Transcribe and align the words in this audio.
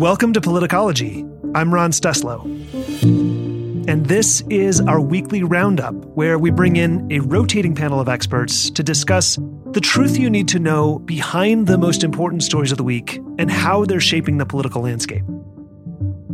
Welcome 0.00 0.32
to 0.32 0.40
Politicology. 0.40 1.28
I'm 1.54 1.74
Ron 1.74 1.90
Steslow. 1.90 2.42
And 3.86 4.06
this 4.06 4.40
is 4.48 4.80
our 4.80 4.98
weekly 4.98 5.42
roundup 5.42 5.92
where 5.92 6.38
we 6.38 6.50
bring 6.50 6.76
in 6.76 7.06
a 7.12 7.18
rotating 7.18 7.74
panel 7.74 8.00
of 8.00 8.08
experts 8.08 8.70
to 8.70 8.82
discuss 8.82 9.38
the 9.72 9.80
truth 9.82 10.16
you 10.16 10.30
need 10.30 10.48
to 10.48 10.58
know 10.58 11.00
behind 11.00 11.66
the 11.66 11.76
most 11.76 12.02
important 12.02 12.42
stories 12.42 12.72
of 12.72 12.78
the 12.78 12.82
week 12.82 13.20
and 13.38 13.50
how 13.50 13.84
they're 13.84 14.00
shaping 14.00 14.38
the 14.38 14.46
political 14.46 14.80
landscape. 14.80 15.22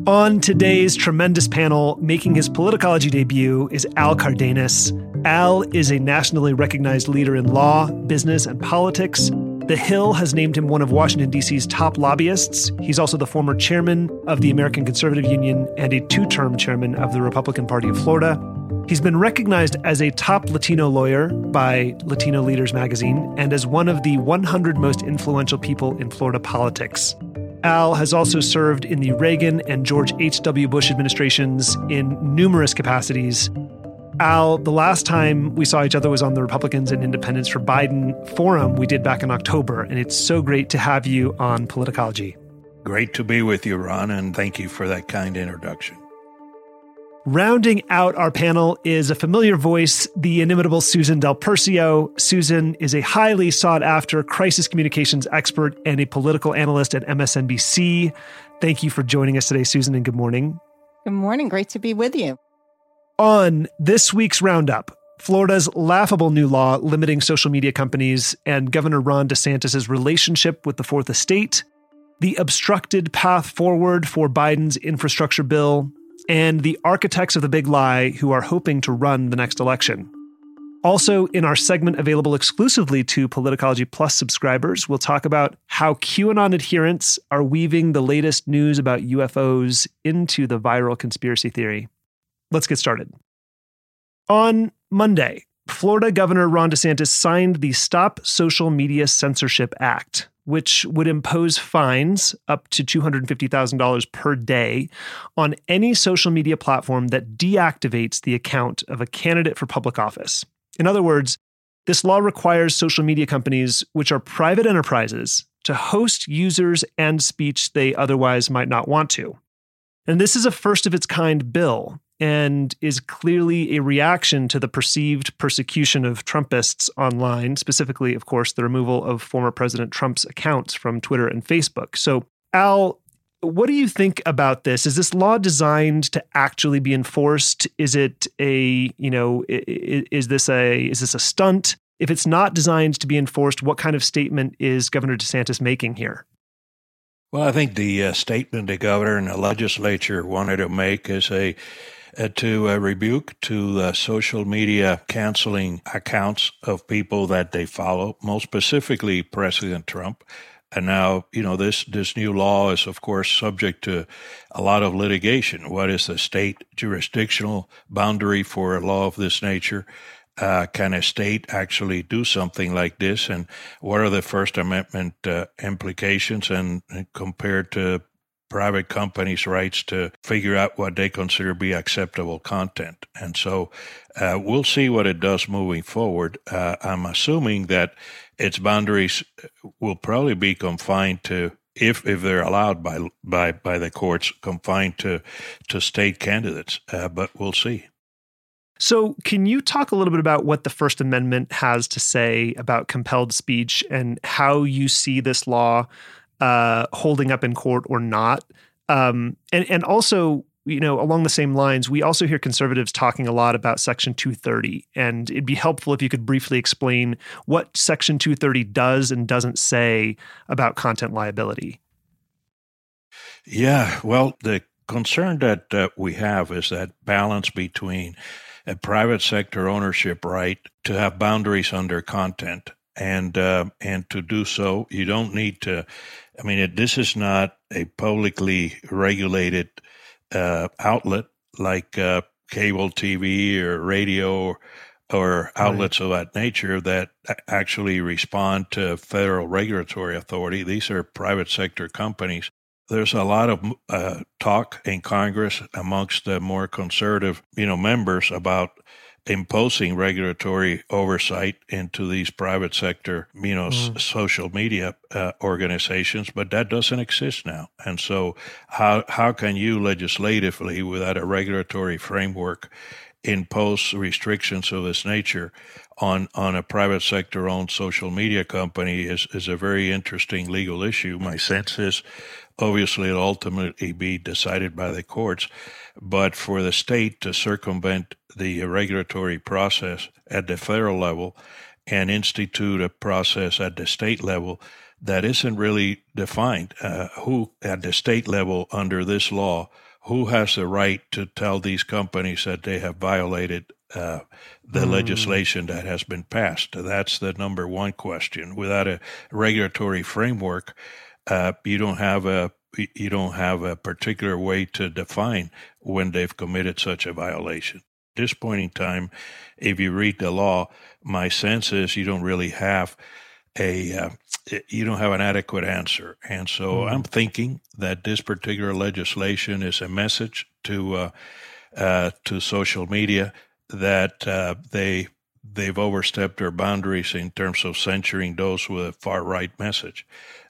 On 0.07 0.41
today's 0.41 0.95
tremendous 0.95 1.49
panel, 1.49 1.99
making 2.01 2.37
his 2.37 2.49
politicology 2.49 3.11
debut 3.11 3.69
is 3.73 3.85
Al 3.97 4.15
Cardenas. 4.15 4.93
Al 5.25 5.63
is 5.75 5.91
a 5.91 5.99
nationally 5.99 6.55
recognized 6.55 7.09
leader 7.09 7.35
in 7.35 7.53
law, 7.53 7.91
business, 7.91 8.47
and 8.47 8.61
politics 8.61 9.29
the 9.67 9.77
Hill 9.77 10.13
has 10.13 10.33
named 10.33 10.57
him 10.57 10.69
one 10.69 10.81
of 10.81 10.93
Washington, 10.93 11.31
D.C.'s 11.31 11.67
top 11.67 11.99
lobbyists. 11.99 12.71
He's 12.81 13.01
also 13.01 13.17
the 13.17 13.27
former 13.27 13.55
chairman 13.55 14.09
of 14.29 14.41
the 14.41 14.51
American 14.51 14.85
Conservative 14.85 15.25
Union 15.25 15.69
and 15.77 15.93
a 15.93 16.01
two 16.07 16.25
term 16.27 16.57
chairman 16.57 16.95
of 16.95 17.13
the 17.13 17.21
Republican 17.21 17.67
Party 17.67 17.89
of 17.89 18.01
Florida. 18.01 18.41
He's 18.89 19.01
been 19.01 19.17
recognized 19.17 19.75
as 19.83 20.01
a 20.01 20.13
top 20.13 20.49
Latino 20.51 20.89
lawyer 20.89 21.29
by 21.31 21.97
Latino 22.05 22.43
Leaders 22.43 22.73
magazine 22.73 23.35
and 23.37 23.53
as 23.53 23.67
one 23.67 23.89
of 23.89 24.03
the 24.05 24.19
100 24.19 24.79
most 24.79 25.03
influential 25.03 25.59
people 25.59 25.99
in 25.99 26.11
Florida 26.11 26.39
politics. 26.39 27.17
Al 27.65 27.95
has 27.95 28.13
also 28.13 28.39
served 28.39 28.85
in 28.85 29.01
the 29.01 29.11
Reagan 29.13 29.61
and 29.67 29.85
George 29.85 30.13
H.W. 30.21 30.69
Bush 30.69 30.93
administrations 30.93 31.75
in 31.91 32.17
numerous 32.37 32.73
capacities, 32.73 33.51
Al, 34.19 34.57
the 34.57 34.73
last 34.73 35.05
time 35.05 35.55
we 35.57 35.67
saw 35.67 35.85
each 35.85 35.95
other 35.95 36.09
was 36.09 36.23
on 36.23 36.33
the 36.33 36.43
Republicans 36.43 36.91
and 36.91 37.05
Independents 37.05 37.51
for 37.51 37.61
Biden 37.61 38.27
forum 38.35 38.77
we 38.77 38.87
did 38.87 39.03
back 39.03 39.23
in 39.23 39.31
October, 39.31 39.83
and 39.83 39.99
it's 39.99 40.17
so 40.17 40.41
great 40.41 40.71
to 40.71 40.79
have 40.79 41.07
you 41.07 41.35
on 41.39 41.67
Politicology. 41.67 42.35
Great 42.83 43.13
to 43.15 43.25
be 43.25 43.43
with 43.43 43.67
you, 43.67 43.77
Ron, 43.77 44.11
and 44.11 44.35
thank 44.35 44.59
you 44.59 44.69
for 44.71 44.89
that 44.89 45.09
kind 45.09 45.37
introduction. 45.37 45.99
Rounding 47.27 47.83
out 47.91 48.15
our 48.15 48.31
panel 48.31 48.79
is 48.85 49.11
a 49.11 49.15
familiar 49.15 49.57
voice, 49.57 50.09
the 50.17 50.41
inimitable 50.41 50.81
Susan 50.81 51.21
Del 51.21 51.35
Percio. 51.35 52.19
Susan 52.19 52.75
is 52.77 52.95
a 52.95 53.01
highly 53.01 53.51
sought 53.51 53.83
after 53.83 54.23
crisis 54.23 54.69
communications 54.69 55.27
expert 55.33 55.77
and 55.85 56.01
a 56.01 56.07
political 56.07 56.55
analyst 56.55 56.95
at 56.95 57.07
MSNBC. 57.07 58.15
Thank 58.61 58.83
you 58.83 58.91
for 58.91 59.03
joining 59.03 59.37
us 59.37 59.49
today, 59.49 59.65
Susan, 59.65 59.95
and 59.95 60.05
good 60.05 60.15
morning. 60.15 60.59
Good 61.05 61.13
morning. 61.13 61.49
Great 61.49 61.69
to 61.71 61.79
be 61.81 61.93
with 61.93 62.15
you. 62.15 62.39
On 63.19 63.67
this 63.79 64.13
week's 64.13 64.43
roundup, 64.43 64.95
Florida's 65.19 65.75
laughable 65.75 66.29
new 66.29 66.47
law 66.47 66.77
limiting 66.77 67.23
social 67.23 67.51
media 67.51 67.73
companies 67.73 68.37
and 68.45 68.71
Governor 68.71 69.01
Ron 69.01 69.27
DeSantis' 69.27 69.89
relationship 69.89 70.67
with 70.67 70.77
the 70.77 70.85
Fourth 70.85 71.09
Estate, 71.09 71.65
the 72.21 72.35
obstructed 72.35 73.15
path 73.15 73.47
forward 73.47 74.07
for 74.07 74.29
Biden's 74.29 74.77
infrastructure 74.77 75.43
bill, 75.43 75.91
and 76.29 76.61
the 76.61 76.79
architects 76.85 77.37
of 77.37 77.43
the 77.43 77.49
big 77.49 77.67
lie 77.67 78.11
who 78.11 78.33
are 78.33 78.43
hoping 78.43 78.83
to 78.83 78.93
run 78.93 79.31
the 79.31 79.37
next 79.37 79.61
election. 79.61 80.13
Also, 80.85 81.25
in 81.29 81.43
our 81.43 81.57
segment 81.57 81.99
available 81.99 82.35
exclusively 82.35 83.03
to 83.03 83.31
Politicology 83.31 83.91
Plus 83.91 84.15
subscribers, 84.15 84.91
we'll 84.91 84.99
talk 84.99 85.25
about 85.25 85.57
how 85.69 85.95
QAnon 85.95 86.53
adherents 86.53 87.19
are 87.31 87.43
weaving 87.43 87.93
the 87.93 88.03
latest 88.03 88.47
news 88.47 88.79
about 88.79 89.01
UFOs 89.01 89.89
into 90.05 90.47
the 90.47 90.61
viral 90.61 90.99
conspiracy 90.99 91.49
theory. 91.49 91.89
Let's 92.51 92.67
get 92.67 92.79
started. 92.79 93.13
On 94.29 94.73
Monday, 94.91 95.45
Florida 95.69 96.13
Governor 96.13 96.49
Ron 96.49 96.71
DeSantis 96.71 97.09
signed 97.09 97.57
the 97.57 97.73
Stop 97.73 98.21
Social 98.25 98.71
Media 98.71 99.07
Censorship 99.07 99.75
Act, 99.81 100.29
which 100.45 100.85
would 100.87 101.09
impose 101.09 101.59
fines 101.59 102.35
up 102.47 102.69
to 102.69 102.85
$250,000 102.85 104.13
per 104.13 104.37
day 104.37 104.89
on 105.37 105.55
any 105.69 105.93
social 105.93 106.31
media 106.31 106.57
platform 106.57 107.09
that 107.09 107.37
deactivates 107.37 108.21
the 108.21 108.35
account 108.35 108.85
of 108.89 109.01
a 109.01 109.07
candidate 109.07 109.59
for 109.59 109.67
public 109.67 109.99
office. 109.99 110.45
In 110.79 110.87
other 110.87 111.03
words, 111.03 111.39
this 111.87 112.05
law 112.05 112.19
requires 112.19 112.75
social 112.75 113.05
media 113.05 113.27
companies, 113.27 113.85
which 113.93 114.13
are 114.13 114.21
private 114.21 114.67
enterprises, 114.67 115.45
to 115.65 115.75
host 115.75 116.29
users 116.29 116.85
and 116.97 117.23
speech 117.23 117.73
they 117.73 117.95
otherwise 117.95 118.51
might 118.51 118.69
not 118.69 118.89
want 118.89 119.11
to. 119.11 119.37
And 120.07 120.21
this 120.21 120.37
is 120.37 120.47
a 120.47 120.53
first 120.53 120.87
of 120.87 120.95
its 120.95 121.07
kind 121.07 121.53
bill 121.53 122.01
and 122.19 122.75
is 122.81 123.01
clearly 123.01 123.77
a 123.77 123.83
reaction 123.83 124.49
to 124.49 124.59
the 124.59 124.69
perceived 124.69 125.37
persecution 125.39 126.05
of 126.05 126.25
Trumpists 126.25 126.89
online, 126.97 127.57
specifically, 127.57 128.15
of 128.15 128.27
course, 128.27 128.53
the 128.53 128.63
removal 128.63 129.05
of 129.05 129.23
former 129.23 129.51
President 129.51 129.91
Trump's 129.91 130.25
accounts 130.25 130.75
from 130.75 131.01
Twitter 131.01 131.29
and 131.29 131.45
Facebook. 131.45 131.97
So, 131.97 132.25
Al, 132.53 133.01
what 133.41 133.67
do 133.67 133.75
you 133.75 133.89
think 133.89 134.23
about 134.25 134.65
this? 134.65 134.87
Is 134.87 134.97
this 134.97 135.13
law 135.13 135.39
designed 135.39 136.05
to 136.13 136.25
actually 136.35 136.81
be 136.81 136.95
enforced? 136.95 137.69
Is 137.79 137.95
it 137.95 138.27
a, 138.41 138.91
you 138.97 139.11
know, 139.11 139.45
is 139.49 140.29
this 140.29 140.49
a 140.49 140.87
is 140.87 141.01
this 141.01 141.15
a 141.15 141.19
stunt? 141.19 141.77
If 141.99 142.11
it's 142.11 142.27
not 142.27 142.55
designed 142.55 142.99
to 143.01 143.07
be 143.07 143.17
enforced, 143.17 143.63
what 143.63 143.79
kind 143.79 143.97
of 143.97 144.05
statement 144.05 144.55
is 144.59 144.91
Governor 144.91 145.17
DeSantis 145.17 145.61
making 145.61 145.97
here? 145.97 146.27
Well, 147.33 147.43
I 147.43 147.53
think 147.53 147.75
the 147.75 148.05
uh, 148.05 148.13
statement 148.13 148.69
the 148.69 148.79
governor 148.79 149.19
and 149.19 149.29
the 149.29 149.37
legislature 149.37 150.25
wanted 150.25 150.59
to 150.59 150.69
make 150.69 151.11
is 151.11 151.31
a 151.31 151.57
to 152.17 152.71
uh, 152.71 152.77
rebuke 152.77 153.39
to 153.43 153.81
uh, 153.81 153.93
social 153.93 154.45
media 154.45 155.03
canceling 155.09 155.83
accounts 155.95 156.51
of 156.63 156.87
people 156.87 157.27
that 157.27 157.53
they 157.53 157.67
follow, 157.67 158.17
most 158.23 158.45
specifically 158.45 159.23
President 159.23 159.87
Trump. 159.87 160.25
And 160.73 160.87
now, 160.87 161.27
you 161.33 161.43
know, 161.43 161.57
this, 161.57 161.85
this 161.85 162.17
new 162.17 162.33
law 162.33 162.73
is, 162.73 162.87
of 162.87 163.01
course, 163.01 163.31
subject 163.31 163.85
to 163.85 164.07
a 164.51 164.61
lot 164.61 164.83
of 164.83 164.95
litigation. 164.95 165.71
What 165.71 165.91
is 165.91 166.07
the 166.07 166.19
state 166.19 166.65
jurisdictional 166.75 167.71
boundary 167.89 168.43
for 168.43 168.77
a 168.77 168.81
law 168.85 169.07
of 169.07 169.17
this 169.17 169.43
nature? 169.43 169.87
Uh, 170.39 170.67
can 170.67 170.93
a 170.93 171.03
state 171.03 171.47
actually 171.49 172.03
do 172.03 172.25
something 172.25 172.75
like 172.75 172.99
this? 172.99 173.31
And 173.31 173.47
what 173.81 174.01
are 174.01 174.11
the 174.11 174.23
First 174.23 174.59
Amendment 174.59 175.15
uh, 175.27 175.47
implications? 175.63 176.51
And 176.51 176.83
compared 177.15 177.73
to 177.73 178.03
private 178.49 178.89
companies' 178.89 179.47
rights 179.47 179.83
to 179.85 180.11
figure 180.23 180.57
out 180.57 180.79
what 180.79 180.97
they 180.97 181.09
consider 181.09 181.55
be 181.55 181.73
acceptable 181.73 182.39
content. 182.39 183.07
And 183.21 183.37
so 183.37 183.71
uh, 184.17 184.39
we'll 184.43 184.65
see 184.65 184.89
what 184.89 185.07
it 185.07 185.21
does 185.21 185.49
moving 185.49 185.83
forward. 185.83 186.39
Uh, 186.51 186.77
I'm 186.83 187.07
assuming 187.07 187.67
that 187.67 187.95
its 188.39 188.59
boundaries 188.59 189.25
will 189.81 189.97
probably 189.97 190.35
be 190.35 190.55
confined 190.55 191.25
to. 191.25 191.53
If, 191.79 192.07
if 192.07 192.23
they're 192.23 192.41
allowed 192.41 192.83
by 192.83 193.07
by 193.23 193.53
by 193.53 193.77
the 193.77 193.91
courts, 193.91 194.33
confined 194.41 194.97
to 195.01 195.21
to 195.69 195.79
state 195.79 196.19
candidates, 196.19 196.81
uh, 196.91 197.11
but 197.11 197.39
we'll 197.39 197.53
see. 197.53 197.85
So, 198.79 199.17
can 199.25 199.47
you 199.47 199.61
talk 199.63 199.91
a 199.91 199.97
little 199.97 200.11
bit 200.11 200.21
about 200.21 200.45
what 200.45 200.65
the 200.65 200.71
First 200.71 201.01
Amendment 201.01 201.53
has 201.53 201.89
to 201.89 202.01
say 202.01 202.55
about 202.59 202.89
compelled 202.89 203.33
speech 203.33 203.83
and 203.91 204.21
how 204.23 204.65
you 204.65 204.89
see 204.89 205.21
this 205.21 205.47
law 205.47 205.87
uh, 206.41 206.87
holding 206.93 207.31
up 207.31 207.45
in 207.45 207.55
court 207.55 207.85
or 207.89 208.01
not. 208.01 208.45
Um, 208.89 209.37
and 209.53 209.69
and 209.71 209.85
also, 209.85 210.45
you 210.65 210.81
know, 210.81 211.01
along 211.01 211.23
the 211.23 211.29
same 211.29 211.55
lines, 211.55 211.91
we 211.91 212.03
also 212.03 212.27
hear 212.27 212.39
conservatives 212.39 212.93
talking 212.93 213.27
a 213.27 213.33
lot 213.33 213.55
about 213.55 213.81
Section 213.81 214.15
230, 214.15 214.87
and 214.95 215.31
it'd 215.31 215.47
be 215.47 215.55
helpful 215.55 215.93
if 215.93 216.03
you 216.03 216.09
could 216.09 216.27
briefly 216.27 216.59
explain 216.59 217.17
what 217.47 217.77
Section 217.77 218.19
230 218.19 218.65
does 218.65 219.11
and 219.11 219.27
doesn't 219.27 219.59
say 219.59 220.17
about 220.49 220.77
content 220.77 221.13
liability. 221.13 221.81
Yeah, 223.45 224.01
well, 224.03 224.37
the 224.43 224.63
concern 224.87 225.39
that 225.39 225.73
uh, 225.73 225.89
we 225.97 226.15
have 226.15 226.51
is 226.51 226.71
that 226.71 226.93
balance 227.05 227.51
between 227.51 228.17
a 228.67 228.77
private 228.77 229.23
sector 229.23 229.69
ownership 229.69 230.25
right 230.25 230.59
to 230.85 230.93
have 230.93 231.19
boundaries 231.19 231.73
under 231.73 232.03
content 232.03 232.71
and 232.97 233.37
uh, 233.37 233.67
and 233.81 234.09
to 234.11 234.23
do 234.23 234.45
so 234.45 234.87
you 234.91 235.05
don't 235.05 235.35
need 235.35 235.61
to 235.61 235.87
I 236.39 236.43
mean, 236.43 236.59
it, 236.59 236.77
this 236.77 236.99
is 236.99 237.17
not 237.17 237.57
a 237.73 237.85
publicly 237.85 238.75
regulated 238.91 239.69
uh, 240.35 240.69
outlet 240.79 241.27
like 241.59 241.99
uh, 241.99 242.23
cable 242.51 242.91
TV 242.91 243.61
or 243.61 243.81
radio 243.81 244.41
or, 244.41 244.61
or 245.13 245.53
outlets 245.57 246.01
right. 246.01 246.07
of 246.07 246.11
that 246.11 246.35
nature 246.35 246.81
that 246.81 247.11
actually 247.49 248.01
respond 248.01 248.67
to 248.73 248.97
federal 248.97 249.47
regulatory 249.47 250.17
authority. 250.17 250.63
These 250.63 250.91
are 250.91 251.03
private 251.03 251.49
sector 251.49 251.89
companies. 251.89 252.51
There's 252.89 253.15
a 253.15 253.25
lot 253.25 253.51
of 253.51 253.73
uh, 253.89 254.21
talk 254.39 254.81
in 254.85 255.01
Congress 255.01 255.63
amongst 255.75 256.25
the 256.25 256.39
more 256.41 256.69
conservative, 256.69 257.43
you 257.57 257.67
know, 257.67 257.77
members 257.77 258.31
about 258.31 258.71
imposing 259.27 259.97
regulatory 259.97 260.85
oversight 260.91 261.57
into 261.69 262.09
these 262.09 262.31
private 262.31 262.75
sector, 262.75 263.29
you 263.35 263.55
know, 263.55 263.71
mm. 263.71 263.97
s- 263.97 264.03
social 264.03 264.49
media 264.51 264.95
uh, 265.13 265.33
organizations, 265.43 266.31
but 266.31 266.51
that 266.51 266.69
doesn't 266.69 267.01
exist 267.01 267.45
now. 267.45 267.69
And 267.85 267.99
so, 267.99 268.37
how 268.69 269.05
how 269.09 269.33
can 269.33 269.57
you 269.57 269.83
legislatively, 269.83 270.83
without 270.83 271.17
a 271.17 271.27
regulatory 271.27 271.99
framework, 271.99 272.71
impose 273.25 273.93
restrictions 273.93 274.71
of 274.71 274.85
this 274.85 275.05
nature 275.05 275.53
on 275.99 276.29
on 276.35 276.55
a 276.55 276.63
private 276.63 277.03
sector 277.03 277.49
owned 277.49 277.71
social 277.71 278.11
media 278.11 278.45
company 278.45 279.03
is 279.03 279.27
is 279.33 279.49
a 279.49 279.57
very 279.57 279.91
interesting 279.91 280.49
legal 280.49 280.83
issue. 280.83 281.19
My 281.19 281.37
sense 281.37 281.79
is 281.79 282.03
obviously 282.59 283.09
it'll 283.09 283.23
ultimately 283.23 283.93
be 283.93 284.19
decided 284.19 284.75
by 284.75 284.91
the 284.91 285.03
courts, 285.03 285.49
but 286.01 286.35
for 286.35 286.63
the 286.63 286.73
state 286.73 287.21
to 287.21 287.33
circumvent 287.33 288.15
the 288.37 288.63
regulatory 288.65 289.39
process 289.39 290.09
at 290.29 290.47
the 290.47 290.57
federal 290.57 290.99
level 290.99 291.37
and 291.87 292.11
institute 292.11 292.81
a 292.81 292.89
process 292.89 293.61
at 293.61 293.77
the 293.77 293.87
state 293.87 294.23
level 294.23 294.61
that 295.01 295.25
isn't 295.25 295.57
really 295.57 296.03
defined. 296.15 296.75
Uh, 296.81 297.09
who 297.21 297.53
at 297.63 297.83
the 297.83 297.93
state 297.93 298.27
level 298.27 298.67
under 298.73 299.05
this 299.05 299.31
law, 299.31 299.69
who 300.03 300.27
has 300.27 300.55
the 300.55 300.67
right 300.67 301.01
to 301.13 301.27
tell 301.27 301.61
these 301.61 301.83
companies 301.83 302.45
that 302.45 302.63
they 302.63 302.79
have 302.79 302.97
violated 302.97 303.67
uh, 303.95 304.21
the 304.65 304.81
mm. 304.81 304.91
legislation 304.91 305.67
that 305.67 305.85
has 305.85 306.03
been 306.03 306.23
passed? 306.25 306.73
That's 306.73 307.19
the 307.19 307.33
number 307.35 307.69
one 307.69 307.93
question. 307.93 308.57
Without 308.57 308.89
a 308.89 309.01
regulatory 309.31 310.03
framework, 310.03 310.75
uh, 311.27 311.53
you 311.65 311.79
don't 311.79 311.99
have 311.99 312.27
a 312.27 312.53
you 312.95 313.09
don't 313.09 313.33
have 313.35 313.63
a 313.63 313.77
particular 313.77 314.37
way 314.39 314.67
to 314.67 314.91
define 314.91 315.51
when 315.81 316.11
they've 316.13 316.37
committed 316.37 316.79
such 316.79 317.07
a 317.07 317.13
violation. 317.13 317.79
At 318.15 318.23
this 318.23 318.35
point 318.35 318.61
in 318.61 318.71
time, 318.71 319.11
if 319.57 319.81
you 319.81 319.93
read 319.93 320.19
the 320.19 320.31
law, 320.31 320.69
my 321.03 321.29
sense 321.29 321.73
is 321.73 321.97
you 321.97 322.05
don't 322.05 322.23
really 322.23 322.51
have 322.51 322.97
a 323.59 323.97
uh, 323.97 324.11
you 324.69 324.85
don't 324.85 324.99
have 324.99 325.13
an 325.13 325.21
adequate 325.21 325.65
answer, 325.65 326.19
and 326.29 326.49
so 326.49 326.83
mm 326.83 326.93
I'm 326.93 327.03
thinking 327.03 327.61
that 327.79 328.05
this 328.05 328.21
particular 328.21 328.75
legislation 328.75 329.63
is 329.63 329.81
a 329.81 329.89
message 329.89 330.47
to 330.65 330.95
uh, 330.95 331.11
uh, 331.77 332.11
to 332.25 332.41
social 332.41 332.87
media 332.87 333.33
that 333.71 334.27
uh, 334.27 334.55
they 334.71 335.09
they've 335.43 335.79
overstepped 335.79 336.39
their 336.39 336.51
boundaries 336.51 337.15
in 337.15 337.31
terms 337.31 337.65
of 337.65 337.77
censoring 337.79 338.37
those 338.37 338.69
with 338.69 338.87
a 338.87 338.93
far 338.93 339.23
right 339.25 339.59
message. 339.59 340.07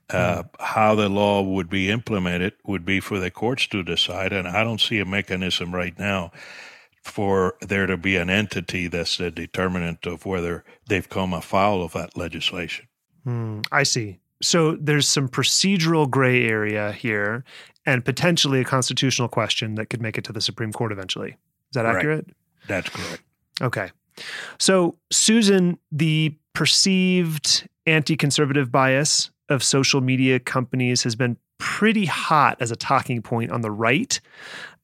Uh, 0.08 0.44
How 0.60 0.94
the 0.94 1.08
law 1.08 1.42
would 1.42 1.68
be 1.68 1.90
implemented 1.90 2.54
would 2.64 2.84
be 2.84 3.00
for 3.00 3.18
the 3.18 3.30
courts 3.30 3.66
to 3.68 3.82
decide, 3.82 4.32
and 4.32 4.46
I 4.46 4.62
don't 4.62 4.80
see 4.80 5.00
a 5.00 5.04
mechanism 5.04 5.74
right 5.74 5.98
now 5.98 6.30
for 7.02 7.54
there 7.60 7.86
to 7.86 7.96
be 7.96 8.16
an 8.16 8.28
entity 8.30 8.88
that's 8.88 9.16
the 9.16 9.30
determinant 9.30 10.06
of 10.06 10.26
whether 10.26 10.64
they've 10.88 11.08
come 11.08 11.32
afoul 11.32 11.82
of 11.82 11.92
that 11.92 12.16
legislation. 12.16 12.86
Mm, 13.26 13.66
I 13.72 13.84
see. 13.84 14.18
So 14.42 14.76
there's 14.76 15.08
some 15.08 15.28
procedural 15.28 16.08
gray 16.08 16.46
area 16.46 16.92
here 16.92 17.44
and 17.86 18.04
potentially 18.04 18.60
a 18.60 18.64
constitutional 18.64 19.28
question 19.28 19.76
that 19.76 19.86
could 19.86 20.02
make 20.02 20.18
it 20.18 20.24
to 20.24 20.32
the 20.32 20.40
Supreme 20.40 20.72
Court 20.72 20.92
eventually. 20.92 21.30
Is 21.30 21.36
that 21.74 21.84
right. 21.84 21.96
accurate? 21.96 22.28
That's 22.66 22.88
correct. 22.88 23.22
Okay. 23.62 23.90
So, 24.58 24.96
Susan, 25.10 25.78
the 25.92 26.36
perceived 26.54 27.68
anti 27.86 28.16
conservative 28.16 28.72
bias 28.72 29.30
of 29.48 29.62
social 29.62 30.00
media 30.00 30.38
companies 30.38 31.02
has 31.02 31.14
been 31.14 31.36
pretty 31.58 32.04
hot 32.04 32.56
as 32.60 32.70
a 32.70 32.76
talking 32.76 33.22
point 33.22 33.50
on 33.50 33.60
the 33.62 33.70
right. 33.70 34.20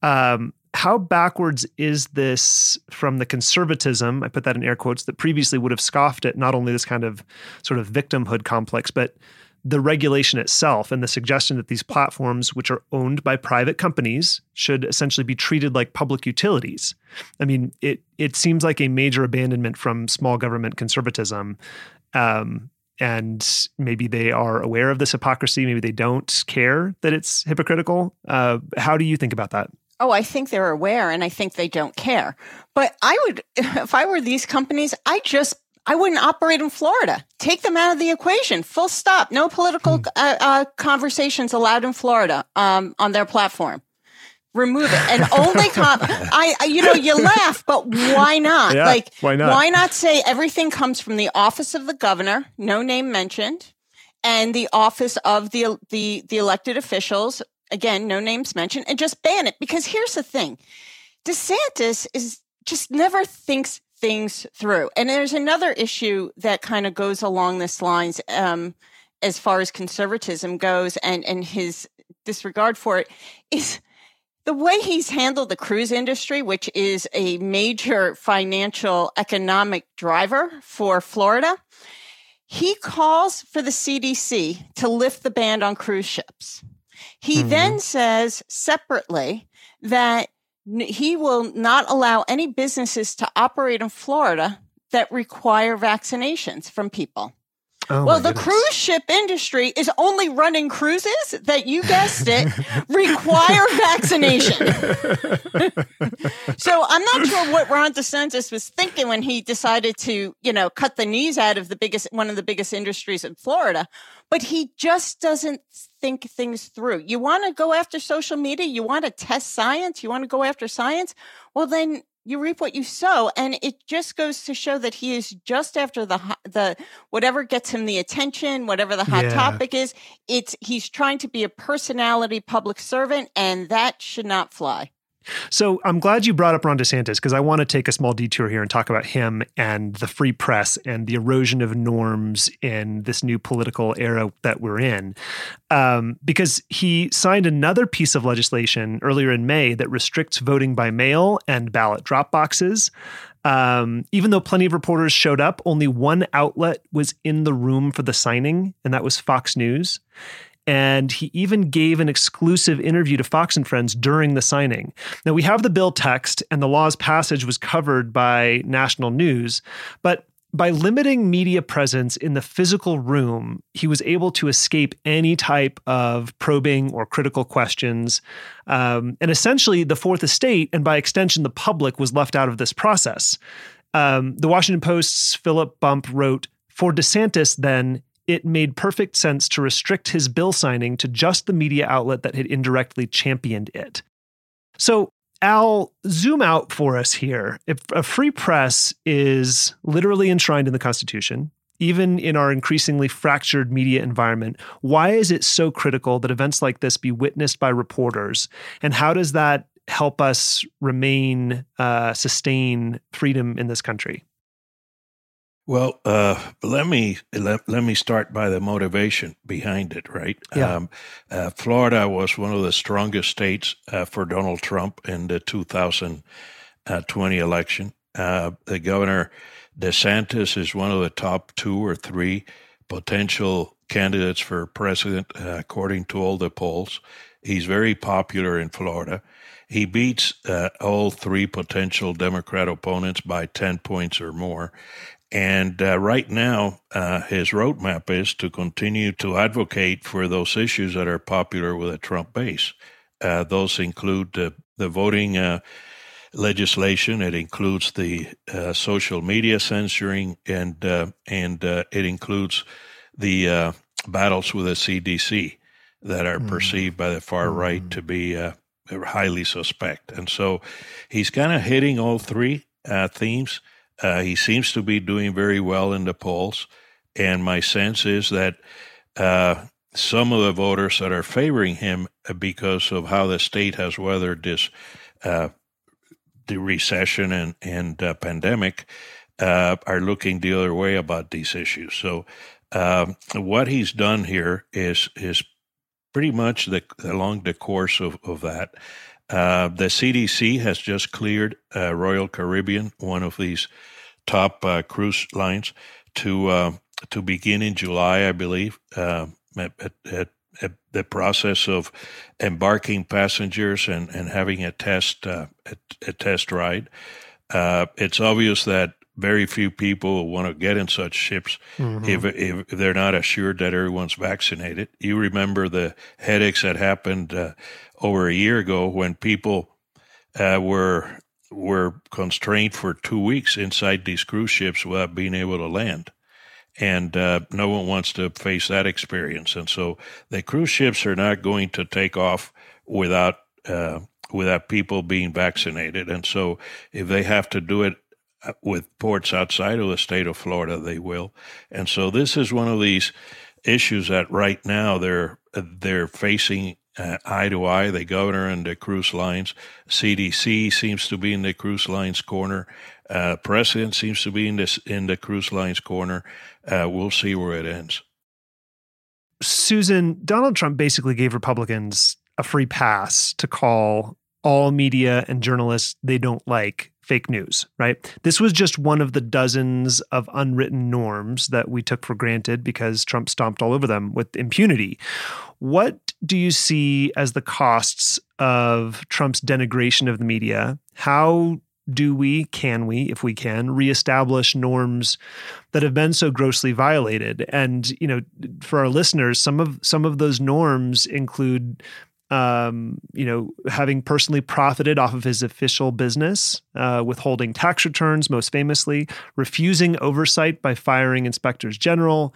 Um, 0.02 0.52
how 0.74 0.96
backwards 0.96 1.66
is 1.76 2.06
this 2.08 2.78
from 2.90 3.18
the 3.18 3.26
conservatism, 3.26 4.22
I 4.22 4.28
put 4.28 4.44
that 4.44 4.56
in 4.56 4.64
air 4.64 4.76
quotes, 4.76 5.04
that 5.04 5.18
previously 5.18 5.58
would 5.58 5.70
have 5.70 5.80
scoffed 5.80 6.24
at 6.24 6.38
not 6.38 6.54
only 6.54 6.72
this 6.72 6.84
kind 6.84 7.04
of 7.04 7.22
sort 7.62 7.78
of 7.78 7.88
victimhood 7.88 8.44
complex, 8.44 8.90
but 8.90 9.16
the 9.64 9.80
regulation 9.80 10.40
itself 10.40 10.90
and 10.90 11.02
the 11.02 11.08
suggestion 11.08 11.56
that 11.56 11.68
these 11.68 11.82
platforms, 11.82 12.54
which 12.54 12.70
are 12.70 12.82
owned 12.90 13.22
by 13.22 13.36
private 13.36 13.78
companies, 13.78 14.40
should 14.54 14.84
essentially 14.84 15.24
be 15.24 15.36
treated 15.36 15.74
like 15.74 15.92
public 15.92 16.26
utilities. 16.26 16.94
I 17.38 17.44
mean, 17.44 17.72
it 17.80 18.00
it 18.18 18.34
seems 18.34 18.64
like 18.64 18.80
a 18.80 18.88
major 18.88 19.22
abandonment 19.22 19.76
from 19.76 20.08
small 20.08 20.36
government 20.36 20.76
conservatism. 20.76 21.58
Um, 22.14 22.70
and 23.00 23.68
maybe 23.78 24.06
they 24.06 24.30
are 24.30 24.62
aware 24.62 24.90
of 24.90 24.98
this 24.98 25.12
hypocrisy. 25.12 25.66
Maybe 25.66 25.80
they 25.80 25.92
don't 25.92 26.44
care 26.46 26.94
that 27.02 27.12
it's 27.12 27.44
hypocritical. 27.44 28.14
Uh, 28.26 28.58
how 28.76 28.96
do 28.96 29.04
you 29.04 29.16
think 29.16 29.32
about 29.32 29.50
that? 29.50 29.70
Oh, 30.00 30.10
I 30.10 30.22
think 30.22 30.50
they're 30.50 30.70
aware 30.70 31.10
and 31.10 31.22
I 31.22 31.28
think 31.28 31.54
they 31.54 31.68
don't 31.68 31.94
care. 31.94 32.36
But 32.74 32.96
I 33.02 33.18
would, 33.24 33.42
if 33.56 33.94
I 33.94 34.06
were 34.06 34.20
these 34.20 34.46
companies, 34.46 34.94
I 35.06 35.20
just, 35.24 35.54
I 35.86 35.96
wouldn't 35.96 36.22
operate 36.22 36.60
in 36.60 36.70
Florida. 36.70 37.24
Take 37.38 37.62
them 37.62 37.76
out 37.76 37.92
of 37.92 37.98
the 37.98 38.10
equation. 38.10 38.62
Full 38.62 38.88
stop. 38.88 39.32
No 39.32 39.48
political 39.48 39.98
hmm. 39.98 40.04
uh, 40.14 40.36
uh, 40.40 40.64
conversations 40.76 41.52
allowed 41.52 41.84
in 41.84 41.92
Florida 41.92 42.44
um, 42.56 42.94
on 42.98 43.12
their 43.12 43.26
platform. 43.26 43.82
Remove 44.54 44.92
it 44.92 45.10
and 45.10 45.26
only 45.32 45.68
com- 45.70 45.98
I, 46.02 46.54
you 46.66 46.82
know, 46.82 46.92
you 46.92 47.16
laugh, 47.16 47.64
but 47.66 47.86
why 47.86 48.38
not? 48.38 48.74
Yeah, 48.74 48.84
like, 48.84 49.12
why 49.20 49.36
not? 49.36 49.50
Why 49.50 49.70
not 49.70 49.92
say 49.94 50.22
everything 50.26 50.70
comes 50.70 51.00
from 51.00 51.16
the 51.16 51.30
office 51.34 51.74
of 51.74 51.86
the 51.86 51.94
governor, 51.94 52.46
no 52.58 52.82
name 52.82 53.10
mentioned, 53.10 53.72
and 54.22 54.54
the 54.54 54.68
office 54.72 55.16
of 55.18 55.50
the 55.50 55.78
the 55.88 56.22
the 56.28 56.36
elected 56.36 56.76
officials 56.76 57.40
again, 57.70 58.06
no 58.06 58.20
names 58.20 58.54
mentioned, 58.54 58.84
and 58.88 58.98
just 58.98 59.22
ban 59.22 59.46
it. 59.46 59.56
Because 59.58 59.86
here's 59.86 60.14
the 60.14 60.22
thing 60.22 60.58
DeSantis 61.24 62.06
is 62.14 62.40
just 62.64 62.90
never 62.90 63.24
thinks 63.24 63.80
things 63.98 64.46
through. 64.54 64.90
And 64.96 65.08
there's 65.08 65.32
another 65.32 65.70
issue 65.72 66.30
that 66.36 66.60
kind 66.60 66.86
of 66.86 66.94
goes 66.94 67.22
along 67.22 67.58
this 67.58 67.80
lines 67.80 68.20
um, 68.28 68.74
as 69.22 69.38
far 69.38 69.60
as 69.60 69.70
conservatism 69.70 70.58
goes 70.58 70.96
and, 70.98 71.24
and 71.24 71.44
his 71.44 71.88
disregard 72.24 72.76
for 72.76 72.98
it 72.98 73.08
is 73.50 73.80
the 74.44 74.54
way 74.54 74.78
he's 74.80 75.10
handled 75.10 75.48
the 75.48 75.56
cruise 75.56 75.92
industry, 75.92 76.42
which 76.42 76.68
is 76.74 77.08
a 77.12 77.38
major 77.38 78.14
financial 78.14 79.12
economic 79.16 79.86
driver 79.96 80.50
for 80.62 81.00
Florida. 81.00 81.56
He 82.46 82.74
calls 82.74 83.42
for 83.42 83.62
the 83.62 83.70
CDC 83.70 84.74
to 84.74 84.88
lift 84.88 85.22
the 85.22 85.30
ban 85.30 85.62
on 85.62 85.74
cruise 85.74 86.06
ships. 86.06 86.62
He 87.20 87.38
mm-hmm. 87.38 87.48
then 87.48 87.78
says 87.78 88.42
separately 88.48 89.48
that 89.80 90.28
he 90.66 91.16
will 91.16 91.52
not 91.54 91.88
allow 91.88 92.24
any 92.28 92.46
businesses 92.46 93.14
to 93.16 93.30
operate 93.34 93.80
in 93.80 93.88
Florida 93.88 94.60
that 94.90 95.10
require 95.10 95.76
vaccinations 95.76 96.70
from 96.70 96.90
people. 96.90 97.32
Oh 97.92 98.06
well, 98.06 98.20
the 98.20 98.30
goodness. 98.30 98.44
cruise 98.44 98.72
ship 98.72 99.02
industry 99.06 99.68
is 99.76 99.90
only 99.98 100.30
running 100.30 100.70
cruises 100.70 101.40
that 101.42 101.66
you 101.66 101.82
guessed 101.82 102.26
it 102.26 102.46
require 102.88 103.66
vaccination. 103.76 104.66
so 106.56 106.86
I'm 106.88 107.04
not 107.04 107.26
sure 107.26 107.52
what 107.52 107.68
Ron 107.68 107.92
DeSantis 107.92 108.50
was 108.50 108.70
thinking 108.70 109.08
when 109.08 109.20
he 109.20 109.42
decided 109.42 109.98
to, 109.98 110.34
you 110.40 110.52
know, 110.54 110.70
cut 110.70 110.96
the 110.96 111.04
knees 111.04 111.36
out 111.36 111.58
of 111.58 111.68
the 111.68 111.76
biggest 111.76 112.08
one 112.12 112.30
of 112.30 112.36
the 112.36 112.42
biggest 112.42 112.72
industries 112.72 113.24
in 113.24 113.34
Florida, 113.34 113.86
but 114.30 114.40
he 114.40 114.70
just 114.78 115.20
doesn't 115.20 115.60
think 116.00 116.22
things 116.30 116.68
through. 116.68 117.04
You 117.06 117.18
want 117.18 117.44
to 117.46 117.52
go 117.52 117.74
after 117.74 118.00
social 118.00 118.38
media, 118.38 118.64
you 118.64 118.82
want 118.82 119.04
to 119.04 119.10
test 119.10 119.52
science, 119.52 120.02
you 120.02 120.08
want 120.08 120.24
to 120.24 120.28
go 120.28 120.44
after 120.44 120.66
science. 120.66 121.14
Well, 121.54 121.66
then 121.66 122.04
you 122.24 122.38
reap 122.38 122.60
what 122.60 122.74
you 122.74 122.84
sow 122.84 123.30
and 123.36 123.58
it 123.62 123.84
just 123.86 124.16
goes 124.16 124.44
to 124.44 124.54
show 124.54 124.78
that 124.78 124.94
he 124.94 125.16
is 125.16 125.30
just 125.44 125.76
after 125.76 126.06
the 126.06 126.20
the 126.44 126.76
whatever 127.10 127.42
gets 127.42 127.70
him 127.70 127.84
the 127.84 127.98
attention 127.98 128.66
whatever 128.66 128.94
the 128.94 129.04
hot 129.04 129.24
yeah. 129.24 129.34
topic 129.34 129.74
is 129.74 129.92
it's 130.28 130.54
he's 130.60 130.88
trying 130.88 131.18
to 131.18 131.28
be 131.28 131.42
a 131.42 131.48
personality 131.48 132.40
public 132.40 132.78
servant 132.78 133.28
and 133.34 133.68
that 133.68 134.00
should 134.00 134.26
not 134.26 134.54
fly 134.54 134.90
so 135.50 135.80
I'm 135.84 136.00
glad 136.00 136.26
you 136.26 136.34
brought 136.34 136.54
up 136.54 136.64
Ron 136.64 136.78
DeSantis 136.78 137.16
because 137.16 137.32
I 137.32 137.40
want 137.40 137.60
to 137.60 137.64
take 137.64 137.88
a 137.88 137.92
small 137.92 138.12
detour 138.12 138.48
here 138.48 138.62
and 138.62 138.70
talk 138.70 138.90
about 138.90 139.06
him 139.06 139.42
and 139.56 139.94
the 139.96 140.06
free 140.06 140.32
press 140.32 140.76
and 140.84 141.06
the 141.06 141.14
erosion 141.14 141.62
of 141.62 141.74
norms 141.74 142.50
in 142.60 143.02
this 143.02 143.22
new 143.22 143.38
political 143.38 143.94
era 143.98 144.32
that 144.42 144.60
we're 144.60 144.80
in. 144.80 145.14
Um, 145.70 146.18
because 146.24 146.62
he 146.68 147.08
signed 147.12 147.46
another 147.46 147.86
piece 147.86 148.14
of 148.14 148.24
legislation 148.24 148.98
earlier 149.02 149.30
in 149.32 149.46
May 149.46 149.74
that 149.74 149.90
restricts 149.90 150.38
voting 150.38 150.74
by 150.74 150.90
mail 150.90 151.38
and 151.48 151.72
ballot 151.72 152.04
drop 152.04 152.30
boxes. 152.30 152.90
Um, 153.44 154.04
even 154.12 154.30
though 154.30 154.40
plenty 154.40 154.66
of 154.66 154.72
reporters 154.72 155.12
showed 155.12 155.40
up, 155.40 155.60
only 155.64 155.88
one 155.88 156.26
outlet 156.32 156.84
was 156.92 157.14
in 157.24 157.44
the 157.44 157.52
room 157.52 157.90
for 157.90 158.02
the 158.02 158.12
signing, 158.12 158.74
and 158.84 158.94
that 158.94 159.02
was 159.02 159.18
Fox 159.18 159.56
News. 159.56 160.00
And 160.66 161.10
he 161.10 161.30
even 161.32 161.70
gave 161.70 161.98
an 161.98 162.08
exclusive 162.08 162.80
interview 162.80 163.16
to 163.16 163.24
Fox 163.24 163.56
and 163.56 163.66
Friends 163.66 163.94
during 163.94 164.34
the 164.34 164.42
signing. 164.42 164.92
Now, 165.26 165.32
we 165.32 165.42
have 165.42 165.62
the 165.62 165.70
bill 165.70 165.90
text, 165.90 166.42
and 166.50 166.62
the 166.62 166.68
law's 166.68 166.94
passage 166.96 167.44
was 167.44 167.58
covered 167.58 168.12
by 168.12 168.62
national 168.64 169.10
news, 169.10 169.60
but 170.02 170.26
by 170.54 170.70
limiting 170.70 171.30
media 171.30 171.62
presence 171.62 172.16
in 172.18 172.34
the 172.34 172.42
physical 172.42 172.98
room, 172.98 173.62
he 173.72 173.86
was 173.86 174.02
able 174.02 174.30
to 174.32 174.48
escape 174.48 174.94
any 175.04 175.34
type 175.34 175.80
of 175.86 176.38
probing 176.38 176.92
or 176.92 177.06
critical 177.06 177.44
questions. 177.44 178.20
Um, 178.66 179.16
and 179.20 179.30
essentially, 179.30 179.82
the 179.82 179.96
Fourth 179.96 180.22
Estate, 180.22 180.68
and 180.72 180.84
by 180.84 180.96
extension, 180.98 181.42
the 181.42 181.50
public, 181.50 181.98
was 181.98 182.12
left 182.12 182.36
out 182.36 182.50
of 182.50 182.58
this 182.58 182.72
process. 182.72 183.38
Um, 183.94 184.36
the 184.36 184.48
Washington 184.48 184.82
Post's 184.82 185.34
Philip 185.34 185.80
Bump 185.80 186.06
wrote 186.12 186.48
For 186.68 186.92
DeSantis, 186.92 187.56
then, 187.56 188.02
it 188.26 188.44
made 188.44 188.76
perfect 188.76 189.16
sense 189.16 189.48
to 189.50 189.62
restrict 189.62 190.08
his 190.08 190.28
bill 190.28 190.52
signing 190.52 190.96
to 190.98 191.08
just 191.08 191.46
the 191.46 191.52
media 191.52 191.86
outlet 191.86 192.22
that 192.22 192.34
had 192.34 192.46
indirectly 192.46 193.06
championed 193.06 193.70
it. 193.74 194.02
So, 194.78 195.12
Al, 195.40 195.92
zoom 196.06 196.40
out 196.40 196.70
for 196.70 196.96
us 196.96 197.12
here. 197.12 197.58
If 197.66 197.78
a 197.92 198.02
free 198.02 198.30
press 198.30 198.94
is 199.04 199.74
literally 199.82 200.30
enshrined 200.30 200.68
in 200.68 200.72
the 200.72 200.78
Constitution, 200.78 201.50
even 201.80 202.20
in 202.20 202.36
our 202.36 202.52
increasingly 202.52 203.08
fractured 203.08 203.72
media 203.72 204.02
environment, 204.02 204.60
why 204.82 205.10
is 205.10 205.32
it 205.32 205.42
so 205.42 205.72
critical 205.72 206.20
that 206.20 206.30
events 206.30 206.62
like 206.62 206.78
this 206.78 206.96
be 206.96 207.10
witnessed 207.10 207.58
by 207.58 207.70
reporters? 207.70 208.48
And 208.82 208.94
how 208.94 209.12
does 209.12 209.32
that 209.32 209.66
help 209.88 210.20
us 210.20 210.64
remain, 210.80 211.64
uh, 211.80 212.14
sustain 212.14 213.00
freedom 213.12 213.58
in 213.58 213.66
this 213.66 213.82
country? 213.82 214.24
Well, 215.72 216.00
uh, 216.04 216.38
let 216.62 216.86
me 216.86 217.16
let, 217.32 217.66
let 217.66 217.82
me 217.82 217.94
start 217.94 218.30
by 218.30 218.50
the 218.50 218.60
motivation 218.60 219.36
behind 219.46 219.94
it. 219.94 220.06
Right, 220.06 220.36
yeah. 220.54 220.74
Um, 220.74 220.90
uh, 221.30 221.48
Florida 221.48 222.06
was 222.06 222.36
one 222.36 222.52
of 222.52 222.60
the 222.60 222.72
strongest 222.72 223.30
states 223.30 223.74
uh, 223.90 224.04
for 224.04 224.26
Donald 224.26 224.60
Trump 224.60 225.00
in 225.08 225.28
the 225.28 225.40
2020 225.40 226.22
uh, 227.40 227.42
election. 227.42 227.94
Uh, 228.14 228.50
the 228.66 228.80
governor 228.80 229.30
DeSantis 229.78 230.58
is 230.58 230.74
one 230.74 230.90
of 230.90 231.00
the 231.00 231.08
top 231.08 231.54
two 231.56 231.82
or 231.82 231.96
three 231.96 232.44
potential 232.88 233.74
candidates 233.88 234.40
for 234.40 234.66
president, 234.66 235.32
uh, 235.40 235.56
according 235.58 236.04
to 236.04 236.18
all 236.18 236.36
the 236.36 236.50
polls. 236.50 237.00
He's 237.42 237.64
very 237.64 237.94
popular 237.94 238.60
in 238.60 238.68
Florida. 238.68 239.22
He 239.68 239.86
beats 239.86 240.34
uh, 240.46 240.68
all 240.82 241.10
three 241.10 241.46
potential 241.46 242.12
Democrat 242.12 242.68
opponents 242.68 243.22
by 243.22 243.46
10 243.46 243.78
points 243.78 244.20
or 244.20 244.30
more. 244.30 244.70
And 245.32 245.80
uh, 245.80 245.98
right 245.98 246.28
now, 246.28 246.80
uh, 246.94 247.22
his 247.22 247.50
roadmap 247.50 248.10
is 248.10 248.34
to 248.34 248.50
continue 248.50 249.12
to 249.12 249.38
advocate 249.38 250.04
for 250.04 250.28
those 250.28 250.56
issues 250.58 250.94
that 250.94 251.08
are 251.08 251.18
popular 251.18 251.74
with 251.74 251.90
the 251.90 251.98
Trump 251.98 252.34
base. 252.34 252.74
Uh, 253.20 253.42
those 253.42 253.78
include 253.78 254.32
the 254.34 254.88
voting 254.88 255.36
uh, 255.38 255.60
legislation. 256.34 257.22
It 257.22 257.34
includes 257.34 257.92
the 257.92 258.28
uh, 258.52 258.72
social 258.72 259.20
media 259.22 259.60
censoring, 259.60 260.36
and 260.46 260.84
uh, 260.84 261.08
and 261.26 261.64
uh, 261.64 261.84
it 261.92 262.04
includes 262.04 262.64
the 263.16 263.48
uh, 263.48 263.72
battles 264.08 264.54
with 264.54 264.66
the 264.66 264.72
CDC 264.72 265.58
that 266.02 266.26
are 266.26 266.38
mm. 266.38 266.48
perceived 266.48 266.96
by 266.96 267.10
the 267.10 267.20
far 267.20 267.48
mm. 267.48 267.56
right 267.56 267.90
to 267.90 268.02
be 268.02 268.36
uh, 268.36 268.52
highly 268.90 269.44
suspect. 269.44 270.12
And 270.12 270.28
so 270.28 270.60
he's 271.08 271.30
kind 271.30 271.52
of 271.52 271.62
hitting 271.62 271.98
all 271.98 272.18
three 272.18 272.66
uh, 274.02 274.20
he 274.22 274.36
seems 274.36 274.72
to 274.72 274.82
be 274.82 275.00
doing 275.00 275.34
very 275.34 275.60
well 275.60 275.92
in 275.92 276.04
the 276.04 276.14
polls, 276.14 276.66
and 277.16 277.44
my 277.44 277.60
sense 277.60 278.04
is 278.04 278.30
that 278.30 278.56
some 279.94 280.32
of 280.32 280.42
the 280.42 280.52
voters 280.52 280.98
that 280.98 281.12
are 281.12 281.22
favoring 281.22 281.76
him 281.76 282.08
because 282.38 282.92
of 282.92 283.06
how 283.06 283.26
the 283.26 283.38
state 283.38 283.74
has 283.74 283.98
weathered 283.98 284.42
this 284.42 284.70
uh, 285.24 285.48
the 286.46 286.58
recession 286.58 287.32
and 287.32 287.54
and 287.62 288.02
uh, 288.02 288.14
pandemic 288.14 288.86
uh, 289.38 289.76
are 289.86 290.00
looking 290.00 290.40
the 290.40 290.54
other 290.54 290.74
way 290.74 290.96
about 290.96 291.30
these 291.30 291.54
issues. 291.54 291.94
So 291.94 292.24
um, 292.72 293.16
what 293.34 293.68
he's 293.68 293.92
done 293.92 294.24
here 294.24 294.64
is 294.72 295.08
is 295.14 295.42
pretty 296.12 296.30
much 296.30 296.66
the, 296.66 296.82
along 297.04 297.42
the 297.42 297.54
course 297.54 298.00
of 298.00 298.18
of 298.24 298.40
that. 298.40 298.74
Uh, 299.28 299.68
the 299.68 299.86
CDC 299.86 300.60
has 300.60 300.78
just 300.78 301.12
cleared 301.12 301.56
uh, 301.74 301.94
Royal 301.94 302.28
Caribbean, 302.28 302.92
one 302.98 303.22
of 303.22 303.36
these 303.36 303.68
top 304.26 304.64
uh, 304.64 304.82
cruise 304.82 305.26
lines, 305.32 305.72
to 306.16 306.48
uh, 306.48 306.72
to 307.10 307.22
begin 307.22 307.62
in 307.62 307.74
July, 307.74 308.28
I 308.28 308.32
believe, 308.32 308.78
at, 308.96 309.72
at 310.60 310.72
the 310.92 311.04
process 311.04 311.68
of 311.68 311.90
embarking 312.40 313.04
passengers 313.04 313.88
and, 313.88 314.08
and 314.10 314.28
having 314.28 314.64
a 314.64 314.72
test 314.72 315.26
uh, 315.26 315.46
a, 315.66 315.76
a, 316.06 316.12
test 316.12 316.52
ride. 316.52 316.90
Uh, 317.50 317.86
it's 317.96 318.20
obvious 318.20 318.64
that 318.64 318.94
very 319.16 319.46
few 319.46 319.70
people 319.70 320.28
want 320.28 320.48
to 320.48 320.54
get 320.54 320.76
in 320.76 320.88
such 320.88 321.14
ships 321.14 321.58
mm-hmm. 321.76 322.04
if, 322.06 322.24
if 322.24 322.66
they're 322.68 322.94
not 322.94 323.14
assured 323.14 323.58
that 323.58 323.74
everyone's 323.74 324.14
vaccinated. 324.14 324.88
You 324.98 325.18
remember 325.18 325.68
the 325.68 325.94
headaches 326.18 326.62
that 326.62 326.76
happened 326.76 327.34
uh, 327.34 327.52
over 328.00 328.28
a 328.28 328.34
year 328.34 328.58
ago 328.58 328.88
when 328.88 329.14
people 329.14 329.76
uh, 330.38 330.58
were 330.62 331.18
were 331.52 331.94
constrained 332.10 332.74
for 332.74 332.94
two 332.94 333.22
weeks 333.22 333.56
inside 333.56 334.04
these 334.04 334.24
cruise 334.24 334.50
ships 334.50 334.84
without 334.84 335.14
being 335.14 335.34
able 335.34 335.58
to 335.58 335.66
land 335.66 336.10
and 336.78 337.16
uh, 337.16 337.40
no 337.50 337.68
one 337.68 337.86
wants 337.86 338.12
to 338.14 338.30
face 338.30 338.68
that 338.68 338.86
experience. 338.86 339.56
And 339.56 339.68
so 339.68 339.98
the 340.30 340.42
cruise 340.42 340.70
ships 340.70 341.04
are 341.04 341.16
not 341.16 341.42
going 341.42 341.68
to 341.70 341.84
take 341.84 342.16
off 342.16 342.52
without 342.86 343.36
uh, 343.66 344.00
without 344.32 344.68
people 344.68 345.02
being 345.02 345.32
vaccinated. 345.32 346.08
And 346.08 346.24
so 346.24 346.58
if 346.90 347.08
they 347.08 347.22
have 347.22 347.48
to 347.50 347.60
do 347.60 347.82
it 347.82 347.96
uh, 348.42 348.54
with 348.62 348.98
ports 348.98 349.32
outside 349.32 349.78
of 349.78 349.88
the 349.88 349.98
state 349.98 350.26
of 350.26 350.36
Florida, 350.36 350.78
they 350.78 350.98
will. 350.98 351.34
And 351.70 351.88
so 351.88 352.10
this 352.10 352.36
is 352.36 352.52
one 352.52 352.68
of 352.68 352.80
these 352.80 353.12
issues 353.64 354.08
that 354.08 354.30
right 354.30 354.64
now 354.64 354.98
they're 354.98 355.38
they're 355.54 356.08
facing 356.08 356.76
uh, 356.98 357.18
eye 357.24 357.48
to 357.48 357.64
eye, 357.64 357.90
the 357.90 358.04
governor 358.04 358.48
and 358.48 358.66
the 358.66 358.76
cruise 358.76 359.14
lines. 359.14 359.54
CDC 359.88 360.72
seems 360.72 361.08
to 361.08 361.16
be 361.16 361.32
in 361.32 361.42
the 361.42 361.54
cruise 361.54 361.88
lines 361.88 362.20
corner. 362.20 362.66
Uh, 363.08 363.36
president 363.36 363.94
seems 363.94 364.22
to 364.22 364.30
be 364.30 364.48
in 364.48 364.56
this 364.56 364.78
in 364.86 365.06
the 365.06 365.16
cruise 365.16 365.52
lines 365.52 365.80
corner. 365.80 366.24
Uh, 366.66 366.88
we'll 366.90 367.10
see 367.10 367.34
where 367.34 367.58
it 367.58 367.66
ends. 367.66 368.02
Susan, 369.42 370.20
Donald 370.24 370.54
Trump 370.54 370.76
basically 370.76 371.14
gave 371.14 371.34
Republicans 371.34 372.16
a 372.38 372.42
free 372.42 372.66
pass 372.66 373.34
to 373.34 373.46
call 373.46 374.16
all 374.42 374.70
media 374.70 375.24
and 375.28 375.42
journalists 375.42 375.96
they 376.02 376.18
don't 376.18 376.46
like 376.46 376.92
fake 377.02 377.28
news, 377.28 377.66
right? 377.78 378.16
This 378.22 378.40
was 378.40 378.52
just 378.52 378.78
one 378.78 379.00
of 379.00 379.12
the 379.12 379.20
dozens 379.20 380.00
of 380.12 380.30
unwritten 380.34 380.88
norms 380.88 381.48
that 381.48 381.68
we 381.68 381.82
took 381.82 382.06
for 382.06 382.14
granted 382.14 382.62
because 382.62 383.04
Trump 383.04 383.28
stomped 383.28 383.60
all 383.60 383.72
over 383.72 383.86
them 383.86 384.14
with 384.14 384.34
impunity. 384.36 384.98
What 385.62 386.12
do 386.26 386.36
you 386.36 386.50
see 386.50 387.12
as 387.16 387.34
the 387.34 387.40
costs 387.40 388.18
of 388.40 389.06
Trump's 389.08 389.40
denigration 389.40 390.10
of 390.10 390.18
the 390.18 390.24
media? 390.24 390.76
How 390.94 391.60
do 391.88 392.16
we, 392.16 392.46
can 392.46 392.88
we, 392.88 393.02
if 393.04 393.22
we 393.22 393.32
can, 393.32 393.70
reestablish 393.70 394.56
norms 394.56 395.18
that 395.70 395.84
have 395.84 395.94
been 395.94 396.14
so 396.14 396.32
grossly 396.32 396.72
violated? 396.72 397.44
And 397.50 397.88
you 398.00 398.08
know, 398.08 398.22
for 398.60 398.80
our 398.80 398.88
listeners, 398.88 399.40
some 399.40 399.60
of 399.60 399.78
some 399.84 400.04
of 400.04 400.18
those 400.18 400.40
norms 400.40 401.06
include 401.06 401.84
um, 402.32 402.98
you 403.12 403.26
know, 403.26 403.50
having 403.68 404.02
personally 404.02 404.40
profited 404.40 404.98
off 404.98 405.14
of 405.14 405.22
his 405.22 405.44
official 405.44 405.92
business, 405.92 406.62
uh, 406.74 407.04
withholding 407.06 407.52
tax 407.52 407.84
returns, 407.84 408.30
most 408.30 408.50
famously, 408.50 409.06
refusing 409.36 409.96
oversight 409.98 410.60
by 410.60 410.74
firing 410.74 411.26
inspectors 411.26 411.78
general, 411.78 412.34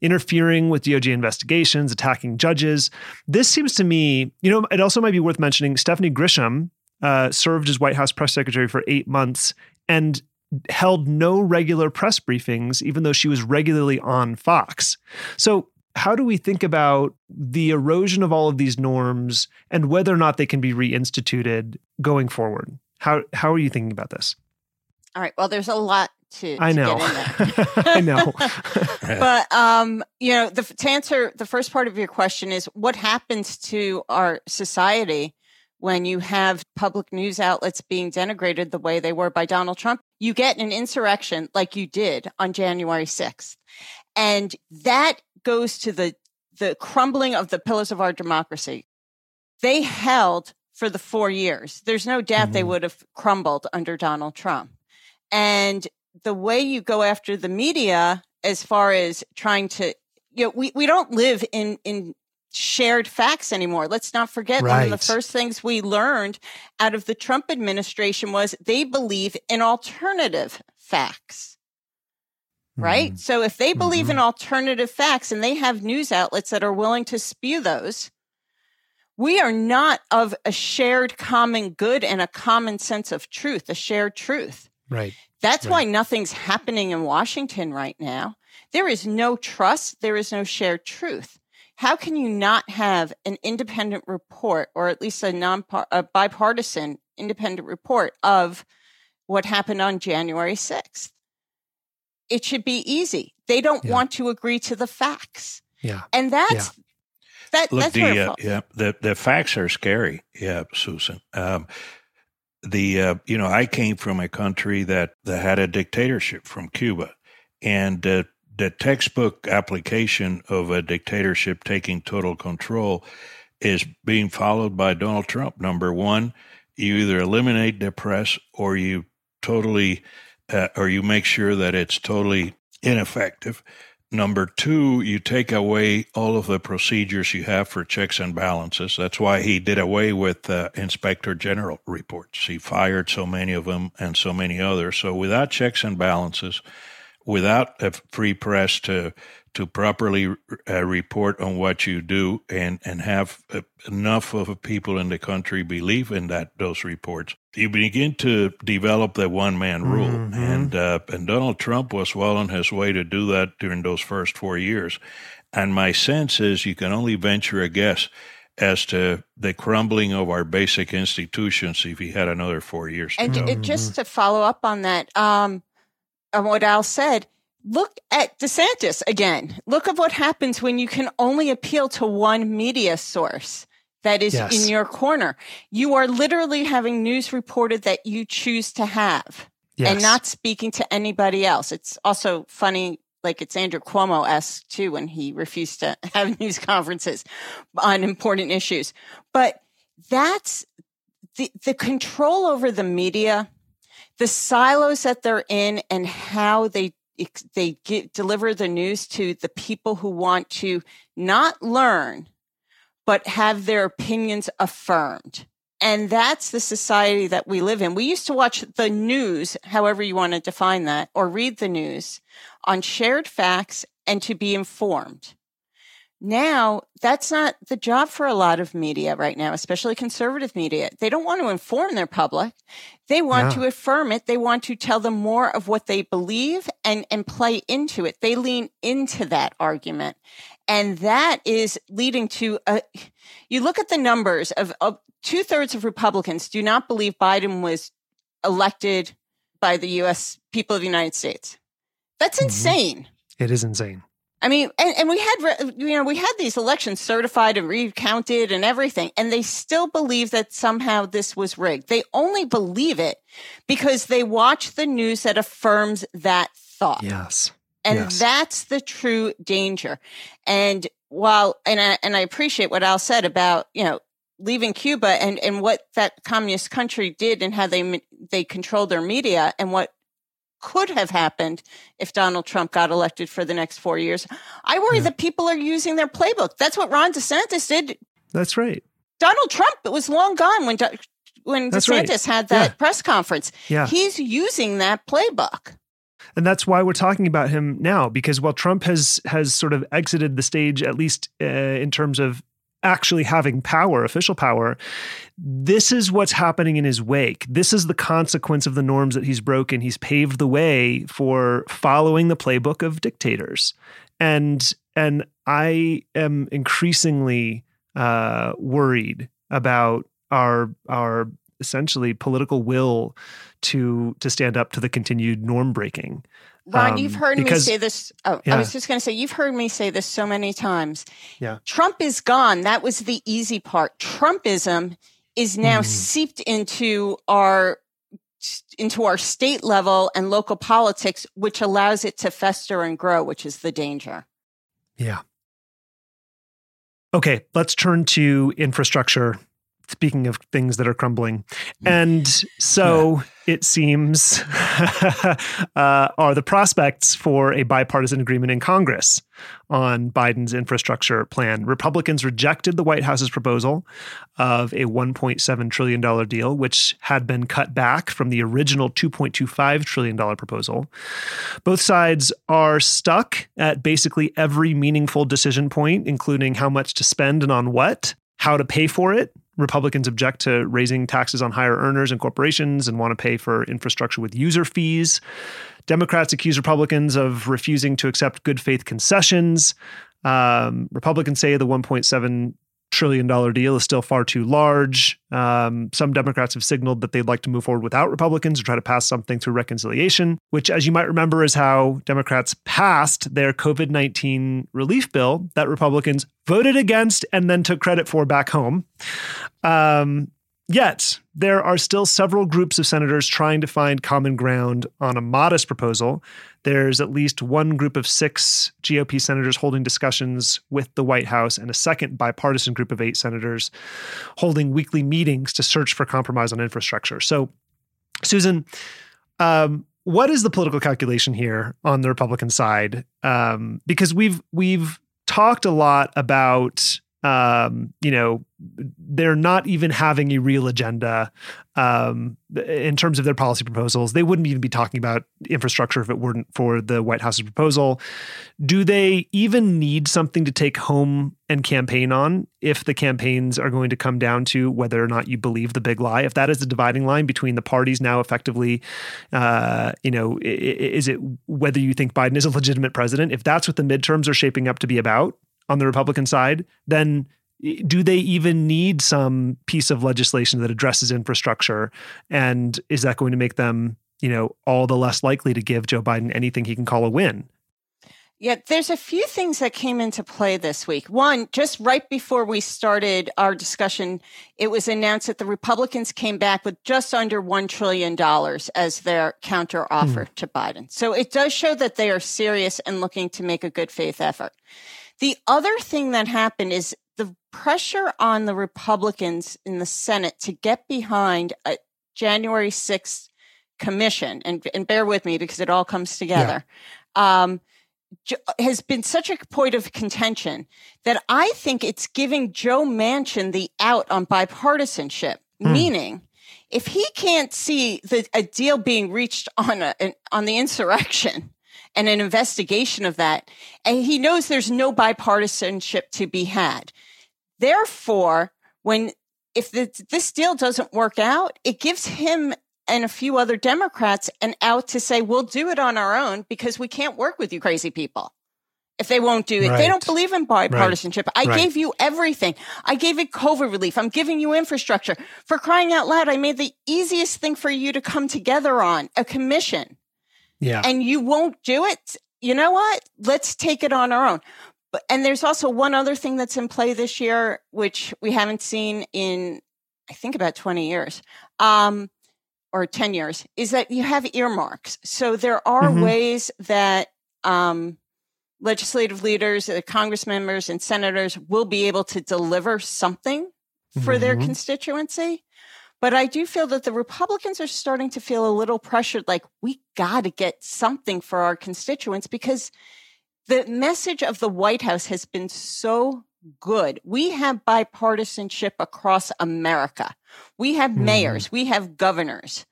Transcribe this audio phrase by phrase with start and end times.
[0.00, 2.90] interfering with DOJ investigations, attacking judges.
[3.26, 6.70] This seems to me, you know, it also might be worth mentioning Stephanie Grisham
[7.02, 9.54] uh, served as White House press secretary for eight months
[9.88, 10.22] and
[10.70, 14.96] held no regular press briefings, even though she was regularly on Fox.
[15.36, 20.12] So how do we think about the erosion of all of these norms and whether
[20.12, 22.78] or not they can be reinstituted going forward?
[22.98, 24.36] How how are you thinking about this?
[25.14, 25.34] All right.
[25.36, 26.56] Well, there's a lot to.
[26.60, 26.96] I know.
[27.76, 28.32] I know.
[29.02, 32.96] but um, you know, the, to answer the first part of your question is what
[32.96, 35.34] happens to our society
[35.80, 40.00] when you have public news outlets being denigrated the way they were by Donald Trump.
[40.18, 43.56] You get an insurrection like you did on January 6th.
[44.16, 46.14] And that goes to the,
[46.58, 48.86] the crumbling of the pillars of our democracy.
[49.62, 51.80] They held for the four years.
[51.86, 52.52] There's no doubt mm-hmm.
[52.52, 54.72] they would have crumbled under Donald Trump.
[55.30, 55.86] And
[56.24, 59.94] the way you go after the media, as far as trying to,
[60.32, 62.14] you know, we, we don't live in, in
[62.52, 63.88] shared facts anymore.
[63.88, 64.70] Let's not forget right.
[64.70, 66.38] one of the first things we learned
[66.80, 71.56] out of the Trump administration was they believe in alternative facts
[72.80, 73.08] right?
[73.08, 73.16] Mm-hmm.
[73.16, 74.12] So if they believe mm-hmm.
[74.12, 78.12] in alternative facts and they have news outlets that are willing to spew those,
[79.18, 83.74] We are not of a shared common good and a common sense of truth, a
[83.74, 84.67] shared truth.
[84.90, 85.14] Right.
[85.40, 85.72] That's right.
[85.72, 88.34] why nothing's happening in Washington right now.
[88.72, 90.00] There is no trust.
[90.00, 91.38] There is no shared truth.
[91.76, 96.98] How can you not have an independent report or at least a non a bipartisan
[97.16, 98.64] independent report of
[99.26, 101.10] what happened on January 6th?
[102.28, 103.34] It should be easy.
[103.46, 103.92] They don't Yeah.
[103.92, 105.62] want to agree to the facts.
[105.82, 106.02] Yeah.
[106.12, 106.72] And that's
[107.52, 110.22] that Look, that's the uh, yeah, the the facts are scary.
[110.34, 111.20] Yeah, Susan.
[111.32, 111.66] Um,
[112.62, 116.68] the uh, you know I came from a country that that had a dictatorship from
[116.68, 117.14] Cuba,
[117.62, 118.24] and uh,
[118.56, 123.04] the textbook application of a dictatorship taking total control
[123.60, 125.60] is being followed by Donald Trump.
[125.60, 126.32] Number one,
[126.76, 129.04] you either eliminate the press or you
[129.42, 130.02] totally
[130.52, 133.62] uh, or you make sure that it's totally ineffective.
[134.10, 138.96] Number two, you take away all of the procedures you have for checks and balances.
[138.96, 142.46] That's why he did away with uh, inspector general reports.
[142.46, 144.96] He fired so many of them and so many others.
[144.96, 146.62] So without checks and balances,
[147.26, 149.12] without a free press to
[149.54, 150.34] to properly
[150.68, 155.18] uh, report on what you do and and have uh, enough of people in the
[155.18, 160.34] country believe in that those reports you begin to develop the one man rule Mhm.
[160.34, 164.00] and uh, and Donald Trump was well on his way to do that during those
[164.02, 164.98] first 4 years
[165.52, 168.08] and my sense is you can only venture a guess
[168.58, 173.22] as to the crumbling of our basic institutions if he had another 4 years to
[173.24, 173.44] And go.
[173.46, 175.62] it, just to follow up on that, um,
[176.32, 177.26] on what Al said,
[177.64, 179.58] look at DeSantis again.
[179.66, 183.66] Look at what happens when you can only appeal to one media source
[184.04, 184.62] that is Yes.
[184.62, 185.36] in your corner.
[185.70, 189.92] You are literally having news reported that you choose to have Yes.
[189.92, 191.72] and not speaking to anybody else.
[191.72, 193.00] It's also funny.
[193.24, 197.24] Like it's Andrew Cuomo esque too when he refused to have news conferences
[197.76, 198.94] on important issues.
[199.34, 199.60] But
[200.08, 200.64] that's
[201.36, 203.50] the, the control over the media,
[204.18, 206.92] the silos that they're in and how they
[207.54, 210.82] they get, deliver the news to the people who want to
[211.16, 212.28] not learn
[213.08, 215.46] but have their opinions affirmed.
[215.80, 217.94] And that's the society that we live in.
[217.94, 221.68] We used to watch the news, however you want to define that, or read the
[221.68, 222.20] news
[222.64, 225.34] on shared facts and to be informed.
[226.20, 230.90] Now, that's not the job for a lot of media right now, especially conservative media.
[230.98, 232.54] They don't want to inform their public.
[233.08, 233.62] They want Yeah.
[233.62, 234.26] to affirm it.
[234.26, 238.16] They want to tell them more of what they believe and, and play into it.
[238.20, 240.16] They lean into that argument.
[240.66, 242.82] And that is leading to a,
[243.48, 247.60] you look at the numbers of, of two thirds of Republicans do not believe Biden
[247.62, 247.92] was
[248.44, 249.12] elected
[249.60, 250.38] by the U.S.
[250.52, 251.58] people of the United States.
[252.18, 252.44] That's Mhm.
[252.44, 253.08] insane.
[253.38, 254.02] it is insane.
[254.40, 258.52] I mean, and, and we had, you know, we had these elections certified and recounted
[258.52, 261.88] and everything, and they still believe that somehow this was rigged.
[261.88, 263.16] They only believe it
[263.66, 267.02] because they watch the news that affirms that thought.
[267.02, 267.50] Yes.
[267.84, 268.18] And Yes.
[268.18, 269.98] that's the true danger.
[270.46, 273.98] And while, and I, and I appreciate what Al said about, you know,
[274.38, 279.00] leaving Cuba and, and what that communist country did and how they, they controlled their
[279.00, 279.90] media and what
[280.60, 281.62] could have happened
[281.98, 284.26] if Donald Trump got elected for the next four years.
[284.64, 285.04] I worry Yeah.
[285.04, 286.56] that people are using their playbook.
[286.58, 287.98] That's what Ron DeSantis did.
[288.32, 288.82] That's right.
[289.20, 290.86] Donald Trump was long gone when, Do-
[291.44, 292.06] when That's right.
[292.06, 292.74] DeSantis had that Yeah.
[292.74, 293.50] press conference.
[293.68, 293.86] Yeah.
[293.86, 295.74] He's using that playbook.
[296.36, 299.84] And that's why we're talking about him now, because while Trump has has sort of
[299.90, 302.42] exited the stage, at least uh, in terms of
[302.88, 304.78] actually having power, official power,
[305.36, 307.44] this is what's happening in his wake.
[307.48, 309.80] This is the consequence of the norms that he's broken.
[309.80, 313.74] He's paved the way for following the playbook of dictators,
[314.18, 317.62] and and I am increasingly
[317.94, 321.28] uh, worried about our our
[321.60, 323.16] essentially political will
[323.60, 326.24] to to stand up to the continued norm breaking.
[326.70, 328.12] Ron, Um, you've heard because- me say this.
[328.24, 328.54] Oh, Yeah.
[328.54, 331.04] I was just going to say, you've heard me say this so many times.
[331.40, 331.58] Yeah.
[331.64, 332.60] Trump is gone.
[332.62, 333.98] That was the easy part.
[333.98, 334.96] Trumpism
[335.34, 335.86] is now Mhm.
[335.86, 337.78] seeped into our
[338.78, 343.44] into our state level and local politics, which allows it to fester and grow, which
[343.44, 344.26] is the danger.
[344.96, 345.22] Yeah.
[347.12, 349.38] Okay, let's turn to infrastructure.
[349.88, 351.44] Speaking of things that are crumbling.
[351.84, 352.28] And
[352.58, 355.36] so it seems uh,
[355.74, 359.22] are the prospects for a bipartisan agreement in Congress
[359.70, 361.64] on Biden's infrastructure plan.
[361.64, 363.86] Republicans rejected the White House's proposal
[364.36, 370.36] of a $1.7 trillion deal, which had been cut back from the original $2.25 trillion
[370.36, 370.86] proposal.
[371.64, 377.42] Both sides are stuck at basically every meaningful decision point, including how much to spend
[377.42, 378.14] and on what.
[378.36, 379.32] how to pay for it.
[379.58, 383.64] Republicans object to raising taxes on higher earners and corporations and want to pay for
[383.64, 385.20] infrastructure with user fees.
[385.86, 389.74] Democrats accuse Republicans of refusing to accept good faith concessions.
[390.24, 392.54] Um, Republicans say the 1.7
[392.90, 395.20] trillion dollar deal is still far too large.
[395.30, 398.74] Um, some Democrats have signaled that they'd like to move forward without Republicans or try
[398.74, 403.52] to pass something through reconciliation, which, as you might remember, is how Democrats passed their
[403.52, 408.84] COVID 19 relief bill that Republicans voted against and then took credit for back home.
[409.62, 410.30] Um,
[410.70, 415.22] Yet, there are still several groups of senators trying to find common ground on a
[415.22, 416.22] modest proposal.
[416.64, 421.58] There's at least one group of six GOP senators holding discussions with the White House,
[421.58, 423.70] and a second bipartisan group of eight senators
[424.36, 427.20] holding weekly meetings to search for compromise on infrastructure.
[427.20, 427.48] So,
[428.24, 428.66] Susan,
[429.38, 433.04] um, what is the political calculation here on the Republican side?
[433.22, 438.44] Um, because we've we've talked a lot about um, you know,
[438.98, 441.32] they're not even having a real agenda
[441.76, 444.12] um, in terms of their policy proposals.
[444.12, 448.00] They wouldn't even be talking about infrastructure if it weren't for the White House's proposal.
[448.64, 453.70] Do they even need something to take home and campaign on if the campaigns are
[453.70, 456.22] going to come down to whether or not you believe the big lie?
[456.22, 458.82] If that is the dividing line between the parties now, effectively,
[459.32, 463.32] uh, you know, is it whether you think Biden is a legitimate president?
[463.32, 465.36] If that's what the midterms are shaping up to be about,
[465.68, 467.26] on the Republican side, then
[467.86, 471.90] do they even need some piece of legislation that addresses infrastructure?
[472.30, 475.86] And is that going to make them, you know, all the less likely to give
[475.86, 477.48] Joe Biden anything he can call a win?
[478.40, 481.08] Yeah, there's a few things that came into play this week.
[481.08, 484.20] One, just right before we started our discussion,
[484.56, 488.16] it was announced that the Republicans came back with just under $1 trillion
[488.76, 490.34] as their counter offer hmm.
[490.36, 490.88] to Biden.
[490.88, 494.20] So it does show that they are serious and looking to make a good faith
[494.20, 494.52] effort.
[495.20, 500.52] The other thing that happened is the pressure on the Republicans in the Senate to
[500.52, 501.76] get behind a
[502.14, 503.28] January 6th
[503.78, 506.64] commission, and, and bear with me because it all comes together,
[507.16, 507.42] yeah.
[507.42, 507.60] um,
[508.58, 510.66] has been such a point of contention
[511.04, 515.72] that I think it's giving Joe Manchin the out on bipartisanship, mm.
[515.72, 516.22] meaning
[516.70, 521.50] if he can't see the, a deal being reached on a, an, on the insurrection,
[521.98, 523.50] and an investigation of that.
[523.84, 526.92] And he knows there's no bipartisanship to be had.
[527.58, 528.52] Therefore,
[528.84, 529.10] when
[529.56, 532.54] if the, this deal doesn't work out, it gives him
[532.86, 536.46] and a few other Democrats an out to say, we'll do it on our own
[536.48, 538.32] because we can't work with you crazy people.
[539.00, 539.76] If they won't do it, right.
[539.76, 541.26] they don't believe in bipartisanship.
[541.26, 541.46] Right.
[541.46, 541.60] I right.
[541.60, 542.54] gave you everything.
[542.84, 543.98] I gave it COVID relief.
[543.98, 545.16] I'm giving you infrastructure.
[545.46, 549.08] For crying out loud, I made the easiest thing for you to come together on
[549.16, 549.97] a commission
[550.60, 550.82] yeah.
[550.84, 553.00] and you won't do it, you know what?
[553.18, 554.40] Let's take it on our own.
[554.92, 558.62] But, and there's also one other thing that's in play this year, which we haven't
[558.62, 559.60] seen in,
[560.10, 561.22] I think, about 20 years.
[561.58, 562.10] Um,
[562.72, 564.98] or 10 years is that you have earmarks.
[565.04, 566.02] So there are mm-hmm.
[566.02, 567.08] ways that
[567.44, 567.98] um,
[568.60, 573.50] legislative leaders, uh, Congress members, and senators will be able to deliver something
[574.02, 574.20] for mm-hmm.
[574.20, 575.44] their constituency.
[576.00, 579.44] But I do feel that the Republicans are starting to feel a little pressured, like
[579.60, 582.70] we got to get something for our constituents because
[583.48, 586.24] the message of the White House has been so
[586.60, 587.00] good.
[587.04, 590.14] We have bipartisanship across America.
[590.56, 590.98] We have mm.
[590.98, 592.66] mayors, we have governors.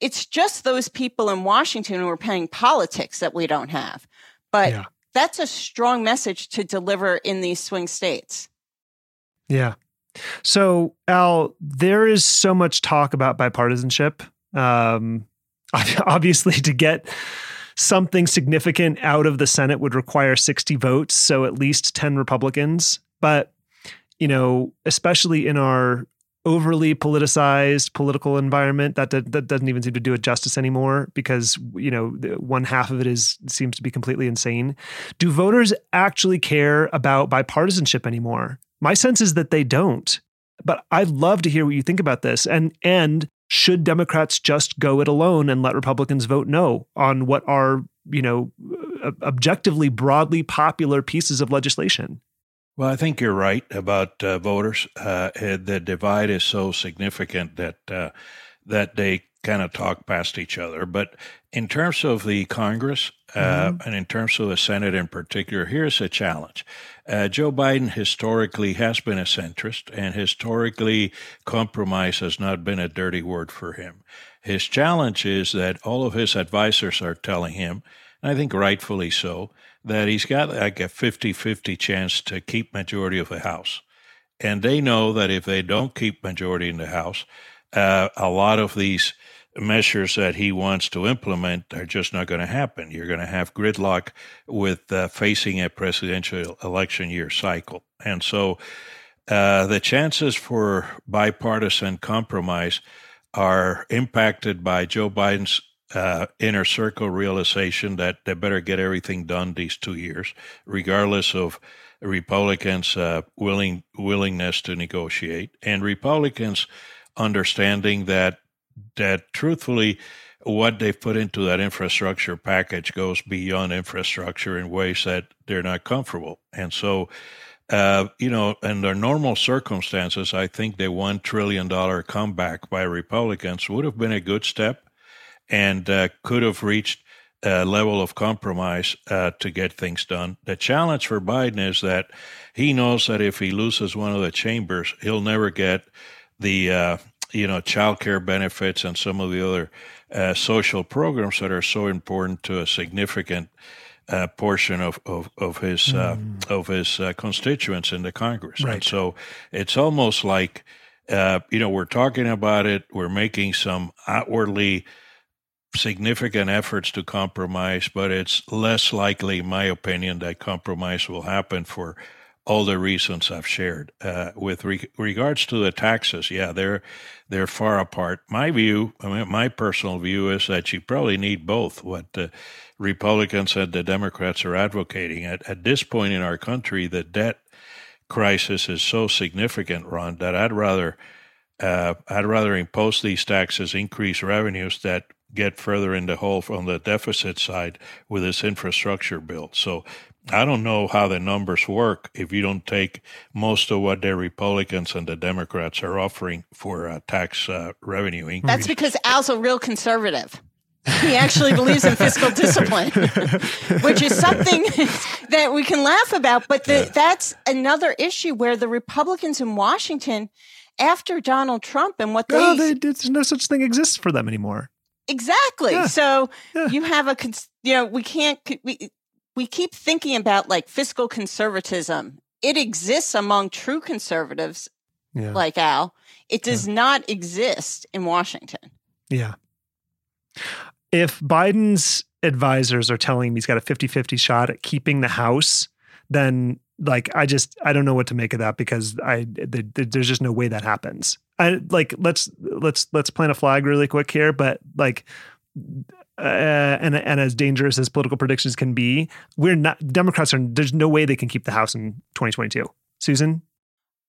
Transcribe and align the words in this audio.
It's 0.00 0.24
just 0.24 0.64
those 0.64 0.88
people 0.88 1.28
in 1.28 1.44
Washington 1.44 2.00
who 2.00 2.08
are 2.08 2.16
paying 2.16 2.48
politics 2.48 3.18
that 3.18 3.34
we 3.34 3.46
don't 3.46 3.70
have. 3.70 4.06
But 4.52 4.70
yeah. 4.70 4.84
that's 5.12 5.38
a 5.38 5.46
strong 5.46 6.02
message 6.02 6.48
to 6.50 6.64
deliver 6.64 7.16
in 7.16 7.40
these 7.40 7.60
swing 7.60 7.86
states. 7.86 8.48
Yeah. 9.48 9.74
So, 10.42 10.94
Al, 11.08 11.54
there 11.60 12.06
is 12.06 12.24
so 12.24 12.54
much 12.54 12.82
talk 12.82 13.14
about 13.14 13.38
bipartisanship. 13.38 14.22
Um, 14.54 15.26
obviously, 16.06 16.54
to 16.54 16.72
get 16.72 17.08
something 17.76 18.26
significant 18.26 18.98
out 19.02 19.26
of 19.26 19.38
the 19.38 19.46
Senate 19.46 19.80
would 19.80 19.94
require 19.94 20.36
60 20.36 20.76
votes, 20.76 21.14
so 21.14 21.44
at 21.44 21.58
least 21.58 21.94
10 21.94 22.16
Republicans. 22.16 23.00
But, 23.20 23.52
you 24.18 24.28
know, 24.28 24.72
especially 24.84 25.46
in 25.46 25.56
our 25.56 26.06
overly 26.46 26.94
politicized 26.94 27.92
political 27.92 28.38
environment 28.38 28.96
that, 28.96 29.10
that, 29.10 29.30
that 29.32 29.46
doesn't 29.46 29.68
even 29.68 29.82
seem 29.82 29.92
to 29.92 30.00
do 30.00 30.14
it 30.14 30.22
justice 30.22 30.56
anymore 30.56 31.10
because 31.12 31.58
you 31.74 31.90
know 31.90 32.08
one 32.38 32.64
half 32.64 32.90
of 32.90 32.98
it 32.98 33.06
is 33.06 33.36
seems 33.46 33.76
to 33.76 33.82
be 33.82 33.90
completely 33.90 34.26
insane 34.26 34.74
do 35.18 35.30
voters 35.30 35.74
actually 35.92 36.38
care 36.38 36.88
about 36.94 37.28
bipartisanship 37.28 38.06
anymore 38.06 38.58
my 38.80 38.94
sense 38.94 39.20
is 39.20 39.34
that 39.34 39.50
they 39.50 39.64
don't. 39.64 40.20
But 40.64 40.84
I'd 40.90 41.08
love 41.08 41.42
to 41.42 41.50
hear 41.50 41.64
what 41.64 41.74
you 41.74 41.82
think 41.82 42.00
about 42.00 42.22
this. 42.22 42.46
And 42.46 42.76
and 42.82 43.28
should 43.48 43.82
Democrats 43.82 44.38
just 44.38 44.78
go 44.78 45.00
it 45.00 45.08
alone 45.08 45.48
and 45.48 45.62
let 45.62 45.74
Republicans 45.74 46.26
vote 46.26 46.46
no 46.46 46.86
on 46.94 47.26
what 47.26 47.42
are, 47.48 47.82
you 48.10 48.22
know, 48.22 48.52
objectively 49.22 49.88
broadly 49.88 50.42
popular 50.42 51.02
pieces 51.02 51.40
of 51.40 51.50
legislation? 51.50 52.20
Well, 52.76 52.88
I 52.88 52.96
think 52.96 53.20
you're 53.20 53.34
right 53.34 53.64
about 53.70 54.22
uh, 54.22 54.38
voters. 54.38 54.86
Uh, 54.96 55.30
the 55.34 55.82
divide 55.84 56.30
is 56.30 56.44
so 56.44 56.72
significant 56.72 57.56
that 57.56 57.78
uh, 57.90 58.10
that 58.66 58.96
they 58.96 59.24
kind 59.42 59.62
of 59.62 59.72
talk 59.72 60.06
past 60.06 60.38
each 60.38 60.58
other. 60.58 60.86
But 60.86 61.16
in 61.52 61.68
terms 61.68 62.04
of 62.04 62.24
the 62.24 62.44
Congress 62.44 63.10
uh, 63.34 63.70
mm-hmm. 63.70 63.82
and 63.86 63.94
in 63.94 64.04
terms 64.04 64.38
of 64.38 64.48
the 64.48 64.56
Senate 64.56 64.94
in 64.94 65.08
particular, 65.08 65.64
here's 65.64 66.00
a 66.00 66.08
challenge. 66.08 66.64
Uh, 67.10 67.26
Joe 67.26 67.50
Biden 67.50 67.90
historically 67.90 68.74
has 68.74 69.00
been 69.00 69.18
a 69.18 69.24
centrist, 69.24 69.90
and 69.92 70.14
historically, 70.14 71.12
compromise 71.44 72.20
has 72.20 72.38
not 72.38 72.62
been 72.62 72.78
a 72.78 72.88
dirty 72.88 73.20
word 73.20 73.50
for 73.50 73.72
him. 73.72 74.04
His 74.40 74.62
challenge 74.62 75.26
is 75.26 75.50
that 75.50 75.84
all 75.84 76.06
of 76.06 76.14
his 76.14 76.36
advisors 76.36 77.02
are 77.02 77.16
telling 77.16 77.54
him, 77.54 77.82
and 78.22 78.30
I 78.30 78.36
think 78.36 78.54
rightfully 78.54 79.10
so, 79.10 79.50
that 79.84 80.06
he's 80.06 80.24
got 80.24 80.50
like 80.50 80.78
a 80.78 80.88
50 80.88 81.32
50 81.32 81.76
chance 81.76 82.20
to 82.22 82.40
keep 82.40 82.72
majority 82.72 83.18
of 83.18 83.28
the 83.28 83.40
House. 83.40 83.82
and 84.42 84.62
they 84.62 84.80
know 84.80 85.12
that 85.12 85.30
if 85.30 85.44
they 85.44 85.62
don't 85.62 85.94
keep 85.94 86.22
majority 86.22 86.68
in 86.68 86.78
the 86.78 86.86
House, 86.86 87.26
uh, 87.72 88.08
a 88.16 88.30
lot 88.30 88.58
of 88.58 88.74
these 88.74 89.14
measures 89.60 90.16
that 90.16 90.34
he 90.34 90.50
wants 90.50 90.88
to 90.88 91.06
implement 91.06 91.72
are 91.74 91.86
just 91.86 92.12
not 92.12 92.26
going 92.26 92.40
to 92.40 92.46
happen. 92.46 92.90
You're 92.90 93.06
going 93.06 93.20
to 93.20 93.26
have 93.26 93.54
gridlock 93.54 94.08
with 94.46 94.90
uh, 94.90 95.08
facing 95.08 95.60
a 95.60 95.68
presidential 95.68 96.56
election 96.64 97.10
year 97.10 97.30
cycle. 97.30 97.84
And 98.04 98.22
so 98.22 98.58
uh, 99.28 99.66
the 99.66 99.80
chances 99.80 100.34
for 100.34 100.88
bipartisan 101.06 101.98
compromise 101.98 102.80
are 103.34 103.86
impacted 103.90 104.64
by 104.64 104.86
Joe 104.86 105.10
Biden's 105.10 105.60
uh, 105.94 106.26
inner 106.38 106.64
circle 106.64 107.10
realization 107.10 107.96
that 107.96 108.18
they 108.24 108.34
better 108.34 108.60
get 108.60 108.80
everything 108.80 109.26
done 109.26 109.54
these 109.54 109.76
two 109.76 109.94
years, 109.94 110.34
regardless 110.66 111.34
of 111.34 111.60
Republicans' 112.00 112.96
uh, 112.96 113.22
willing 113.36 113.82
willingness 113.98 114.62
to 114.62 114.74
negotiate, 114.74 115.56
and 115.62 115.82
Republicans 115.82 116.66
understanding 117.16 118.06
that 118.06 118.38
that 118.96 119.32
truthfully 119.32 119.98
what 120.44 120.78
they've 120.78 120.98
put 120.98 121.16
into 121.16 121.44
that 121.44 121.60
infrastructure 121.60 122.36
package 122.36 122.92
goes 122.94 123.20
beyond 123.22 123.72
infrastructure 123.72 124.58
in 124.58 124.70
ways 124.70 125.04
that 125.04 125.26
they're 125.46 125.62
not 125.62 125.84
comfortable. 125.84 126.38
And 126.52 126.72
so, 126.72 127.08
uh, 127.68 128.08
you 128.18 128.30
know, 128.30 128.56
under 128.62 128.94
normal 128.94 129.36
circumstances, 129.36 130.32
I 130.32 130.46
think 130.46 130.76
the 130.76 130.84
$1 130.84 131.22
trillion 131.22 131.68
comeback 132.04 132.70
by 132.70 132.82
Republicans 132.82 133.68
would 133.68 133.84
have 133.84 133.98
been 133.98 134.12
a 134.12 134.20
good 134.20 134.44
step 134.44 134.88
and 135.48 135.88
uh, 135.90 136.08
could 136.22 136.42
have 136.42 136.62
reached 136.62 137.04
a 137.42 137.64
level 137.64 138.02
of 138.02 138.14
compromise 138.14 138.96
uh, 139.08 139.30
to 139.40 139.50
get 139.50 139.72
things 139.72 140.04
done. 140.04 140.36
The 140.44 140.56
challenge 140.56 141.06
for 141.06 141.20
Biden 141.20 141.58
is 141.58 141.80
that 141.80 142.10
he 142.54 142.72
knows 142.72 143.06
that 143.06 143.20
if 143.20 143.38
he 143.38 143.50
loses 143.50 143.96
one 143.96 144.14
of 144.14 144.20
the 144.20 144.30
chambers, 144.30 144.94
he'll 145.00 145.22
never 145.22 145.50
get 145.50 145.84
the 146.38 146.70
uh, 146.70 146.96
you 147.32 147.46
know, 147.46 147.60
child 147.60 148.00
care 148.00 148.20
benefits 148.20 148.84
and 148.84 148.96
some 148.96 149.20
of 149.20 149.30
the 149.30 149.46
other 149.46 149.70
uh, 150.12 150.34
social 150.34 150.84
programs 150.84 151.38
that 151.40 151.52
are 151.52 151.62
so 151.62 151.86
important 151.86 152.42
to 152.44 152.60
a 152.60 152.66
significant 152.66 153.48
uh, 154.08 154.26
portion 154.26 154.80
of 154.80 154.98
of, 155.06 155.30
of 155.38 155.58
his 155.58 155.94
uh, 155.94 156.16
mm. 156.16 156.50
of 156.50 156.66
his 156.66 156.98
uh, 157.00 157.12
constituents 157.12 157.92
in 157.92 158.02
the 158.02 158.12
Congress. 158.12 158.62
Right. 158.62 158.74
And 158.74 158.84
so 158.84 159.14
it's 159.52 159.76
almost 159.76 160.24
like 160.24 160.64
uh, 161.08 161.40
you 161.50 161.58
know 161.58 161.68
we're 161.68 161.84
talking 161.84 162.26
about 162.26 162.66
it, 162.66 162.84
we're 162.92 163.08
making 163.08 163.54
some 163.54 163.92
outwardly 164.06 164.84
significant 165.76 166.50
efforts 166.50 166.90
to 166.90 167.02
compromise, 167.02 167.88
but 167.88 168.10
it's 168.10 168.42
less 168.50 168.92
likely, 168.92 169.38
in 169.38 169.46
my 169.46 169.64
opinion, 169.64 170.18
that 170.18 170.40
compromise 170.40 171.08
will 171.08 171.22
happen 171.22 171.64
for 171.64 171.96
all 172.46 172.64
the 172.64 172.78
reasons 172.78 173.30
I've 173.30 173.46
shared. 173.46 173.92
Uh, 174.00 174.32
with 174.34 174.64
re- 174.64 174.88
regards 174.96 175.46
to 175.46 175.62
the 175.62 175.72
taxes, 175.72 176.30
yeah, 176.30 176.52
they're 176.52 176.82
they're 177.28 177.46
far 177.46 177.78
apart. 177.78 178.20
My 178.28 178.50
view, 178.50 178.92
I 179.00 179.08
mean, 179.08 179.30
my 179.30 179.48
personal 179.48 179.98
view 179.98 180.30
is 180.30 180.46
that 180.46 180.72
you 180.72 180.80
probably 180.80 181.16
need 181.16 181.46
both. 181.46 181.84
What 181.84 182.12
the 182.14 182.30
Republicans 182.78 183.56
and 183.56 183.72
the 183.72 183.82
Democrats 183.82 184.44
are 184.44 184.56
advocating 184.56 185.24
at 185.24 185.48
at 185.48 185.64
this 185.64 185.82
point 185.82 186.12
in 186.12 186.22
our 186.22 186.38
country, 186.38 186.86
the 186.86 187.04
debt 187.04 187.38
crisis 188.08 188.68
is 188.68 188.82
so 188.82 189.06
significant, 189.06 189.86
Ron, 189.86 190.16
that 190.16 190.34
I'd 190.34 190.52
rather 190.52 190.96
uh, 191.60 191.94
I'd 192.08 192.26
rather 192.26 192.56
impose 192.56 193.02
these 193.02 193.24
taxes, 193.24 193.74
increase 193.74 194.22
revenues 194.22 194.80
that 194.82 195.04
get 195.32 195.58
further 195.58 195.94
in 195.94 196.06
the 196.06 196.16
hole 196.16 196.42
on 196.48 196.66
the 196.66 196.78
deficit 196.78 197.38
side 197.38 197.78
with 198.08 198.22
this 198.22 198.42
infrastructure 198.42 199.20
bill. 199.20 199.50
So 199.52 199.84
I 200.28 200.44
don't 200.44 200.62
know 200.62 200.86
how 200.86 201.08
the 201.08 201.18
numbers 201.18 201.66
work 201.66 202.10
if 202.14 202.32
you 202.32 202.42
don't 202.42 202.66
take 202.66 203.00
most 203.34 203.70
of 203.70 203.80
what 203.80 204.02
the 204.02 204.14
Republicans 204.14 204.94
and 204.94 205.06
the 205.06 205.16
Democrats 205.16 205.82
are 205.82 205.98
offering 205.98 206.44
for 206.52 206.88
uh, 206.88 207.00
tax 207.08 207.48
uh, 207.48 207.72
revenue 207.80 208.28
increase. 208.28 208.42
That's 208.44 208.66
because 208.66 208.96
Al's 209.04 209.28
a 209.28 209.38
real 209.38 209.58
conservative. 209.58 210.40
He 211.00 211.14
actually 211.14 211.52
believes 211.52 211.84
in 211.84 211.94
fiscal 211.94 212.30
discipline, 212.30 212.90
which 213.82 214.00
is 214.00 214.16
something 214.16 214.62
that 215.28 215.50
we 215.52 215.62
can 215.62 215.82
laugh 215.82 216.12
about. 216.14 216.48
But 216.48 216.64
the, 216.64 216.72
yeah. 216.72 216.84
that's 216.84 217.34
another 217.46 217.94
issue 217.98 218.34
where 218.34 218.56
the 218.56 218.68
Republicans 218.68 219.40
in 219.40 219.56
Washington, 219.56 220.30
after 220.78 221.20
Donald 221.20 221.62
Trump 221.62 221.96
and 221.98 222.14
what 222.14 222.28
they, 222.28 222.38
no, 222.38 222.56
they, 222.56 222.72
they 222.72 222.94
no 223.10 223.22
such 223.22 223.46
thing 223.46 223.60
exists 223.60 223.96
for 223.96 224.10
them 224.10 224.26
anymore. 224.26 224.70
Exactly. 225.06 225.72
Yeah. 225.72 225.86
So 225.86 226.30
yeah. 226.54 226.68
you 226.68 226.82
have 226.84 227.08
a, 227.08 227.16
you 227.62 227.74
know, 227.74 227.84
we 227.84 228.02
can't, 228.02 228.38
we, 228.62 228.90
we 229.40 229.46
keep 229.46 229.74
thinking 229.74 230.16
about 230.16 230.50
like 230.50 230.68
fiscal 230.68 231.08
conservatism. 231.08 232.18
It 232.42 232.58
exists 232.58 233.14
among 233.14 233.48
true 233.48 233.80
conservatives 233.80 234.68
yeah. 235.14 235.32
like 235.32 235.56
Al. 235.56 235.94
It 236.28 236.42
does 236.42 236.68
yeah. 236.68 236.74
not 236.74 237.08
exist 237.08 237.86
in 237.94 238.04
Washington. 238.04 238.70
Yeah. 239.08 239.36
If 240.92 241.20
Biden's 241.20 242.04
advisors 242.22 242.90
are 242.90 242.98
telling 242.98 243.28
him 243.28 243.34
he's 243.34 243.46
got 243.46 243.56
a 243.56 243.62
50 243.62 243.86
50 243.86 244.18
shot 244.18 244.50
at 244.50 244.62
keeping 244.62 245.00
the 245.00 245.08
House, 245.08 245.70
then 246.10 246.60
like 246.78 247.08
I 247.14 247.24
just 247.24 247.56
I 247.64 247.72
don't 247.72 247.86
know 247.86 247.94
what 247.94 248.08
to 248.08 248.14
make 248.14 248.34
of 248.34 248.40
that 248.40 248.58
because 248.58 248.98
I 249.02 249.24
the, 249.24 249.66
the, 249.74 249.86
there's 249.86 250.08
just 250.08 250.20
no 250.20 250.32
way 250.32 250.48
that 250.48 250.64
happens. 250.64 251.16
I 251.38 251.62
like 251.70 251.94
let's 251.96 252.28
let's 252.38 252.88
let's 252.92 253.08
plant 253.08 253.32
a 253.32 253.34
flag 253.34 253.64
really 253.64 253.88
quick 253.88 254.10
here, 254.10 254.34
but 254.34 254.60
like 254.76 255.06
uh, 256.20 256.78
and 256.80 256.94
and 256.94 257.20
as 257.20 257.34
dangerous 257.34 257.78
as 257.78 257.88
political 257.88 258.16
predictions 258.16 258.56
can 258.56 258.74
be, 258.74 259.08
we're 259.36 259.56
not 259.56 259.78
Democrats 259.92 260.34
are. 260.34 260.40
There's 260.40 260.72
no 260.72 260.88
way 260.88 261.04
they 261.04 261.16
can 261.16 261.28
keep 261.28 261.44
the 261.44 261.52
House 261.52 261.74
in 261.74 261.94
2022. 262.14 262.64
Susan. 263.00 263.42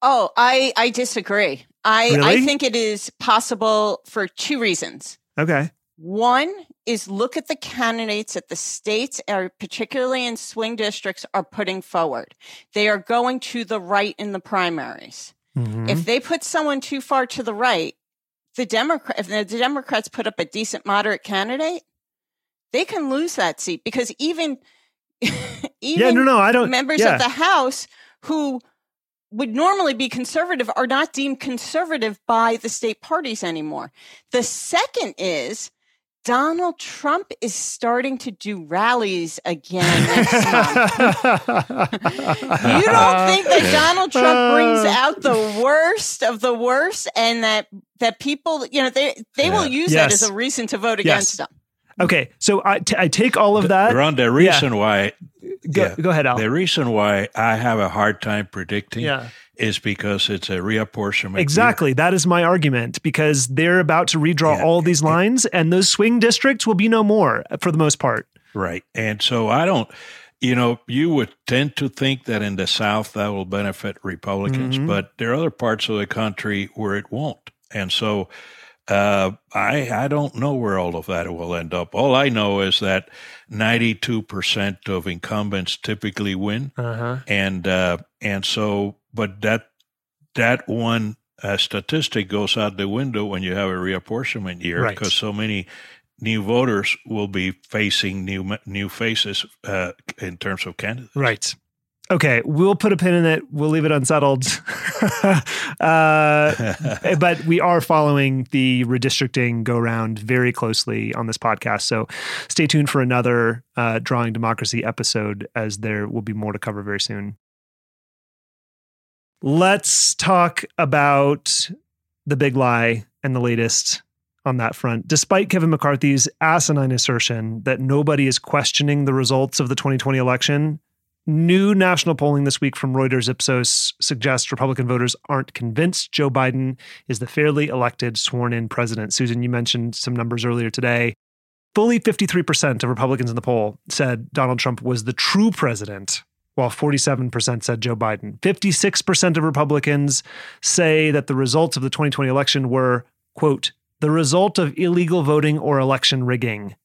Oh, 0.02 0.30
I 0.36 0.74
I 0.76 0.90
disagree. 0.90 1.66
I 1.84 2.10
really? 2.10 2.42
I 2.42 2.42
think 2.42 2.64
it 2.64 2.76
is 2.76 3.12
possible 3.20 4.02
for 4.06 4.28
two 4.28 4.60
reasons. 4.60 5.18
Okay. 5.40 5.72
One 5.98 6.52
is 6.86 7.08
look 7.08 7.38
at 7.38 7.48
the 7.48 7.56
candidates 7.56 8.34
that 8.34 8.50
the 8.50 8.56
states 8.56 9.22
are 9.28 9.50
particularly 9.60 10.26
in 10.26 10.36
swing 10.36 10.76
districts 10.76 11.26
are 11.34 11.44
putting 11.44 11.82
forward. 11.82 12.36
They 12.74 12.90
are 12.90 12.98
going 12.98 13.40
to 13.42 13.64
the 13.64 13.80
right 13.80 14.16
in 14.18 14.32
the 14.32 14.40
primaries. 14.40 15.34
Mm-hmm. 15.58 15.90
If 15.90 16.06
they 16.06 16.20
put 16.20 16.44
someone 16.44 16.82
too 16.82 17.02
far 17.02 17.26
to 17.28 17.44
the 17.44 17.54
right, 17.54 17.94
the 18.56 18.66
Democrat 18.66 19.20
if 19.20 19.28
the 19.28 19.46
Democrats 19.58 20.08
put 20.08 20.28
up 20.28 20.40
a 20.40 20.46
decent 20.46 20.86
moderate 20.86 21.24
candidate, 21.24 21.84
they 22.72 22.86
can 22.86 23.10
lose 23.10 23.36
that 23.36 23.60
seat 23.60 23.82
because 23.84 24.14
even 24.20 24.58
even 25.22 25.38
yeah, 25.82 26.12
no, 26.12 26.24
no, 26.24 26.38
I 26.38 26.52
don't, 26.52 26.70
members 26.70 27.00
yeah. 27.00 27.14
of 27.14 27.20
the 27.20 27.30
House 27.30 27.88
who 28.26 28.60
would 29.32 29.56
normally 29.56 29.94
be 29.94 30.10
conservative 30.10 30.70
are 30.76 30.88
not 30.88 31.14
deemed 31.14 31.40
conservative 31.40 32.20
by 32.28 32.58
the 32.58 32.70
state 32.70 33.02
parties 33.02 33.44
anymore. 33.44 33.92
The 34.32 34.44
second 34.44 35.16
is 35.18 35.72
Donald 36.24 36.78
Trump 36.78 37.32
is 37.42 37.56
starting 37.56 38.20
to 38.20 38.30
do 38.30 38.64
rallies 38.66 39.40
again 39.44 39.74
you 39.74 40.14
don't 40.14 40.22
think 43.28 43.48
that 43.48 43.70
Donald 43.72 44.12
Trump 44.12 44.54
brings 44.54 44.86
uh. 44.86 44.94
out 44.96 45.22
the 45.22 45.62
worst 45.64 46.22
of 46.22 46.40
the 46.40 46.54
worst 46.54 47.10
and 47.16 47.44
that 47.44 47.68
that 48.00 48.20
people, 48.20 48.66
you 48.68 48.84
know, 48.84 48.90
they 48.90 49.16
they 49.38 49.48
yeah. 49.48 49.54
will 49.54 49.66
use 49.66 49.94
yes. 49.94 50.12
that 50.12 50.14
as 50.14 50.30
a 50.30 50.34
reason 50.34 50.68
to 50.68 50.78
vote 50.78 51.00
against 51.00 51.40
yes. 51.40 51.48
Okay, 52.00 52.30
so 52.40 52.62
I, 52.64 52.80
t- 52.80 52.96
I 52.98 53.08
take 53.08 53.38
all 53.38 53.58
of 53.58 53.68
that. 53.68 53.94
Ron, 53.96 54.16
the 54.16 54.32
reason 54.32 54.74
yeah. 54.74 54.80
why. 54.80 55.12
Go, 55.72 55.84
yeah, 55.84 55.96
go 55.96 56.10
ahead, 56.10 56.26
Al. 56.26 56.38
The 56.38 56.50
reason 56.50 56.92
why 56.92 57.30
I 57.36 57.56
have 57.56 57.80
a 57.80 57.90
hard 57.90 58.22
time 58.22 58.48
predicting 58.48 59.04
yeah. 59.04 59.30
is 59.56 59.78
because 59.78 60.30
it's 60.30 60.50
a 60.50 60.58
reapportionment. 60.58 61.40
Exactly. 61.40 61.94
That 61.94 62.14
is 62.14 62.26
my 62.26 62.44
argument 62.44 63.04
because 63.04 63.48
they're 63.48 63.80
about 63.80 64.08
to 64.10 64.18
redraw 64.18 64.58
yeah. 64.58 64.64
all 64.64 64.82
these 64.82 65.04
lines 65.04 65.46
and 65.48 65.72
those 65.72 65.88
swing 65.88 66.20
districts 66.20 66.66
will 66.66 66.76
be 66.76 66.88
no 66.88 67.04
more 67.04 67.44
for 67.60 67.72
the 67.72 67.78
most 67.78 68.00
part. 68.00 68.28
Right. 68.56 68.84
And 68.96 69.22
so 69.22 69.50
I 69.50 69.66
don't, 69.66 69.90
you 70.40 70.56
know, 70.56 70.80
you 70.88 71.12
would 71.12 71.34
tend 71.46 71.76
to 71.76 71.90
think 71.90 72.26
that 72.26 72.42
in 72.42 72.56
the 72.56 72.66
South 72.66 73.14
that 73.14 73.28
will 73.28 73.46
benefit 73.46 73.98
Republicans, 74.02 74.78
mm-hmm. 74.78 74.88
but 74.88 75.14
there 75.18 75.30
are 75.32 75.36
other 75.36 75.52
parts 75.52 75.88
of 75.90 76.00
the 76.00 76.08
country 76.08 76.70
where 76.74 76.96
it 76.96 77.12
won't. 77.12 77.52
And 77.72 77.92
so, 77.92 78.28
uh, 78.92 79.32
I 79.54 79.90
I 79.90 80.08
don't 80.10 80.36
know 80.36 80.54
where 80.54 80.78
all 80.78 80.98
of 80.98 81.06
that 81.06 81.34
will 81.34 81.56
end 81.56 81.74
up. 81.74 81.96
All 81.96 82.14
I 82.14 82.28
know 82.28 82.60
is 82.60 82.82
that 82.82 83.10
92% 83.50 84.90
of 84.90 85.08
incumbents 85.08 85.78
typically 85.78 86.36
win, 86.36 86.74
uh-huh. 86.78 87.20
and 87.26 87.66
uh, 87.68 87.98
and 88.20 88.44
so, 88.44 88.98
but 89.14 89.42
that 89.42 89.70
that 90.36 90.68
one 90.68 91.16
uh, 91.42 91.56
statistic 91.56 92.28
goes 92.28 92.58
out 92.58 92.76
the 92.76 92.90
window 92.90 93.26
when 93.26 93.44
you 93.44 93.56
have 93.56 93.70
a 93.70 93.74
reapportionment 93.74 94.62
year 94.62 94.88
because 94.90 95.08
right. 95.08 95.14
so 95.14 95.32
many 95.32 95.68
new 96.20 96.44
voters 96.44 96.98
will 97.06 97.30
be 97.30 97.52
facing 97.52 98.26
new 98.26 98.58
new 98.66 98.90
faces 98.90 99.46
uh, 99.64 99.94
in 100.18 100.38
terms 100.38 100.66
of 100.66 100.76
candidates. 100.76 101.16
Right. 101.16 101.56
Okay, 102.12 102.42
we'll 102.44 102.76
put 102.76 102.92
a 102.92 102.98
pin 102.98 103.14
in 103.14 103.26
it. 103.26 103.42
We'll 103.52 103.70
leave 103.70 103.86
it 103.86 103.92
unsettled. 103.92 104.44
uh, 105.80 106.74
but 107.18 107.46
we 107.46 107.62
are 107.62 107.80
following 107.80 108.50
the 108.52 108.84
redistricting 108.84 109.64
go 109.64 109.80
round 109.80 110.20
very 110.20 110.52
closely 110.52 111.14
on 111.14 111.28
this 111.28 111.38
podcast. 111.38 111.84
So 111.84 112.10
stay 112.50 112.68
tuned 112.68 112.90
for 112.90 113.02
another 113.02 113.64
uh, 113.78 114.00
Drawing 114.00 114.34
Democracy 114.34 114.84
episode, 114.84 115.48
as 115.56 115.78
there 115.78 116.06
will 116.06 116.22
be 116.22 116.34
more 116.34 116.52
to 116.52 116.60
cover 116.60 116.84
very 116.84 117.00
soon. 117.00 117.38
Let's 119.42 120.14
talk 120.14 120.66
about 120.78 121.70
the 122.26 122.36
big 122.36 122.58
lie 122.58 123.06
and 123.24 123.34
the 123.34 123.40
latest 123.40 124.02
on 124.44 124.58
that 124.58 124.76
front. 124.76 125.08
Despite 125.08 125.50
Kevin 125.50 125.70
McCarthy's 125.70 126.28
asinine 126.42 126.92
assertion 126.92 127.64
that 127.64 127.80
nobody 127.80 128.28
is 128.28 128.38
questioning 128.38 129.06
the 129.06 129.14
results 129.14 129.62
of 129.62 129.70
the 129.70 129.76
2020 129.76 130.18
election, 130.18 130.82
new 131.28 131.76
national 131.76 132.16
polling 132.16 132.44
this 132.44 132.62
week 132.62 132.76
from 132.76 132.94
Reuters 132.94 133.30
Ipsos 133.30 133.94
suggests 134.02 134.52
Republican 134.52 134.88
voters 134.88 135.16
aren't 135.30 135.54
convinced 135.54 136.12
Joe 136.12 136.30
Biden 136.30 136.78
is 137.08 137.20
the 137.20 137.28
fairly 137.28 137.68
elected, 137.68 138.18
sworn 138.18 138.54
in 138.54 138.70
president. 138.70 139.14
Susan, 139.14 139.44
you 139.44 139.50
mentioned 139.50 139.96
some 139.96 140.16
numbers 140.16 140.46
earlier 140.46 140.70
today. 140.70 141.14
Fully 141.74 142.00
53% 142.00 142.84
of 142.84 142.90
Republicans 142.90 143.30
in 143.30 143.36
the 143.36 143.42
poll 143.42 143.80
said 143.90 144.32
Donald 144.32 144.60
Trump 144.60 144.82
was 144.82 145.06
the 145.06 145.14
true 145.14 145.52
president 145.52 146.24
while 146.56 146.70
47% 146.70 147.64
said 147.64 147.82
Joe 147.82 147.96
Biden. 147.96 148.40
56% 148.42 149.38
of 149.38 149.44
Republicans 149.44 150.22
say 150.62 151.10
that 151.12 151.28
the 151.28 151.36
results 151.36 151.78
of 151.78 151.84
the 151.84 151.90
2020 151.90 152.30
election 152.30 152.70
were, 152.70 153.06
quote, 153.36 153.72
the 154.02 154.12
result 154.12 154.60
of 154.60 154.78
illegal 154.78 155.24
voting 155.24 155.58
or 155.58 155.80
election 155.80 156.26
rigging. 156.26 156.76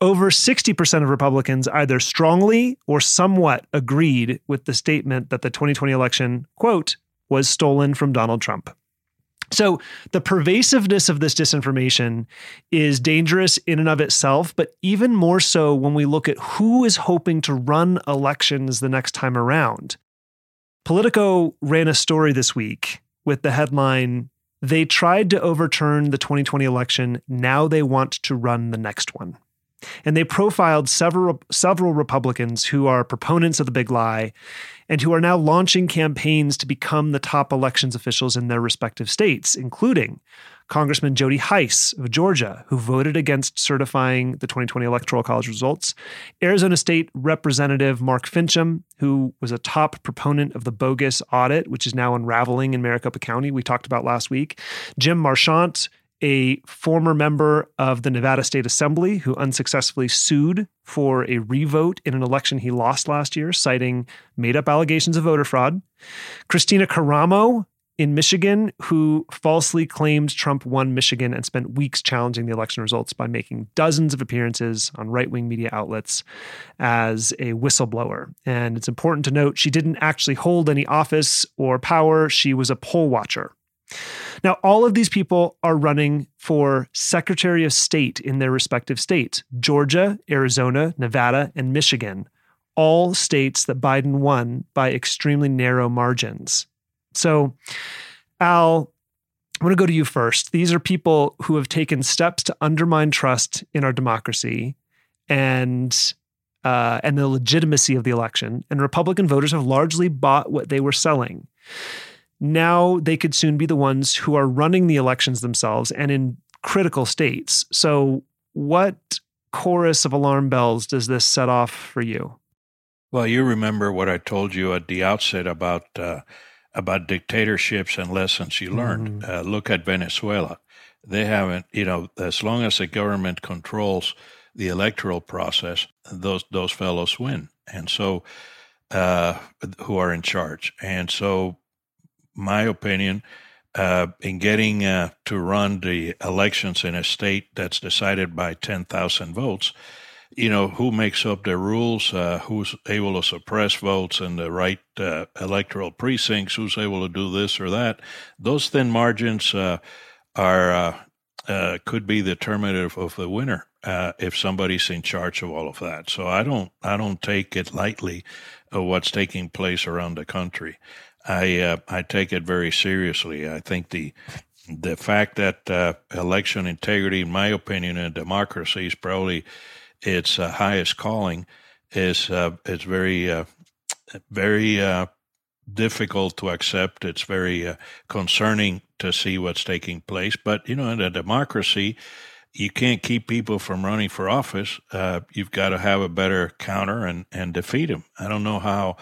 Over 0.00 0.30
60% 0.30 1.02
of 1.02 1.08
Republicans 1.08 1.68
either 1.68 2.00
strongly 2.00 2.78
or 2.86 3.00
somewhat 3.00 3.66
agreed 3.72 4.40
with 4.46 4.64
the 4.64 4.74
statement 4.74 5.30
that 5.30 5.42
the 5.42 5.50
2020 5.50 5.92
election, 5.92 6.46
quote, 6.56 6.96
was 7.28 7.48
stolen 7.48 7.94
from 7.94 8.12
Donald 8.12 8.42
Trump. 8.42 8.76
So 9.52 9.80
the 10.10 10.20
pervasiveness 10.20 11.08
of 11.08 11.20
this 11.20 11.34
disinformation 11.34 12.26
is 12.72 12.98
dangerous 12.98 13.58
in 13.58 13.78
and 13.78 13.88
of 13.88 14.00
itself, 14.00 14.54
but 14.56 14.74
even 14.82 15.14
more 15.14 15.38
so 15.38 15.74
when 15.74 15.94
we 15.94 16.06
look 16.06 16.28
at 16.28 16.38
who 16.38 16.84
is 16.84 16.96
hoping 16.96 17.40
to 17.42 17.54
run 17.54 18.00
elections 18.08 18.80
the 18.80 18.88
next 18.88 19.12
time 19.12 19.36
around. 19.36 19.96
Politico 20.84 21.54
ran 21.60 21.88
a 21.88 21.94
story 21.94 22.32
this 22.32 22.54
week 22.54 23.00
with 23.24 23.42
the 23.42 23.52
headline 23.52 24.28
They 24.60 24.86
tried 24.86 25.28
to 25.30 25.40
overturn 25.42 26.10
the 26.10 26.18
2020 26.18 26.64
election. 26.64 27.22
Now 27.28 27.68
they 27.68 27.82
want 27.82 28.12
to 28.22 28.34
run 28.34 28.70
the 28.70 28.78
next 28.78 29.14
one. 29.14 29.36
And 30.04 30.16
they 30.16 30.24
profiled 30.24 30.88
several 30.88 31.40
several 31.50 31.92
Republicans 31.92 32.64
who 32.64 32.86
are 32.86 33.04
proponents 33.04 33.60
of 33.60 33.66
the 33.66 33.72
big 33.72 33.90
lie 33.90 34.32
and 34.88 35.00
who 35.00 35.12
are 35.12 35.20
now 35.20 35.36
launching 35.36 35.88
campaigns 35.88 36.56
to 36.58 36.66
become 36.66 37.12
the 37.12 37.18
top 37.18 37.52
elections 37.52 37.94
officials 37.94 38.36
in 38.36 38.48
their 38.48 38.60
respective 38.60 39.10
states, 39.10 39.54
including 39.54 40.20
Congressman 40.68 41.14
Jody 41.14 41.36
Hice 41.36 41.92
of 41.94 42.10
Georgia, 42.10 42.64
who 42.68 42.78
voted 42.78 43.16
against 43.16 43.58
certifying 43.58 44.32
the 44.32 44.46
2020 44.46 44.86
Electoral 44.86 45.22
College 45.22 45.46
results, 45.46 45.94
Arizona 46.42 46.76
State 46.76 47.10
Representative 47.14 48.00
Mark 48.00 48.26
Finchem, 48.26 48.82
who 48.98 49.34
was 49.40 49.52
a 49.52 49.58
top 49.58 50.02
proponent 50.02 50.54
of 50.54 50.64
the 50.64 50.72
bogus 50.72 51.22
audit, 51.32 51.68
which 51.68 51.86
is 51.86 51.94
now 51.94 52.14
unraveling 52.14 52.72
in 52.72 52.80
Maricopa 52.80 53.18
County, 53.18 53.50
we 53.50 53.62
talked 53.62 53.86
about 53.86 54.04
last 54.04 54.30
week, 54.30 54.58
Jim 54.98 55.18
Marchant, 55.18 55.88
a 56.22 56.56
former 56.66 57.14
member 57.14 57.70
of 57.78 58.02
the 58.02 58.10
Nevada 58.10 58.44
State 58.44 58.66
Assembly 58.66 59.18
who 59.18 59.34
unsuccessfully 59.36 60.08
sued 60.08 60.68
for 60.84 61.28
a 61.30 61.38
revote 61.38 62.00
in 62.04 62.14
an 62.14 62.22
election 62.22 62.58
he 62.58 62.70
lost 62.70 63.08
last 63.08 63.36
year, 63.36 63.52
citing 63.52 64.06
made 64.36 64.56
up 64.56 64.68
allegations 64.68 65.16
of 65.16 65.24
voter 65.24 65.44
fraud. 65.44 65.82
Kristina 66.48 66.86
Karamo 66.86 67.66
in 67.96 68.14
Michigan, 68.14 68.72
who 68.82 69.24
falsely 69.30 69.86
claimed 69.86 70.34
Trump 70.34 70.66
won 70.66 70.94
Michigan 70.94 71.32
and 71.32 71.44
spent 71.44 71.76
weeks 71.76 72.02
challenging 72.02 72.46
the 72.46 72.52
election 72.52 72.82
results 72.82 73.12
by 73.12 73.26
making 73.26 73.68
dozens 73.76 74.12
of 74.12 74.20
appearances 74.20 74.90
on 74.96 75.10
right 75.10 75.30
wing 75.30 75.46
media 75.46 75.68
outlets 75.72 76.24
as 76.80 77.32
a 77.38 77.52
whistleblower. 77.52 78.34
And 78.44 78.76
it's 78.76 78.88
important 78.88 79.24
to 79.26 79.30
note 79.30 79.58
she 79.58 79.70
didn't 79.70 79.98
actually 80.00 80.34
hold 80.34 80.68
any 80.68 80.84
office 80.86 81.46
or 81.56 81.78
power, 81.78 82.28
she 82.28 82.52
was 82.52 82.68
a 82.68 82.76
poll 82.76 83.08
watcher. 83.08 83.52
Now, 84.42 84.54
all 84.62 84.84
of 84.84 84.94
these 84.94 85.08
people 85.08 85.56
are 85.62 85.76
running 85.76 86.26
for 86.38 86.88
Secretary 86.92 87.64
of 87.64 87.72
State 87.72 88.20
in 88.20 88.38
their 88.38 88.50
respective 88.50 89.00
states 89.00 89.42
Georgia, 89.60 90.18
Arizona, 90.30 90.94
Nevada, 90.98 91.52
and 91.54 91.72
Michigan, 91.72 92.28
all 92.76 93.14
states 93.14 93.64
that 93.64 93.80
Biden 93.80 94.16
won 94.16 94.64
by 94.74 94.92
extremely 94.92 95.48
narrow 95.48 95.88
margins. 95.88 96.66
So, 97.14 97.54
Al, 98.40 98.92
I 99.60 99.64
want 99.64 99.72
to 99.72 99.80
go 99.80 99.86
to 99.86 99.92
you 99.92 100.04
first. 100.04 100.52
These 100.52 100.72
are 100.72 100.80
people 100.80 101.36
who 101.42 101.56
have 101.56 101.68
taken 101.68 102.02
steps 102.02 102.42
to 102.44 102.56
undermine 102.60 103.10
trust 103.10 103.64
in 103.72 103.84
our 103.84 103.92
democracy 103.92 104.76
and 105.28 106.14
uh, 106.64 106.98
and 107.02 107.18
the 107.18 107.28
legitimacy 107.28 107.94
of 107.94 108.04
the 108.04 108.10
election. 108.10 108.64
And 108.70 108.80
Republican 108.80 109.28
voters 109.28 109.52
have 109.52 109.64
largely 109.64 110.08
bought 110.08 110.50
what 110.50 110.70
they 110.70 110.80
were 110.80 110.92
selling 110.92 111.46
now 112.52 112.98
they 113.00 113.16
could 113.16 113.34
soon 113.34 113.56
be 113.56 113.66
the 113.66 113.76
ones 113.76 114.14
who 114.14 114.34
are 114.34 114.46
running 114.46 114.86
the 114.86 114.96
elections 114.96 115.40
themselves 115.40 115.90
and 115.90 116.10
in 116.10 116.36
critical 116.62 117.06
states. 117.06 117.64
So, 117.72 118.22
what 118.52 118.96
chorus 119.52 120.04
of 120.04 120.12
alarm 120.12 120.48
bells 120.48 120.86
does 120.86 121.06
this 121.06 121.24
set 121.24 121.48
off 121.48 121.70
for 121.70 122.02
you? 122.02 122.38
Well, 123.12 123.26
you 123.26 123.44
remember 123.44 123.92
what 123.92 124.08
I 124.08 124.18
told 124.18 124.54
you 124.54 124.74
at 124.74 124.88
the 124.88 125.04
outset 125.04 125.46
about 125.46 125.86
uh, 125.96 126.20
about 126.74 127.06
dictatorships 127.06 127.96
and 127.96 128.12
lessons 128.12 128.60
you 128.60 128.70
learned. 128.70 129.22
Mm-hmm. 129.22 129.30
Uh, 129.30 129.42
look 129.42 129.70
at 129.70 129.84
Venezuela; 129.84 130.58
they 131.06 131.24
haven't, 131.24 131.66
you 131.72 131.84
know, 131.84 132.08
as 132.18 132.42
long 132.42 132.62
as 132.64 132.78
the 132.78 132.86
government 132.86 133.42
controls 133.42 134.14
the 134.54 134.68
electoral 134.68 135.20
process, 135.20 135.86
those 136.10 136.44
those 136.50 136.72
fellows 136.72 137.18
win, 137.18 137.48
and 137.72 137.88
so 137.88 138.24
uh, 138.90 139.38
who 139.82 139.96
are 139.96 140.12
in 140.12 140.22
charge, 140.22 140.72
and 140.82 141.10
so 141.10 141.58
my 142.34 142.62
opinion, 142.62 143.22
uh, 143.74 144.06
in 144.20 144.38
getting 144.38 144.84
uh, 144.84 145.10
to 145.24 145.38
run 145.38 145.80
the 145.80 146.14
elections 146.22 146.84
in 146.84 146.94
a 146.94 147.04
state 147.04 147.48
that's 147.54 147.80
decided 147.80 148.36
by 148.36 148.54
10,000 148.54 149.34
votes, 149.34 149.72
you 150.36 150.48
know, 150.48 150.68
who 150.68 150.92
makes 150.92 151.26
up 151.26 151.44
the 151.44 151.56
rules, 151.56 152.12
uh, 152.14 152.38
who's 152.44 152.74
able 152.88 153.20
to 153.20 153.26
suppress 153.26 153.74
votes 153.74 154.20
in 154.20 154.36
the 154.36 154.50
right 154.50 154.80
uh, 154.98 155.26
electoral 155.40 155.90
precincts, 155.90 156.54
who's 156.54 156.78
able 156.78 157.06
to 157.06 157.12
do 157.12 157.32
this 157.32 157.60
or 157.60 157.70
that. 157.70 158.00
Those 158.38 158.68
thin 158.68 158.90
margins 158.90 159.54
uh, 159.54 159.78
are 160.34 160.96
uh, 161.46 161.78
could 161.84 162.06
be 162.06 162.22
determinative 162.22 162.96
of 162.96 163.16
the 163.16 163.28
winner 163.28 163.66
if 164.18 164.36
somebody's 164.36 164.88
in 164.88 165.02
charge 165.02 165.42
of 165.42 165.50
all 165.50 165.68
of 165.68 165.78
that. 165.80 166.08
So 166.08 166.26
I 166.26 166.42
don't 166.42 166.72
I 166.82 166.96
don't 166.96 167.20
take 167.20 167.54
it 167.54 167.74
lightly 167.74 168.24
what's 168.72 169.10
taking 169.10 169.50
place 169.50 169.86
around 169.86 170.16
the 170.16 170.24
country. 170.24 170.78
I 171.24 171.60
uh, 171.60 171.76
I 171.88 172.02
take 172.02 172.32
it 172.32 172.42
very 172.42 172.70
seriously. 172.70 173.48
I 173.48 173.60
think 173.60 173.90
the 173.90 174.12
the 174.68 174.96
fact 174.96 175.36
that 175.36 175.70
uh, 175.70 175.94
election 176.12 176.66
integrity, 176.66 177.20
in 177.20 177.30
my 177.30 177.48
opinion, 177.48 177.96
in 177.96 178.12
democracy 178.12 178.86
is 178.86 178.94
probably 178.94 179.44
its 180.02 180.38
uh, 180.38 180.50
highest 180.50 180.96
calling 180.96 181.46
is 181.92 182.30
uh, 182.30 182.52
it's 182.64 182.84
very 182.84 183.30
uh, 183.30 183.44
very 184.30 184.80
uh, 184.80 185.06
difficult 185.72 186.36
to 186.38 186.50
accept. 186.50 187.04
It's 187.04 187.22
very 187.22 187.74
concerning 188.08 188.82
to 188.98 189.12
see 189.12 189.38
what's 189.38 189.64
taking 189.64 190.02
place. 190.02 190.36
But 190.36 190.68
you 190.68 190.76
know, 190.76 190.90
in 190.90 191.00
a 191.00 191.10
democracy, 191.10 191.96
you 192.52 192.70
can't 192.70 193.02
keep 193.02 193.26
people 193.26 193.58
from 193.58 193.84
running 193.84 194.10
for 194.10 194.28
office. 194.28 194.78
you've 195.32 195.50
got 195.50 195.70
to 195.70 195.78
have 195.78 196.02
a 196.02 196.08
better 196.08 196.50
counter 196.58 197.06
and 197.06 197.24
and 197.32 197.54
defeat 197.54 197.86
them. 197.86 198.04
I 198.18 198.28
don't 198.28 198.44
know 198.44 198.58
how 198.58 198.96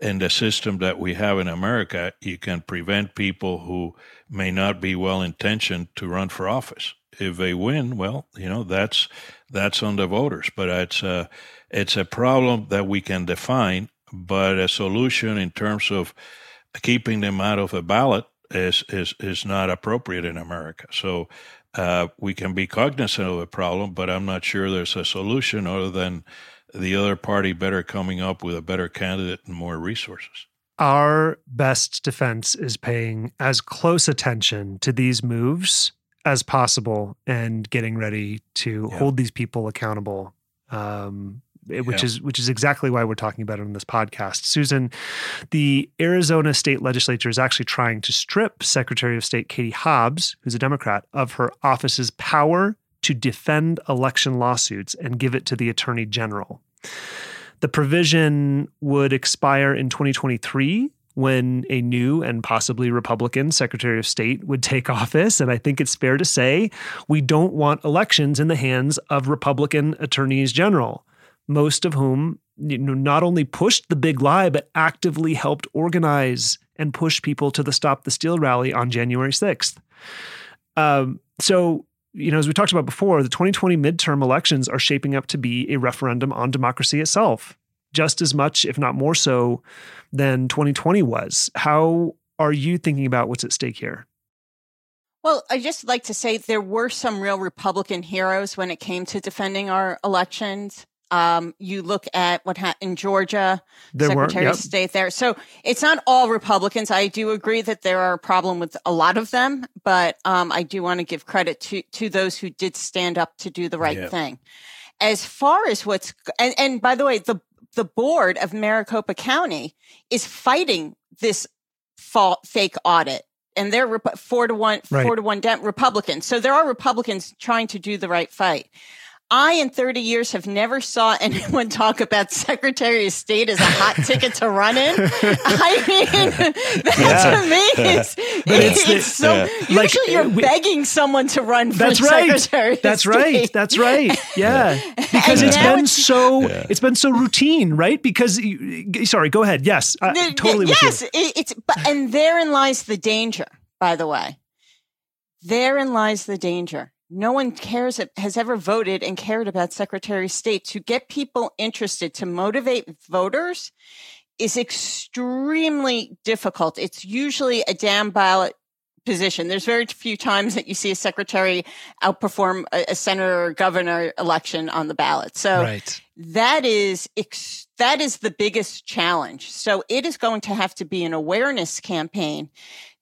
in 0.00 0.18
the 0.18 0.30
system 0.30 0.78
that 0.78 0.98
we 0.98 1.14
have 1.14 1.38
in 1.38 1.48
America, 1.48 2.12
you 2.20 2.38
can 2.38 2.62
prevent 2.62 3.14
people 3.14 3.60
who 3.60 3.94
may 4.28 4.50
not 4.50 4.80
be 4.80 4.94
well 4.94 5.22
intentioned 5.22 5.88
to 5.96 6.08
run 6.08 6.28
for 6.28 6.48
office. 6.48 6.94
If 7.18 7.36
they 7.36 7.52
win, 7.54 7.96
well, 7.96 8.26
you 8.36 8.48
know 8.48 8.64
that's 8.64 9.08
that's 9.50 9.82
on 9.82 9.96
the 9.96 10.06
voters. 10.06 10.50
But 10.56 10.68
it's 10.68 11.02
a 11.02 11.28
it's 11.70 11.96
a 11.96 12.04
problem 12.04 12.66
that 12.70 12.86
we 12.86 13.00
can 13.00 13.24
define. 13.26 13.90
But 14.12 14.58
a 14.58 14.68
solution 14.68 15.38
in 15.38 15.50
terms 15.50 15.90
of 15.90 16.14
keeping 16.82 17.20
them 17.20 17.40
out 17.40 17.58
of 17.58 17.74
a 17.74 17.82
ballot 17.82 18.24
is 18.50 18.84
is 18.88 19.14
is 19.20 19.44
not 19.44 19.70
appropriate 19.70 20.24
in 20.24 20.36
America. 20.36 20.86
So 20.92 21.28
uh, 21.74 22.08
we 22.18 22.34
can 22.34 22.54
be 22.54 22.66
cognizant 22.66 23.28
of 23.28 23.38
a 23.38 23.46
problem, 23.46 23.92
but 23.92 24.10
I'm 24.10 24.24
not 24.24 24.44
sure 24.44 24.70
there's 24.70 24.96
a 24.96 25.04
solution 25.04 25.66
other 25.66 25.90
than 25.90 26.24
the 26.74 26.96
other 26.96 27.16
party 27.16 27.52
better 27.52 27.82
coming 27.82 28.20
up 28.20 28.42
with 28.42 28.56
a 28.56 28.62
better 28.62 28.88
candidate 28.88 29.40
and 29.46 29.54
more 29.54 29.78
resources. 29.78 30.46
Our 30.78 31.38
best 31.46 32.02
defense 32.02 32.54
is 32.54 32.76
paying 32.76 33.32
as 33.38 33.60
close 33.60 34.08
attention 34.08 34.78
to 34.80 34.92
these 34.92 35.22
moves 35.22 35.92
as 36.24 36.42
possible 36.42 37.16
and 37.26 37.68
getting 37.68 37.96
ready 37.96 38.40
to 38.54 38.88
yeah. 38.90 38.98
hold 38.98 39.16
these 39.16 39.30
people 39.30 39.68
accountable. 39.68 40.34
Um, 40.70 41.42
which 41.66 42.00
yeah. 42.00 42.06
is 42.06 42.20
which 42.20 42.38
is 42.38 42.48
exactly 42.48 42.90
why 42.90 43.04
we're 43.04 43.14
talking 43.14 43.42
about 43.42 43.58
it 43.58 43.62
on 43.62 43.74
this 43.74 43.84
podcast. 43.84 44.44
Susan, 44.44 44.90
the 45.50 45.88
Arizona 46.00 46.54
state 46.54 46.82
legislature 46.82 47.28
is 47.28 47.38
actually 47.38 47.66
trying 47.66 48.00
to 48.00 48.12
strip 48.12 48.62
Secretary 48.62 49.16
of 49.16 49.24
State 49.24 49.48
Katie 49.48 49.70
Hobbs, 49.70 50.36
who's 50.40 50.54
a 50.54 50.58
Democrat, 50.58 51.04
of 51.12 51.32
her 51.32 51.52
office's 51.62 52.10
power 52.12 52.76
to 53.02 53.14
defend 53.14 53.80
election 53.88 54.38
lawsuits 54.38 54.94
and 54.94 55.18
give 55.18 55.34
it 55.34 55.46
to 55.46 55.56
the 55.56 55.68
attorney 55.68 56.06
general. 56.06 56.60
The 57.60 57.68
provision 57.68 58.68
would 58.80 59.12
expire 59.12 59.74
in 59.74 59.88
2023, 59.88 60.90
when 61.14 61.64
a 61.68 61.82
new 61.82 62.22
and 62.22 62.42
possibly 62.42 62.90
Republican 62.90 63.50
Secretary 63.50 63.98
of 63.98 64.06
State 64.06 64.44
would 64.44 64.62
take 64.62 64.88
office. 64.90 65.40
And 65.40 65.50
I 65.50 65.58
think 65.58 65.80
it's 65.80 65.94
fair 65.94 66.16
to 66.16 66.24
say 66.24 66.70
we 67.08 67.20
don't 67.20 67.52
want 67.52 67.84
elections 67.84 68.40
in 68.40 68.48
the 68.48 68.56
hands 68.56 68.98
of 69.10 69.28
Republican 69.28 69.96
attorneys 69.98 70.52
general, 70.52 71.04
most 71.48 71.84
of 71.84 71.94
whom 71.94 72.38
you 72.56 72.78
know, 72.78 72.94
not 72.94 73.22
only 73.22 73.44
pushed 73.44 73.88
the 73.88 73.96
big 73.96 74.20
lie, 74.20 74.50
but 74.50 74.68
actively 74.74 75.34
helped 75.34 75.66
organize 75.72 76.58
and 76.76 76.92
push 76.92 77.22
people 77.22 77.50
to 77.50 77.62
the 77.62 77.72
Stop 77.72 78.04
the 78.04 78.10
Steal 78.10 78.38
rally 78.38 78.72
on 78.72 78.90
January 78.90 79.32
6th. 79.32 79.78
Um, 80.76 81.20
so, 81.40 81.86
you 82.12 82.30
know, 82.30 82.38
as 82.38 82.46
we 82.46 82.52
talked 82.52 82.72
about 82.72 82.86
before, 82.86 83.22
the 83.22 83.28
2020 83.28 83.76
midterm 83.76 84.22
elections 84.22 84.68
are 84.68 84.78
shaping 84.78 85.14
up 85.14 85.26
to 85.28 85.38
be 85.38 85.70
a 85.72 85.78
referendum 85.78 86.32
on 86.32 86.50
democracy 86.50 87.00
itself, 87.00 87.56
just 87.92 88.20
as 88.20 88.34
much, 88.34 88.64
if 88.64 88.78
not 88.78 88.94
more 88.94 89.14
so, 89.14 89.62
than 90.12 90.48
2020 90.48 91.02
was. 91.02 91.50
How 91.54 92.14
are 92.38 92.52
you 92.52 92.78
thinking 92.78 93.06
about 93.06 93.28
what's 93.28 93.44
at 93.44 93.52
stake 93.52 93.78
here? 93.78 94.06
Well, 95.22 95.44
I 95.50 95.60
just 95.60 95.86
like 95.86 96.04
to 96.04 96.14
say 96.14 96.38
there 96.38 96.62
were 96.62 96.88
some 96.88 97.20
real 97.20 97.38
Republican 97.38 98.02
heroes 98.02 98.56
when 98.56 98.70
it 98.70 98.80
came 98.80 99.04
to 99.06 99.20
defending 99.20 99.68
our 99.68 99.98
elections. 100.02 100.86
Um, 101.10 101.54
you 101.58 101.82
look 101.82 102.06
at 102.14 102.44
what 102.44 102.56
happened 102.56 102.90
in 102.90 102.96
Georgia, 102.96 103.62
there 103.92 104.08
Secretary 104.08 104.44
were, 104.44 104.50
yep. 104.50 104.54
of 104.54 104.60
State 104.60 104.92
there. 104.92 105.10
So 105.10 105.36
it's 105.64 105.82
not 105.82 106.02
all 106.06 106.28
Republicans. 106.28 106.90
I 106.90 107.08
do 107.08 107.30
agree 107.30 107.62
that 107.62 107.82
there 107.82 107.98
are 107.98 108.14
a 108.14 108.18
problem 108.18 108.60
with 108.60 108.76
a 108.86 108.92
lot 108.92 109.18
of 109.18 109.30
them, 109.30 109.66
but 109.82 110.18
um, 110.24 110.52
I 110.52 110.62
do 110.62 110.82
want 110.82 111.00
to 111.00 111.04
give 111.04 111.26
credit 111.26 111.60
to 111.62 111.82
to 111.82 112.08
those 112.08 112.38
who 112.38 112.50
did 112.50 112.76
stand 112.76 113.18
up 113.18 113.36
to 113.38 113.50
do 113.50 113.68
the 113.68 113.78
right 113.78 113.96
yep. 113.96 114.10
thing. 114.10 114.38
As 115.00 115.24
far 115.24 115.66
as 115.66 115.84
what's 115.84 116.14
and, 116.38 116.54
and 116.58 116.80
by 116.80 116.94
the 116.94 117.04
way, 117.04 117.18
the 117.18 117.40
the 117.74 117.84
board 117.84 118.38
of 118.38 118.52
Maricopa 118.52 119.14
County 119.14 119.74
is 120.10 120.26
fighting 120.26 120.96
this 121.20 121.46
fake 122.44 122.74
audit 122.84 123.22
and 123.56 123.72
they're 123.72 123.98
four 124.16 124.46
to 124.46 124.54
one, 124.54 124.80
right. 124.90 125.04
four 125.04 125.16
to 125.16 125.22
one 125.22 125.40
Republicans. 125.62 126.26
So 126.26 126.40
there 126.40 126.54
are 126.54 126.66
Republicans 126.66 127.34
trying 127.38 127.66
to 127.68 127.78
do 127.78 127.96
the 127.96 128.08
right 128.08 128.30
fight. 128.30 128.68
I, 129.32 129.52
in 129.54 129.70
30 129.70 130.00
years, 130.00 130.32
have 130.32 130.46
never 130.46 130.80
saw 130.80 131.16
anyone 131.20 131.68
talk 131.68 132.00
about 132.00 132.32
Secretary 132.32 133.06
of 133.06 133.12
State 133.12 133.48
as 133.48 133.60
a 133.60 133.64
hot 133.64 133.96
ticket 134.04 134.34
to 134.36 134.50
run 134.50 134.76
in. 134.76 134.94
I 134.98 135.84
mean, 135.86 136.04
that 136.84 136.96
yeah. 136.98 137.40
to 137.40 137.48
me 137.48 137.90
is 137.96 138.14
it's, 138.18 138.88
it's, 138.88 139.06
so. 139.06 139.32
Yeah. 139.32 139.44
Usually, 139.44 139.76
like, 139.76 139.94
you're 140.08 140.28
we, 140.28 140.42
begging 140.42 140.84
someone 140.84 141.28
to 141.28 141.42
run 141.42 141.72
for 141.72 141.78
that's 141.78 142.00
right. 142.00 142.40
Secretary. 142.40 142.76
That's 142.76 143.06
right. 143.06 143.52
That's 143.52 143.78
right. 143.78 144.18
Yeah, 144.36 144.80
because 144.96 145.42
it's 145.42 145.56
been 145.56 145.80
it's, 145.80 145.92
so 145.92 146.40
yeah. 146.40 146.66
it's 146.68 146.80
been 146.80 146.94
so 146.94 147.10
routine, 147.10 147.74
right? 147.74 148.02
Because 148.02 148.40
sorry, 149.04 149.28
go 149.28 149.42
ahead. 149.42 149.64
Yes, 149.64 149.96
uh, 150.00 150.12
totally. 150.32 150.66
Yes, 150.66 151.02
it, 151.02 151.10
it's 151.14 151.54
and 151.86 152.12
therein 152.12 152.52
lies 152.52 152.84
the 152.84 152.96
danger. 152.96 153.46
By 153.78 153.96
the 153.96 154.06
way, 154.06 154.38
therein 155.42 155.92
lies 155.92 156.26
the 156.26 156.38
danger 156.38 156.92
no 157.10 157.32
one 157.32 157.52
cares 157.52 158.00
has 158.16 158.36
ever 158.36 158.56
voted 158.56 159.02
and 159.02 159.16
cared 159.16 159.48
about 159.48 159.72
secretary 159.72 160.26
of 160.26 160.32
state. 160.32 160.64
To 160.66 160.80
get 160.80 161.08
people 161.08 161.52
interested 161.58 162.14
to 162.14 162.26
motivate 162.26 162.88
voters 163.08 163.72
is 164.38 164.56
extremely 164.56 166.16
difficult. 166.24 166.78
It's 166.78 167.04
usually 167.04 167.62
a 167.66 167.74
down 167.74 168.10
ballot 168.10 168.54
position. 169.04 169.48
There's 169.48 169.64
very 169.64 169.86
few 169.86 170.16
times 170.16 170.54
that 170.54 170.68
you 170.68 170.74
see 170.74 170.90
a 170.90 170.94
secretary 170.94 171.64
outperform 172.02 172.64
a, 172.72 172.84
a 172.88 172.94
senator 172.94 173.44
or 173.44 173.52
governor 173.52 174.12
election 174.18 174.68
on 174.68 174.88
the 174.88 174.94
ballot. 174.94 175.36
So 175.36 175.62
right. 175.62 176.00
that 176.16 176.64
is 176.64 177.08
ex- 177.16 177.66
that 177.78 178.00
is 178.00 178.18
the 178.18 178.30
biggest 178.30 178.86
challenge. 178.86 179.50
So 179.50 179.82
it 179.88 180.06
is 180.06 180.16
going 180.16 180.42
to 180.42 180.54
have 180.54 180.74
to 180.76 180.84
be 180.84 181.04
an 181.04 181.12
awareness 181.12 181.80
campaign 181.80 182.50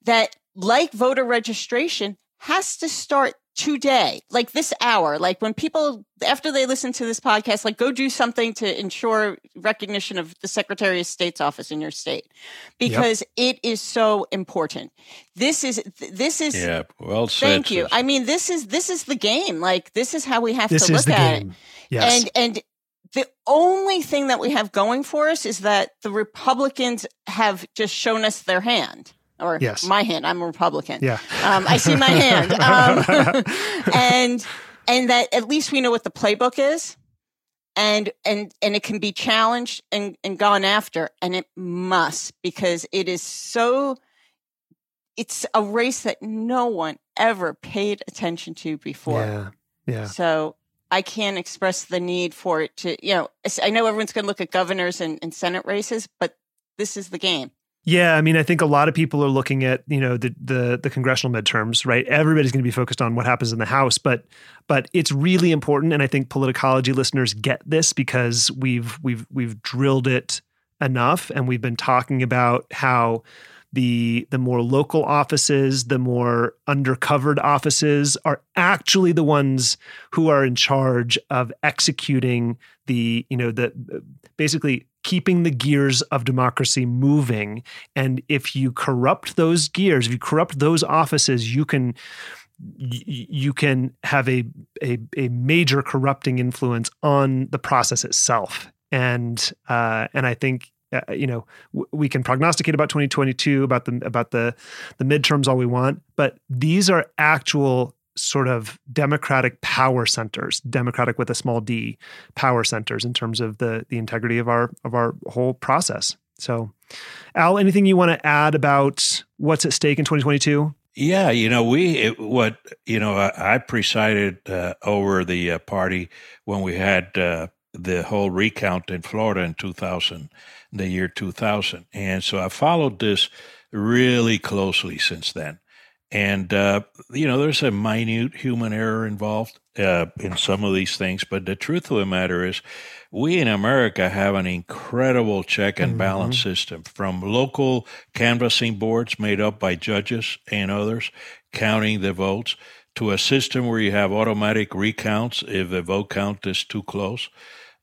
that 0.05 0.35
like 0.55 0.93
voter 0.93 1.23
registration 1.23 2.17
has 2.39 2.77
to 2.77 2.89
start 2.89 3.33
today, 3.59 4.21
like 4.31 4.53
this 4.53 4.73
hour, 4.79 5.19
like 5.19 5.41
when 5.41 5.53
people, 5.53 6.05
after 6.25 6.49
they 6.49 6.65
listen 6.65 6.93
to 6.93 7.05
this 7.05 7.19
podcast, 7.19 7.65
like 7.65 7.77
go 7.77 7.91
do 7.91 8.09
something 8.09 8.53
to 8.53 8.79
ensure 8.79 9.37
recognition 9.53 10.17
of 10.17 10.33
the 10.39 10.47
Secretary 10.47 11.01
of 11.01 11.05
State's 11.05 11.41
office 11.41 11.69
in 11.69 11.81
your 11.81 11.91
state 11.91 12.25
because 12.79 13.21
yep. 13.35 13.55
it 13.55 13.59
is 13.67 13.81
so 13.81 14.25
important. 14.31 14.93
This 15.35 15.65
is, 15.65 15.83
this 16.09 16.39
is, 16.39 16.55
yeah, 16.55 16.83
well 17.01 17.27
said. 17.27 17.47
Thank 17.47 17.71
you. 17.71 17.85
I 17.91 18.01
mean, 18.01 18.25
this 18.25 18.49
is, 18.49 18.67
this 18.67 18.89
is 18.89 19.03
the 19.03 19.15
game. 19.15 19.59
Like 19.59 19.91
this 19.91 20.13
is 20.13 20.23
how 20.23 20.39
we 20.39 20.53
have 20.53 20.69
this 20.69 20.87
to 20.87 20.93
look 20.93 21.09
at 21.09 21.39
game. 21.39 21.49
it. 21.49 21.55
Yes. 21.89 22.21
And, 22.21 22.31
and, 22.35 22.63
the 23.13 23.27
only 23.47 24.03
thing 24.03 24.27
that 24.27 24.39
we 24.39 24.51
have 24.51 24.71
going 24.71 25.01
for 25.03 25.29
us 25.29 25.43
is 25.43 25.61
that 25.61 25.89
the 26.03 26.11
Republicans 26.11 27.07
have 27.25 27.65
just 27.73 27.91
shown 27.91 28.23
us 28.23 28.43
their 28.43 28.61
hand 28.61 29.13
or 29.39 29.57
yes. 29.59 29.85
my 29.85 30.03
hand. 30.03 30.25
I'm 30.25 30.41
a 30.41 30.45
Republican. 30.45 30.99
Yeah. 31.01 31.19
Um, 31.43 31.65
I 31.67 31.77
see 31.77 31.95
my 31.95 32.07
hand. 32.07 32.55
Um, 32.69 33.43
and 33.93 34.45
and 34.87 35.09
that 35.09 35.33
at 35.33 35.47
least 35.47 35.71
we 35.71 35.81
know 35.81 35.91
what 35.91 36.03
the 36.03 36.11
playbook 36.11 36.59
is, 36.59 36.97
and 37.75 38.11
and 38.25 38.53
and 38.61 38.75
it 38.75 38.83
can 38.83 38.99
be 38.99 39.11
challenged 39.11 39.83
and 39.91 40.17
and 40.23 40.37
gone 40.37 40.63
after, 40.63 41.09
and 41.21 41.35
it 41.35 41.45
must 41.55 42.33
because 42.41 42.85
it 42.91 43.07
is 43.09 43.21
so. 43.21 43.97
It's 45.17 45.45
a 45.53 45.61
race 45.61 46.03
that 46.03 46.21
no 46.21 46.67
one 46.67 46.97
ever 47.17 47.53
paid 47.53 48.03
attention 48.07 48.53
to 48.55 48.77
before. 48.77 49.21
Yeah. 49.21 49.49
Yeah. 49.85 50.05
So 50.05 50.55
I 50.91 51.01
can't 51.01 51.37
express 51.37 51.85
the 51.85 51.99
need 51.99 52.33
for 52.33 52.61
it 52.61 52.75
to, 52.77 52.95
you 53.05 53.13
know, 53.13 53.29
I 53.61 53.69
know 53.69 53.85
everyone's 53.85 54.13
going 54.13 54.23
to 54.23 54.27
look 54.27 54.41
at 54.41 54.51
governors 54.51 55.01
and, 55.01 55.19
and 55.21 55.33
Senate 55.33 55.65
races, 55.65 56.07
but 56.19 56.37
this 56.77 56.97
is 56.97 57.09
the 57.09 57.19
game. 57.19 57.51
Yeah, 57.89 58.15
I 58.15 58.21
mean, 58.21 58.37
I 58.37 58.43
think 58.43 58.61
a 58.61 58.67
lot 58.67 58.87
of 58.87 58.93
people 58.93 59.25
are 59.25 59.29
looking 59.29 59.63
at 59.63 59.83
you 59.87 59.99
know 59.99 60.15
the 60.15 60.35
the, 60.39 60.79
the 60.81 60.91
congressional 60.91 61.35
midterms, 61.35 61.87
right? 61.87 62.05
Everybody's 62.05 62.51
going 62.51 62.61
to 62.61 62.67
be 62.67 62.69
focused 62.69 63.01
on 63.01 63.15
what 63.15 63.25
happens 63.25 63.51
in 63.51 63.57
the 63.57 63.65
House, 63.65 63.97
but 63.97 64.25
but 64.67 64.87
it's 64.93 65.11
really 65.11 65.49
important, 65.51 65.91
and 65.91 66.03
I 66.03 66.05
think 66.05 66.29
politicology 66.29 66.93
listeners 66.93 67.33
get 67.33 67.63
this 67.65 67.91
because 67.91 68.51
we've 68.51 68.99
we've 69.01 69.25
we've 69.31 69.59
drilled 69.63 70.07
it 70.07 70.41
enough, 70.79 71.31
and 71.33 71.47
we've 71.47 71.61
been 71.61 71.75
talking 71.75 72.21
about 72.21 72.67
how 72.71 73.23
the 73.73 74.27
the 74.29 74.37
more 74.37 74.61
local 74.61 75.03
offices, 75.03 75.85
the 75.85 75.97
more 75.97 76.53
undercovered 76.67 77.39
offices 77.39 78.17
are 78.23 78.43
actually 78.55 79.13
the 79.13 79.23
ones 79.23 79.77
who 80.11 80.27
are 80.27 80.45
in 80.45 80.53
charge 80.53 81.17
of 81.31 81.51
executing 81.63 82.55
the 82.85 83.25
you 83.31 83.37
know 83.37 83.49
the 83.49 83.73
basically 84.37 84.85
keeping 85.03 85.43
the 85.43 85.51
gears 85.51 86.01
of 86.03 86.25
democracy 86.25 86.85
moving. 86.85 87.63
And 87.95 88.21
if 88.27 88.55
you 88.55 88.71
corrupt 88.71 89.35
those 89.35 89.67
gears, 89.67 90.07
if 90.07 90.13
you 90.13 90.19
corrupt 90.19 90.59
those 90.59 90.83
offices, 90.83 91.55
you 91.55 91.65
can 91.65 91.95
you 92.77 93.53
can 93.53 93.95
have 94.03 94.27
a, 94.27 94.43
a, 94.83 94.97
a 95.15 95.29
major 95.29 95.81
corrupting 95.81 96.39
influence 96.39 96.89
on 97.03 97.47
the 97.51 97.59
process 97.59 98.03
itself. 98.03 98.69
And 98.91 99.51
uh, 99.69 100.07
and 100.13 100.27
I 100.27 100.33
think 100.33 100.71
uh, 100.91 101.13
you 101.13 101.27
know 101.27 101.45
w- 101.73 101.87
we 101.91 102.09
can 102.09 102.23
prognosticate 102.23 102.75
about 102.75 102.89
2022 102.89 103.63
about 103.63 103.85
the 103.85 104.01
about 104.03 104.31
the 104.31 104.55
the 104.97 105.05
midterms 105.05 105.47
all 105.47 105.55
we 105.55 105.65
want, 105.65 106.01
but 106.15 106.37
these 106.49 106.89
are 106.89 107.05
actual 107.17 107.95
sort 108.19 108.47
of 108.47 108.79
democratic 108.91 109.61
power 109.61 110.05
centers, 110.05 110.59
democratic 110.61 111.17
with 111.17 111.29
a 111.29 111.35
small 111.35 111.61
d 111.61 111.97
power 112.35 112.63
centers 112.63 113.05
in 113.05 113.13
terms 113.13 113.39
of 113.39 113.57
the 113.57 113.85
the 113.89 113.97
integrity 113.97 114.37
of 114.37 114.47
our 114.47 114.71
of 114.83 114.93
our 114.93 115.15
whole 115.27 115.53
process. 115.53 116.17
So, 116.37 116.71
Al, 117.35 117.57
anything 117.57 117.85
you 117.85 117.97
want 117.97 118.11
to 118.11 118.25
add 118.25 118.55
about 118.55 119.23
what's 119.37 119.65
at 119.65 119.73
stake 119.73 119.99
in 119.99 120.05
2022? 120.05 120.73
Yeah, 120.95 121.29
you 121.29 121.49
know, 121.49 121.63
we 121.63 121.97
it, 121.97 122.19
what 122.19 122.57
you 122.85 122.99
know, 122.99 123.15
I, 123.15 123.55
I 123.55 123.57
presided 123.59 124.49
uh, 124.49 124.73
over 124.83 125.23
the 125.23 125.51
uh, 125.51 125.59
party 125.59 126.09
when 126.45 126.61
we 126.61 126.75
had 126.75 127.17
uh, 127.17 127.47
the 127.73 128.03
whole 128.03 128.31
recount 128.31 128.89
in 128.89 129.01
Florida 129.01 129.41
in 129.41 129.53
2000, 129.53 130.29
the 130.73 130.87
year 130.87 131.07
2000, 131.07 131.85
and 131.93 132.23
so 132.23 132.39
I 132.39 132.49
followed 132.49 132.99
this 132.99 133.29
really 133.71 134.39
closely 134.39 134.97
since 134.97 135.31
then. 135.31 135.59
And, 136.11 136.51
uh, 136.53 136.81
you 137.11 137.27
know, 137.27 137.37
there's 137.37 137.61
a 137.61 137.69
minute 137.69 138.35
human 138.35 138.73
error 138.73 139.05
involved 139.05 139.59
uh, 139.77 140.07
in 140.19 140.37
some 140.37 140.63
of 140.63 140.73
these 140.73 140.97
things. 140.97 141.23
But 141.23 141.45
the 141.45 141.55
truth 141.55 141.91
of 141.91 141.97
the 141.97 142.05
matter 142.05 142.45
is, 142.45 142.61
we 143.11 143.39
in 143.39 143.47
America 143.47 144.09
have 144.09 144.35
an 144.35 144.47
incredible 144.47 145.43
check 145.43 145.79
and 145.79 145.97
balance 145.97 146.39
mm-hmm. 146.39 146.49
system 146.49 146.83
from 146.83 147.21
local 147.21 147.87
canvassing 148.13 148.75
boards 148.75 149.19
made 149.19 149.39
up 149.39 149.59
by 149.59 149.75
judges 149.75 150.37
and 150.51 150.71
others 150.71 151.11
counting 151.51 152.01
the 152.01 152.13
votes 152.13 152.55
to 152.95 153.11
a 153.11 153.17
system 153.17 153.67
where 153.67 153.79
you 153.79 153.91
have 153.91 154.11
automatic 154.11 154.73
recounts 154.73 155.43
if 155.47 155.69
the 155.69 155.81
vote 155.81 156.09
count 156.09 156.45
is 156.45 156.63
too 156.63 156.83
close, 156.83 157.29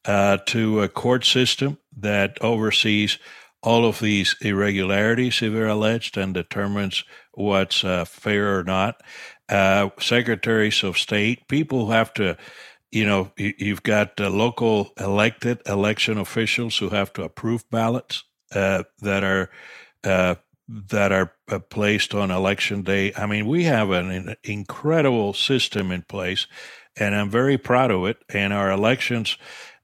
uh, 0.05 0.39
to 0.47 0.83
a 0.83 0.89
court 0.89 1.25
system 1.25 1.79
that 1.97 2.39
oversees 2.41 3.19
all 3.63 3.85
of 3.85 3.99
these 3.99 4.37
irregularities 4.43 5.43
if 5.43 5.53
they're 5.53 5.67
alleged 5.67 6.17
and 6.17 6.35
determines 6.35 7.03
what's 7.37 7.85
uh, 7.85 8.05
fair 8.05 8.59
or 8.59 8.65
not. 8.65 9.03
Uh, 9.49 9.91
secretaries 10.01 10.83
of 10.83 10.99
state, 10.99 11.47
people 11.47 11.91
have 11.91 12.13
to, 12.15 12.37
you 12.91 13.05
know, 13.05 13.31
you've 13.37 13.83
got 13.83 14.21
uh, 14.21 14.29
local 14.29 14.91
elected 14.99 15.61
election 15.67 16.19
officials 16.19 16.77
who 16.79 16.89
have 16.89 17.13
to 17.13 17.23
approve 17.23 17.69
ballots 17.71 18.25
uh, 18.55 18.83
that 19.01 19.23
are 19.23 19.51
uh, 20.03 20.35
that 20.69 21.13
are 21.13 21.33
uh, 21.49 21.59
placed 21.61 22.15
on 22.15 22.31
election 22.31 22.83
day. 22.83 23.13
I 23.17 23.27
mean, 23.27 23.47
we 23.47 23.65
have 23.65 23.91
an 23.91 24.35
incredible 24.43 25.33
system 25.33 25.93
in 25.93 26.03
place, 26.03 26.47
and 26.97 27.15
I'm 27.15 27.31
very 27.31 27.59
proud 27.59 27.91
of 27.93 28.07
it. 28.07 28.19
And 28.29 28.53
our 28.53 28.71
elections 28.71 29.37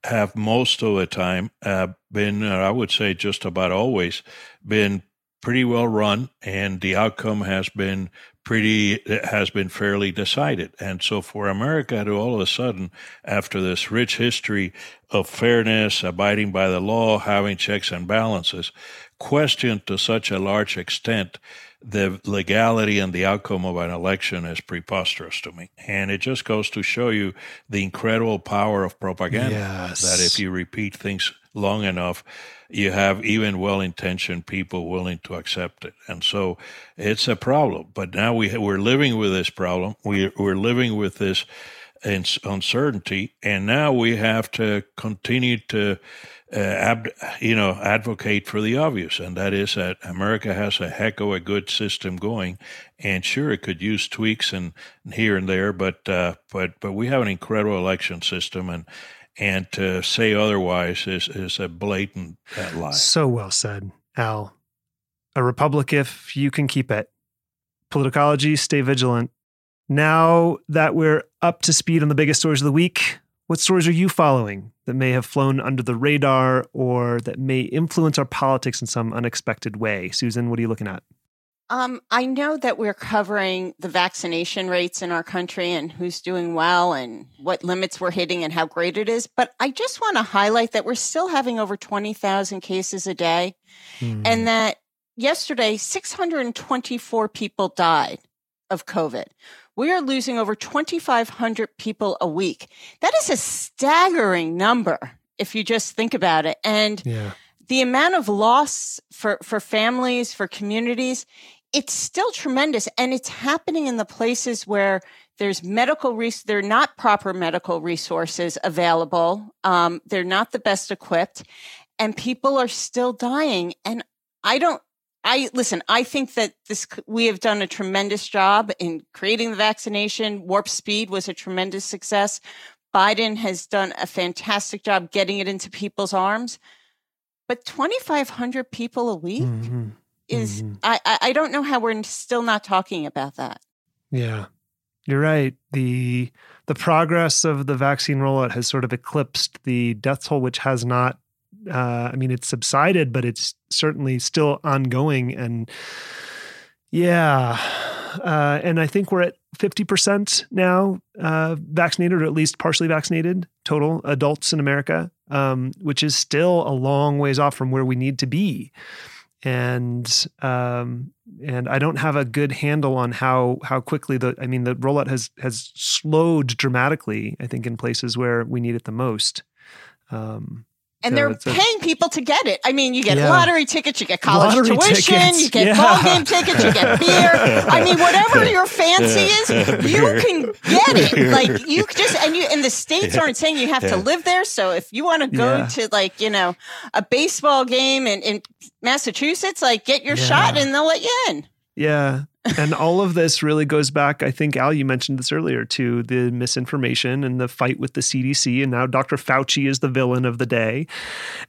have 0.05 0.35
most 0.35 0.83
of 0.83 0.97
the 0.97 1.07
time 1.07 1.51
uh, 1.63 1.89
been, 2.11 2.43
uh, 2.43 2.57
I 2.57 2.71
would 2.71 2.91
say, 2.91 3.15
just 3.15 3.45
about 3.45 3.71
always 3.71 4.23
been 4.67 5.03
pretty 5.43 5.65
well 5.65 5.87
run, 5.87 6.31
and 6.41 6.81
the 6.81 6.97
outcome 6.97 7.43
has 7.43 7.69
been 7.69 8.09
pretty 8.45 9.01
has 9.25 9.51
been 9.51 9.69
fairly 9.69 10.11
decided. 10.11 10.73
And 10.81 11.03
so 11.03 11.21
for 11.21 11.49
America 11.49 12.03
to 12.03 12.13
all 12.13 12.35
of 12.35 12.41
a 12.41 12.47
sudden, 12.47 12.91
after 13.25 13.61
this 13.61 13.91
rich 13.91 14.17
history 14.17 14.73
of 15.11 15.29
fairness, 15.29 16.03
abiding 16.03 16.53
by 16.53 16.69
the 16.69 16.81
law, 16.81 17.19
having 17.19 17.57
checks 17.59 17.91
and 17.93 18.09
balances, 18.09 18.73
question 19.19 19.83
to 19.87 19.99
such 19.99 20.31
a 20.31 20.39
large 20.39 20.79
extent 20.79 21.39
the 21.85 22.21
legality 22.25 23.01
and 23.01 23.13
the 23.13 23.25
outcome 23.25 23.65
of 23.65 23.77
an 23.77 23.91
election 23.91 24.45
is 24.45 24.61
preposterous 24.61 25.41
to 25.41 25.51
me. 25.53 25.71
And 25.87 26.11
it 26.11 26.21
just 26.21 26.45
goes 26.45 26.71
to 26.71 26.83
show 26.83 27.09
you 27.09 27.35
the 27.69 27.83
incredible 27.83 28.39
power 28.39 28.85
of 28.85 29.01
propaganda. 29.01 29.57
Yes. 29.57 30.03
That 30.03 30.25
if 30.25 30.39
you 30.39 30.51
repeat 30.51 30.97
things 30.97 31.33
long 31.55 31.85
enough, 31.85 32.25
you 32.69 32.91
have 32.93 33.25
even 33.25 33.59
well 33.59 33.81
intentioned 33.81 34.47
people 34.47 34.89
willing 34.89 35.21
to 35.25 35.35
accept 35.35 35.85
it. 35.85 35.95
And 36.09 36.25
so 36.25 36.59
it's 36.97 37.29
a 37.29 37.37
problem. 37.37 37.89
But 37.95 38.15
now 38.15 38.35
we, 38.35 38.57
we're 38.57 38.79
living 38.79 39.17
with 39.19 39.33
this 39.33 39.51
problem. 39.51 39.97
We, 40.05 40.33
we're 40.37 40.57
living 40.57 40.97
with 40.97 41.17
this 41.17 41.45
uncertainty. 42.05 43.35
And 43.43 43.67
now 43.67 43.93
we 43.93 44.17
have 44.17 44.51
to 44.53 44.83
continue 44.97 45.59
to 45.69 45.99
uh, 46.55 46.59
ab, 46.59 47.09
you 47.41 47.57
know, 47.57 47.79
advocate 47.83 48.47
for 48.47 48.61
the 48.61 48.77
obvious, 48.77 49.19
and 49.19 49.37
that 49.39 49.55
is 49.55 49.75
that 49.75 49.97
America 50.03 50.53
has 50.53 50.81
a 50.81 50.91
heck 50.91 51.19
of 51.19 51.33
a 51.33 51.41
good 51.41 51.71
system 51.71 52.17
going, 52.17 52.59
and 52.99 53.25
sure, 53.25 53.51
it 53.51 53.63
could 53.63 53.81
use 53.81 54.07
tweaks 54.07 54.53
and 54.53 54.75
here 55.15 55.39
and 55.39 55.49
there, 55.49 55.73
but 55.73 56.07
uh, 56.11 56.35
but 56.53 56.79
but 56.81 56.93
we 56.93 57.07
have 57.07 57.23
an 57.23 57.29
incredible 57.29 57.79
election 57.79 58.21
system, 58.21 58.69
and 58.69 58.85
and 59.39 59.71
to 59.73 60.03
say 60.03 60.35
otherwise 60.35 61.07
is 61.07 61.29
is 61.29 61.59
a 61.59 61.69
blatant 61.69 62.39
uh, 62.57 62.71
lie. 62.77 62.91
So 62.91 63.29
well 63.29 63.51
said, 63.51 63.91
Al. 64.17 64.57
A 65.35 65.43
republic, 65.43 65.93
if 65.93 66.37
you 66.37 66.51
can 66.51 66.69
keep 66.69 66.91
it. 66.91 67.09
Politicology, 67.91 68.59
stay 68.59 68.83
vigilant. 68.83 69.31
Now 69.89 70.59
that 70.69 70.95
we're 70.95 71.25
up 71.41 71.63
to 71.63 71.73
speed 71.73 72.03
on 72.03 72.09
the 72.09 72.15
biggest 72.15 72.41
stories 72.41 72.61
of 72.61 72.67
the 72.67 72.73
week, 72.73 73.19
what 73.47 73.61
stories 73.61 73.89
are 73.89 73.93
you 73.93 74.09
following 74.09 74.73
that 74.87 74.95
may 74.95 75.11
have 75.11 75.27
flown 75.27 75.61
under 75.61 75.83
the 75.83 75.97
radar 75.97 76.65
or 76.73 77.21
that 77.21 77.39
may 77.39 77.61
influence 77.61 78.19
our 78.19 78.25
politics 78.25 78.81
in 78.81 78.87
some 78.87 79.13
unexpected 79.13 79.77
way? 79.77 80.11
Susan, 80.11 80.49
what 80.49 80.59
are 80.59 80.63
you 80.63 80.69
looking 80.69 80.89
at? 80.89 81.03
Um, 81.71 82.01
I 82.11 82.27
know 82.27 82.57
that 82.59 82.77
we're 82.77 82.93
covering 82.93 83.75
the 83.79 83.89
vaccination 83.89 84.69
rates 84.69 85.01
in 85.01 85.11
our 85.11 85.23
country 85.23 85.71
and 85.73 85.91
who's 85.91 86.21
doing 86.21 86.55
well 86.55 86.93
and 86.93 87.27
what 87.39 87.65
limits 87.65 88.01
we're 88.01 88.11
hitting 88.11 88.45
and 88.45 88.53
how 88.53 88.67
great 88.67 88.99
it 88.99 89.09
is. 89.09 89.27
But 89.27 89.55
I 89.59 89.71
just 89.71 90.01
want 90.01 90.19
to 90.19 90.23
highlight 90.23 90.73
that 90.73 90.85
we're 90.85 90.95
still 90.95 91.29
having 91.29 91.59
over 91.59 91.77
20,000 91.77 92.61
cases 92.61 93.07
a 93.07 93.15
day 93.15 93.55
mm. 94.01 94.21
and 94.27 94.47
that 94.47 94.77
yesterday 95.17 95.77
624 95.77 97.29
people 97.29 97.69
died 97.69 98.19
of 98.71 98.85
COVID, 98.85 99.27
we 99.77 99.91
are 99.91 100.01
losing 100.01 100.39
over 100.39 100.55
2,500 100.55 101.77
people 101.79 102.17
a 102.21 102.29
week. 102.29 102.71
That 103.01 103.15
is 103.21 103.31
a 103.31 103.37
staggering 103.37 104.57
number 104.57 104.99
if 105.39 105.55
you 105.55 105.65
just 105.65 105.97
think 105.97 106.15
about 106.15 106.47
it. 106.47 106.59
And 106.65 107.03
yeah. 107.05 107.33
The 107.69 107.83
amount 107.83 108.15
of 108.15 108.29
loss 108.29 109.01
for, 109.13 109.39
for 109.43 109.61
families, 109.61 110.35
for 110.35 110.47
communities, 110.47 111.27
it's 111.73 111.93
still 111.93 112.31
tremendous. 112.33 112.89
And 112.99 113.13
it's 113.13 113.29
happening 113.29 113.87
in 113.87 113.97
the 113.97 114.05
places 114.05 114.67
where 114.67 115.01
there's 115.39 115.63
medical, 115.63 116.15
res- 116.15 116.43
there 116.43 116.59
are 116.59 116.63
not 116.63 116.97
proper 116.99 117.33
medical 117.33 117.81
resources 117.81 118.59
available. 118.63 119.55
Um, 119.65 120.01
they're 120.07 120.25
not 120.25 120.53
the 120.53 120.59
best 120.59 120.91
equipped 120.91 121.45
and 122.03 122.17
people 122.17 122.59
are 122.59 122.69
still 122.69 123.13
dying. 123.13 123.75
And 123.85 124.05
I 124.43 124.59
don't, 124.59 124.83
I 125.23 125.49
listen, 125.55 125.83
I 125.89 126.03
think 126.03 126.35
that 126.35 126.55
this, 126.69 126.85
we 127.07 127.27
have 127.27 127.39
done 127.39 127.63
a 127.63 127.67
tremendous 127.69 128.27
job 128.27 128.73
in 128.81 129.03
creating 129.15 129.51
the 129.51 129.57
vaccination. 129.57 130.47
Warp 130.47 130.69
speed 130.69 131.11
was 131.11 131.29
a 131.29 131.35
tremendous 131.35 131.85
success. 131.85 132.41
Biden 132.93 133.37
has 133.37 133.67
done 133.67 133.95
a 134.03 134.07
fantastic 134.09 134.83
job 134.83 135.13
getting 135.13 135.39
it 135.39 135.47
into 135.47 135.71
people's 135.71 136.13
arms. 136.13 136.59
But 137.53 137.67
2,500 137.67 138.71
people 138.71 139.11
a 139.11 139.15
week 139.15 139.43
mm-hmm. 139.43 139.89
is, 140.27 140.63
mm-hmm. 140.63 140.77
I, 140.83 141.19
I 141.21 141.35
don't 141.35 141.53
know 141.53 141.61
how 141.61 141.81
we're 141.81 142.03
still 142.03 142.41
not 142.41 142.65
talking 142.65 143.05
about 143.05 143.37
that. 143.37 143.61
Yeah, 144.11 144.47
you're 145.07 145.21
right. 145.21 145.55
The, 145.71 146.33
the 146.65 146.75
progress 146.75 147.45
of 147.45 147.67
the 147.67 147.75
vaccine 147.75 148.21
rollout 148.21 148.53
has 148.53 148.67
sort 148.67 148.85
of 148.85 148.93
eclipsed 148.95 149.63
the 149.65 149.93
death 149.93 150.25
toll, 150.25 150.41
which 150.41 150.57
has 150.61 150.87
not 150.87 151.19
uh, 151.71 152.09
I 152.11 152.17
mean, 152.17 152.31
it's 152.31 152.49
subsided, 152.49 153.13
but 153.13 153.27
it's 153.27 153.55
certainly 153.69 154.19
still 154.19 154.59
ongoing. 154.65 155.35
And 155.35 155.71
yeah, 156.91 157.59
uh, 158.25 158.61
and 158.65 158.81
I 158.81 158.87
think 158.87 159.13
we're 159.13 159.21
at 159.21 159.37
50% 159.59 160.47
now 160.51 161.01
uh, 161.21 161.57
vaccinated, 161.59 162.23
or 162.23 162.25
at 162.25 162.33
least 162.33 162.59
partially 162.59 162.89
vaccinated, 162.89 163.47
total 163.65 164.01
adults 164.05 164.53
in 164.53 164.61
America, 164.61 165.11
um, 165.31 165.73
which 165.81 166.03
is 166.03 166.15
still 166.17 166.67
a 166.67 166.71
long 166.73 167.19
ways 167.19 167.39
off 167.39 167.55
from 167.55 167.71
where 167.71 167.85
we 167.85 167.97
need 167.97 168.19
to 168.21 168.27
be. 168.27 168.73
And 169.45 170.27
um, 170.41 171.13
and 171.45 171.69
I 171.69 171.81
don't 171.81 171.97
have 171.97 172.15
a 172.15 172.25
good 172.25 172.53
handle 172.53 172.97
on 172.97 173.13
how 173.13 173.59
how 173.65 173.81
quickly 173.81 174.17
the 174.17 174.37
I 174.41 174.47
mean 174.47 174.65
the 174.65 174.77
rollout 174.77 175.09
has 175.09 175.31
has 175.41 175.73
slowed 175.75 176.57
dramatically. 176.57 177.37
I 177.41 177.49
think 177.49 177.67
in 177.67 177.77
places 177.77 178.17
where 178.17 178.45
we 178.45 178.61
need 178.61 178.77
it 178.77 178.85
the 178.85 178.93
most. 178.93 179.43
Um, 180.13 180.67
and 181.05 181.17
they're 181.17 181.35
paying 181.35 181.81
people 181.81 182.09
to 182.11 182.21
get 182.21 182.47
it. 182.47 182.61
I 182.65 182.73
mean, 182.73 182.95
you 182.95 183.03
get 183.03 183.17
yeah. 183.17 183.31
lottery 183.31 183.65
tickets, 183.65 184.01
you 184.01 184.07
get 184.07 184.21
college 184.21 184.55
lottery 184.55 184.77
tuition, 184.77 185.15
tickets. 185.15 185.43
you 185.43 185.51
get 185.51 185.67
yeah. 185.67 185.77
ball 185.77 186.03
game 186.03 186.25
tickets, 186.25 186.65
you 186.65 186.73
get 186.73 187.01
beer. 187.01 187.31
I 187.69 187.85
mean, 187.85 187.99
whatever 187.99 188.45
your 188.45 188.67
fancy 188.67 189.21
is, 189.21 189.51
you 189.91 190.03
can 190.21 190.43
get 190.43 191.13
it. 191.13 191.33
Like 191.33 191.67
you 191.67 191.85
just 191.87 192.17
and 192.17 192.37
you 192.37 192.45
and 192.51 192.65
the 192.65 192.71
states 192.71 193.17
aren't 193.17 193.37
saying 193.37 193.59
you 193.59 193.69
have 193.69 193.83
to 193.83 193.97
live 193.97 194.25
there. 194.25 194.45
So 194.45 194.73
if 194.73 194.93
you 194.93 195.05
want 195.05 195.23
to 195.23 195.29
go 195.29 195.67
to 195.67 195.89
like 195.93 196.21
you 196.21 196.31
know 196.31 196.55
a 196.95 197.03
baseball 197.03 197.65
game 197.65 198.07
in, 198.07 198.21
in 198.23 198.43
Massachusetts, 198.81 199.63
like 199.63 199.85
get 199.85 200.05
your 200.05 200.17
shot 200.17 200.57
and 200.57 200.75
they'll 200.75 200.87
let 200.87 201.03
you 201.03 201.25
in. 201.31 201.47
Yeah, 201.75 202.25
and 202.59 202.75
all 202.75 203.01
of 203.01 203.15
this 203.15 203.43
really 203.43 203.65
goes 203.65 203.91
back, 203.91 204.23
I 204.23 204.31
think, 204.31 204.57
Al, 204.57 204.73
you 204.73 204.85
mentioned 204.85 205.19
this 205.19 205.31
earlier, 205.31 205.65
to 205.67 206.03
the 206.03 206.31
misinformation 206.31 207.23
and 207.25 207.41
the 207.41 207.49
fight 207.49 207.79
with 207.79 207.95
the 207.95 208.01
CDC. 208.01 208.63
And 208.63 208.73
now 208.73 208.87
Dr. 208.87 209.17
Fauci 209.17 209.69
is 209.69 209.79
the 209.79 209.89
villain 209.89 210.25
of 210.25 210.39
the 210.39 210.47
day. 210.47 210.87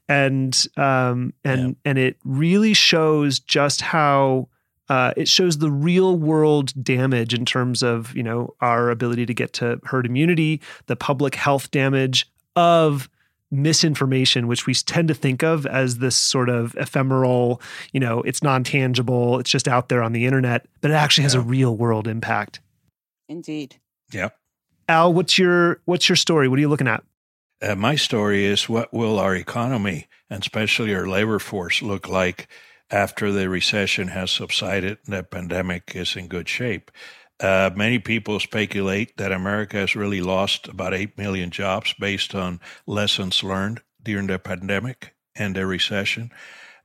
And 0.08 0.56
um, 0.78 1.34
and 1.44 1.62
yeah. 1.70 1.76
and 1.86 1.98
it 1.98 2.18
really 2.24 2.74
shows 2.74 3.40
just 3.40 3.82
how 3.82 4.50
uh, 4.90 5.14
it 5.18 5.28
shows 5.28 5.58
the 5.58 5.72
real 5.72 6.16
world 6.18 6.72
damage 6.84 7.34
in 7.34 7.46
terms 7.46 7.82
of, 7.82 8.16
you 8.16 8.24
know, 8.24 8.54
our 8.62 8.90
ability 8.90 9.26
to 9.26 9.34
get 9.34 9.54
to 9.54 9.80
herd 9.86 10.06
immunity, 10.06 10.62
the 10.88 10.96
public 10.96 11.36
health 11.36 11.72
damage 11.72 12.30
of 12.56 13.10
misinformation, 13.54 14.48
which 14.48 14.66
we 14.66 14.74
tend 14.74 15.08
to 15.08 15.14
think 15.14 15.44
of 15.44 15.66
as 15.66 16.00
this 16.00 16.16
sort 16.16 16.50
of 16.50 16.76
ephemeral, 16.76 17.62
you 17.94 18.00
know, 18.00 18.22
it's 18.24 18.44
non 18.44 18.64
tangible, 18.64 19.40
it's 19.40 19.50
just 19.50 19.68
out 19.68 19.90
there 19.90 20.02
on 20.02 20.12
the 20.12 20.26
internet, 20.26 20.66
but 20.82 20.92
it 20.92 20.96
actually 20.96 21.24
has 21.24 21.36
yeah. 21.36 21.42
a 21.42 21.44
real 21.44 21.76
world 21.76 22.08
impact. 22.08 22.60
Indeed. 23.30 23.80
Yeah. 24.12 24.30
Al, 24.90 25.14
what's 25.14 25.38
your 25.38 25.80
what's 25.86 26.10
your 26.10 26.16
story? 26.16 26.48
What 26.48 26.60
are 26.60 26.62
you 26.62 26.70
looking 26.70 26.88
at? 26.88 27.04
Uh, 27.62 27.76
my 27.76 27.96
story 27.96 28.44
is 28.44 28.68
what 28.68 28.94
will 28.94 29.20
our 29.20 29.36
economy 29.36 30.08
and 30.30 30.42
especially 30.42 30.94
our 30.94 31.08
labor 31.08 31.40
force 31.40 31.82
look 31.82 32.10
like 32.10 32.50
after 32.92 33.32
the 33.32 33.50
recession 33.50 34.10
has 34.10 34.30
subsided 34.30 34.98
and 35.06 35.16
the 35.16 35.24
pandemic 35.24 35.94
is 35.96 36.16
in 36.16 36.28
good 36.28 36.50
shape. 36.50 36.92
Uh, 37.44 37.70
many 37.76 38.00
people 38.00 38.40
speculate 38.40 39.18
that 39.18 39.34
America 39.34 39.76
has 39.76 39.98
really 39.98 40.22
lost 40.22 40.70
about 40.70 40.94
8 40.94 41.18
million 41.18 41.50
jobs 41.50 41.94
based 42.00 42.34
on 42.34 42.62
lessons 42.88 43.44
learned 43.44 43.82
during 44.02 44.28
the 44.28 44.40
pandemic 44.40 45.14
and 45.36 45.54
the 45.54 45.66
recession. 45.66 46.32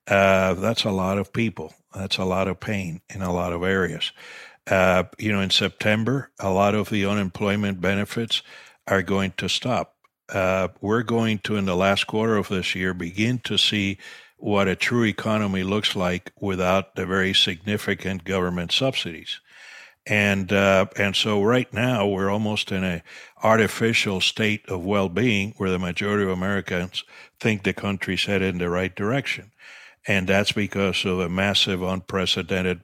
Uh, 0.09 0.55
that's 0.55 0.83
a 0.83 0.91
lot 0.91 1.17
of 1.17 1.33
people. 1.33 1.73
That's 1.95 2.19
a 2.19 2.25
lot 2.25 2.49
of 2.49 2.59
pain 2.59 3.03
in 3.09 3.23
a 3.23 3.33
lot 3.33 3.53
of 3.53 3.63
areas. 3.63 4.11
Uh, 4.67 5.05
you 5.17 5.31
know, 5.31 5.41
in 5.41 5.51
September, 5.51 6.33
a 6.41 6.51
lot 6.51 6.75
of 6.75 6.91
the 6.91 7.07
unemployment 7.07 7.81
benefits 7.81 8.43
are 8.89 9.03
going 9.03 9.35
to 9.37 9.49
stop. 9.49 9.95
Uh, 10.29 10.69
we're 10.81 11.05
going 11.05 11.39
to, 11.39 11.55
in 11.55 11.67
the 11.67 11.77
last 11.77 12.09
quarter 12.09 12.37
of 12.37 12.49
this 12.49 12.75
year, 12.75 12.93
begin 12.93 13.39
to 13.45 13.59
see 13.59 13.97
what 14.37 14.67
a 14.67 14.75
true 14.75 15.05
economy 15.05 15.63
looks 15.63 15.95
like 15.95 16.33
without 16.41 16.97
the 16.97 17.07
very 17.07 17.33
significant 17.33 18.25
government 18.25 18.73
subsidies 18.73 19.39
and 20.09 20.53
uh, 20.53 20.87
and 20.97 21.15
so 21.15 21.43
right 21.43 21.73
now 21.73 22.07
we're 22.07 22.31
almost 22.31 22.73
in 22.73 22.85
a 22.85 23.03
artificial 23.43 24.21
state 24.21 24.69
of 24.69 24.85
well-being 24.85 25.55
where 25.59 25.71
the 25.71 25.79
majority 25.79 26.25
of 26.25 26.31
Americans 26.31 27.05
think 27.41 27.63
the 27.63 27.73
country's 27.73 28.25
headed 28.25 28.55
in 28.55 28.59
the 28.59 28.71
right 28.71 28.95
direction. 28.97 29.53
and 30.07 30.29
that's 30.29 30.53
because 30.53 31.05
of 31.05 31.21
a 31.21 31.29
massive, 31.29 31.83
unprecedented, 31.83 32.83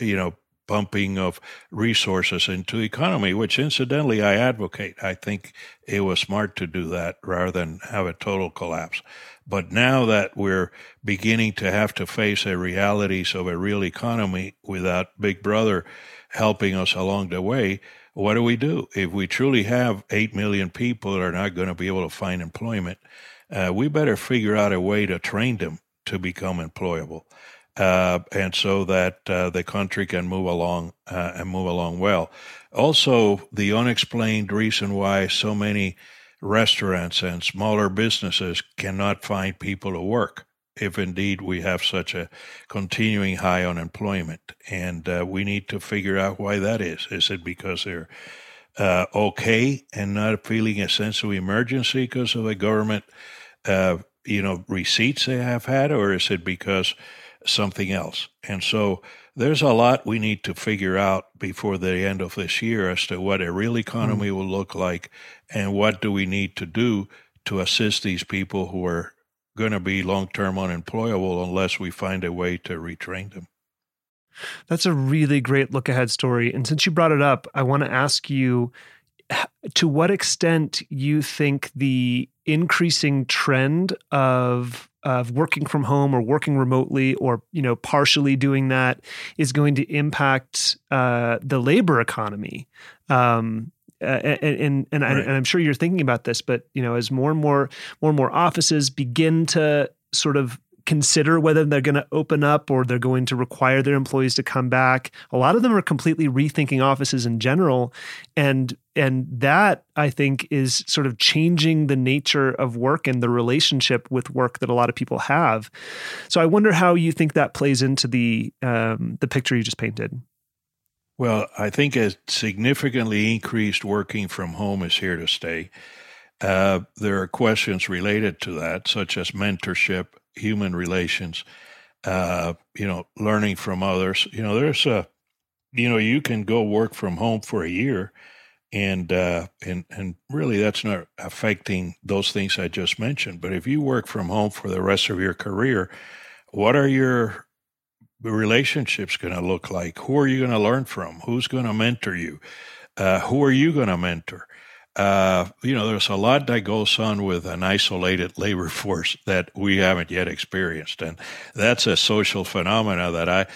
you 0.00 0.16
know, 0.16 0.34
pumping 0.66 1.18
of 1.18 1.40
resources 1.70 2.48
into 2.48 2.80
economy, 2.80 3.34
which 3.34 3.58
incidentally 3.58 4.22
I 4.22 4.34
advocate. 4.34 4.96
I 5.02 5.14
think 5.14 5.52
it 5.86 6.00
was 6.00 6.20
smart 6.20 6.56
to 6.56 6.66
do 6.66 6.88
that 6.88 7.16
rather 7.22 7.52
than 7.52 7.80
have 7.90 8.06
a 8.06 8.14
total 8.14 8.50
collapse. 8.50 9.02
But 9.46 9.70
now 9.70 10.06
that 10.06 10.36
we're 10.36 10.72
beginning 11.04 11.52
to 11.54 11.70
have 11.70 11.92
to 11.94 12.06
face 12.06 12.44
the 12.44 12.56
realities 12.56 13.34
of 13.34 13.46
a 13.46 13.58
real 13.58 13.84
economy 13.84 14.56
without 14.64 15.08
Big 15.20 15.42
Brother 15.42 15.84
helping 16.34 16.74
us 16.74 16.94
along 16.94 17.28
the 17.28 17.40
way, 17.40 17.80
what 18.12 18.34
do 18.34 18.42
we 18.42 18.56
do? 18.56 18.88
If 18.94 19.10
we 19.10 19.26
truly 19.26 19.64
have 19.64 20.04
8 20.10 20.34
million 20.34 20.70
people 20.70 21.14
that 21.14 21.22
are 21.22 21.32
not 21.32 21.54
going 21.54 21.68
to 21.68 21.74
be 21.74 21.86
able 21.86 22.08
to 22.08 22.14
find 22.14 22.42
employment, 22.42 22.98
uh, 23.50 23.72
we 23.74 23.88
better 23.88 24.16
figure 24.16 24.56
out 24.56 24.72
a 24.72 24.80
way 24.80 25.06
to 25.06 25.18
train 25.18 25.56
them 25.56 25.78
to 26.06 26.18
become 26.18 26.58
employable 26.58 27.22
uh, 27.76 28.20
and 28.32 28.54
so 28.54 28.84
that 28.84 29.18
uh, 29.28 29.50
the 29.50 29.64
country 29.64 30.06
can 30.06 30.28
move 30.28 30.46
along 30.46 30.92
uh, 31.06 31.32
and 31.34 31.48
move 31.48 31.66
along 31.66 31.98
well. 31.98 32.30
Also, 32.72 33.48
the 33.52 33.72
unexplained 33.72 34.52
reason 34.52 34.94
why 34.94 35.26
so 35.26 35.54
many 35.54 35.96
restaurants 36.40 37.22
and 37.22 37.42
smaller 37.42 37.88
businesses 37.88 38.62
cannot 38.76 39.24
find 39.24 39.58
people 39.58 39.92
to 39.92 40.00
work, 40.00 40.46
if 40.76 40.98
indeed 40.98 41.40
we 41.40 41.60
have 41.60 41.82
such 41.82 42.14
a 42.14 42.28
continuing 42.68 43.36
high 43.36 43.64
unemployment. 43.64 44.52
And 44.68 45.08
uh, 45.08 45.24
we 45.26 45.44
need 45.44 45.68
to 45.68 45.80
figure 45.80 46.18
out 46.18 46.38
why 46.38 46.58
that 46.58 46.80
is. 46.80 47.06
Is 47.10 47.30
it 47.30 47.44
because 47.44 47.84
they're 47.84 48.08
uh, 48.78 49.06
okay 49.14 49.84
and 49.92 50.14
not 50.14 50.46
feeling 50.46 50.80
a 50.80 50.88
sense 50.88 51.22
of 51.22 51.32
emergency 51.32 52.02
because 52.02 52.34
of 52.34 52.44
the 52.44 52.54
government, 52.54 53.04
uh, 53.66 53.98
you 54.24 54.42
know, 54.42 54.64
receipts 54.68 55.26
they 55.26 55.36
have 55.36 55.66
had, 55.66 55.92
or 55.92 56.12
is 56.12 56.30
it 56.30 56.44
because 56.44 56.94
something 57.46 57.92
else. 57.92 58.28
And 58.42 58.62
so 58.62 59.02
there's 59.36 59.62
a 59.62 59.72
lot 59.72 60.06
we 60.06 60.18
need 60.18 60.44
to 60.44 60.54
figure 60.54 60.96
out 60.96 61.38
before 61.38 61.78
the 61.78 62.06
end 62.06 62.20
of 62.20 62.34
this 62.34 62.62
year 62.62 62.90
as 62.90 63.06
to 63.06 63.20
what 63.20 63.42
a 63.42 63.52
real 63.52 63.76
economy 63.76 64.28
mm. 64.28 64.36
will 64.36 64.48
look 64.48 64.74
like 64.74 65.10
and 65.52 65.74
what 65.74 66.00
do 66.00 66.12
we 66.12 66.26
need 66.26 66.56
to 66.56 66.66
do 66.66 67.08
to 67.46 67.60
assist 67.60 68.02
these 68.02 68.24
people 68.24 68.68
who 68.68 68.84
are 68.86 69.13
going 69.56 69.72
to 69.72 69.80
be 69.80 70.02
long 70.02 70.28
term 70.28 70.58
unemployable 70.58 71.42
unless 71.44 71.78
we 71.78 71.90
find 71.90 72.24
a 72.24 72.32
way 72.32 72.56
to 72.58 72.78
retrain 72.78 73.32
them. 73.32 73.48
That's 74.66 74.86
a 74.86 74.92
really 74.92 75.40
great 75.40 75.72
look 75.72 75.88
ahead 75.88 76.10
story. 76.10 76.52
And 76.52 76.66
since 76.66 76.84
you 76.86 76.92
brought 76.92 77.12
it 77.12 77.22
up, 77.22 77.46
I 77.54 77.62
want 77.62 77.84
to 77.84 77.90
ask 77.90 78.28
you 78.28 78.72
to 79.74 79.88
what 79.88 80.10
extent 80.10 80.82
you 80.90 81.22
think 81.22 81.70
the 81.74 82.28
increasing 82.46 83.24
trend 83.26 83.96
of 84.10 84.88
of 85.02 85.30
working 85.32 85.66
from 85.66 85.84
home 85.84 86.14
or 86.14 86.22
working 86.22 86.56
remotely 86.56 87.14
or 87.16 87.42
you 87.52 87.62
know 87.62 87.76
partially 87.76 88.36
doing 88.36 88.68
that 88.68 89.00
is 89.36 89.52
going 89.52 89.74
to 89.74 89.82
impact 89.92 90.76
uh, 90.90 91.38
the 91.42 91.60
labor 91.60 92.00
economy. 92.00 92.66
Um, 93.08 93.70
uh, 94.02 94.06
and 94.06 94.60
and, 94.60 94.86
and, 94.92 95.02
right. 95.02 95.16
I, 95.16 95.20
and 95.20 95.32
I'm 95.32 95.44
sure 95.44 95.60
you're 95.60 95.74
thinking 95.74 96.00
about 96.00 96.24
this, 96.24 96.40
but 96.40 96.68
you 96.74 96.82
know, 96.82 96.94
as 96.94 97.10
more 97.10 97.30
and 97.30 97.40
more 97.40 97.70
more 98.00 98.10
and 98.10 98.16
more 98.16 98.32
offices 98.32 98.90
begin 98.90 99.46
to 99.46 99.90
sort 100.12 100.36
of 100.36 100.58
consider 100.86 101.40
whether 101.40 101.64
they're 101.64 101.80
going 101.80 101.94
to 101.94 102.06
open 102.12 102.44
up 102.44 102.70
or 102.70 102.84
they're 102.84 102.98
going 102.98 103.24
to 103.26 103.36
require 103.36 103.82
their 103.82 103.94
employees 103.94 104.34
to 104.34 104.42
come 104.42 104.68
back. 104.68 105.10
A 105.32 105.38
lot 105.38 105.56
of 105.56 105.62
them 105.62 105.74
are 105.74 105.82
completely 105.82 106.28
rethinking 106.28 106.82
offices 106.82 107.26
in 107.26 107.40
general 107.40 107.92
and 108.36 108.76
and 108.96 109.26
that 109.28 109.84
I 109.96 110.10
think 110.10 110.46
is 110.50 110.84
sort 110.86 111.06
of 111.06 111.18
changing 111.18 111.88
the 111.88 111.96
nature 111.96 112.50
of 112.52 112.76
work 112.76 113.08
and 113.08 113.22
the 113.22 113.28
relationship 113.28 114.08
with 114.10 114.30
work 114.30 114.60
that 114.60 114.68
a 114.68 114.74
lot 114.74 114.88
of 114.88 114.94
people 114.94 115.18
have. 115.20 115.70
So 116.28 116.40
I 116.40 116.46
wonder 116.46 116.72
how 116.72 116.94
you 116.94 117.10
think 117.10 117.32
that 117.32 117.54
plays 117.54 117.82
into 117.82 118.06
the 118.06 118.52
um, 118.62 119.18
the 119.20 119.26
picture 119.26 119.56
you 119.56 119.64
just 119.64 119.78
painted. 119.78 120.20
Well, 121.16 121.46
I 121.56 121.70
think 121.70 121.96
a 121.96 122.12
significantly 122.26 123.34
increased 123.34 123.84
working 123.84 124.28
from 124.28 124.54
home 124.54 124.82
is 124.82 124.98
here 124.98 125.16
to 125.16 125.28
stay. 125.28 125.70
Uh, 126.40 126.80
there 126.96 127.20
are 127.22 127.28
questions 127.28 127.88
related 127.88 128.40
to 128.42 128.52
that, 128.60 128.88
such 128.88 129.16
as 129.16 129.32
mentorship, 129.32 130.08
human 130.34 130.74
relations, 130.76 131.44
uh, 132.04 132.54
you 132.76 132.86
know, 132.86 133.06
learning 133.18 133.56
from 133.56 133.82
others. 133.82 134.28
You 134.32 134.42
know, 134.42 134.54
there's 134.54 134.86
a, 134.86 135.08
you 135.72 135.88
know, 135.88 135.98
you 135.98 136.22
can 136.22 136.44
go 136.44 136.62
work 136.62 136.94
from 136.94 137.18
home 137.18 137.42
for 137.42 137.64
a 137.64 137.70
year, 137.70 138.12
and 138.72 139.12
uh, 139.12 139.48
and 139.64 139.84
and 139.90 140.16
really 140.30 140.58
that's 140.60 140.84
not 140.84 141.08
affecting 141.18 141.96
those 142.04 142.32
things 142.32 142.58
I 142.58 142.68
just 142.68 142.98
mentioned. 142.98 143.40
But 143.40 143.52
if 143.52 143.66
you 143.66 143.80
work 143.80 144.06
from 144.08 144.28
home 144.28 144.50
for 144.50 144.68
the 144.68 144.82
rest 144.82 145.10
of 145.10 145.20
your 145.20 145.34
career, 145.34 145.90
what 146.52 146.76
are 146.76 146.88
your 146.88 147.43
relationships 148.32 149.16
going 149.16 149.34
to 149.34 149.40
look 149.40 149.70
like? 149.70 149.98
Who 150.00 150.18
are 150.18 150.26
you 150.26 150.38
going 150.38 150.50
to 150.50 150.58
learn 150.58 150.84
from? 150.84 151.20
Who's 151.26 151.46
going 151.46 151.64
to 151.64 151.74
mentor 151.74 152.16
you? 152.16 152.40
Uh, 152.96 153.20
who 153.20 153.42
are 153.42 153.50
you 153.50 153.72
going 153.72 153.88
to 153.88 153.96
mentor? 153.96 154.46
uh, 154.96 155.48
you 155.62 155.74
know, 155.74 155.88
there's 155.88 156.08
a 156.08 156.14
lot 156.14 156.46
that 156.46 156.60
goes 156.60 156.98
on 156.98 157.24
with 157.24 157.46
an 157.46 157.62
isolated 157.62 158.38
labor 158.38 158.68
force 158.68 159.16
that 159.26 159.50
we 159.54 159.78
haven't 159.78 160.10
yet 160.10 160.28
experienced, 160.28 161.02
and 161.02 161.18
that's 161.54 161.86
a 161.86 161.96
social 161.96 162.44
phenomena 162.44 163.10
that 163.10 163.28
I 163.28 163.46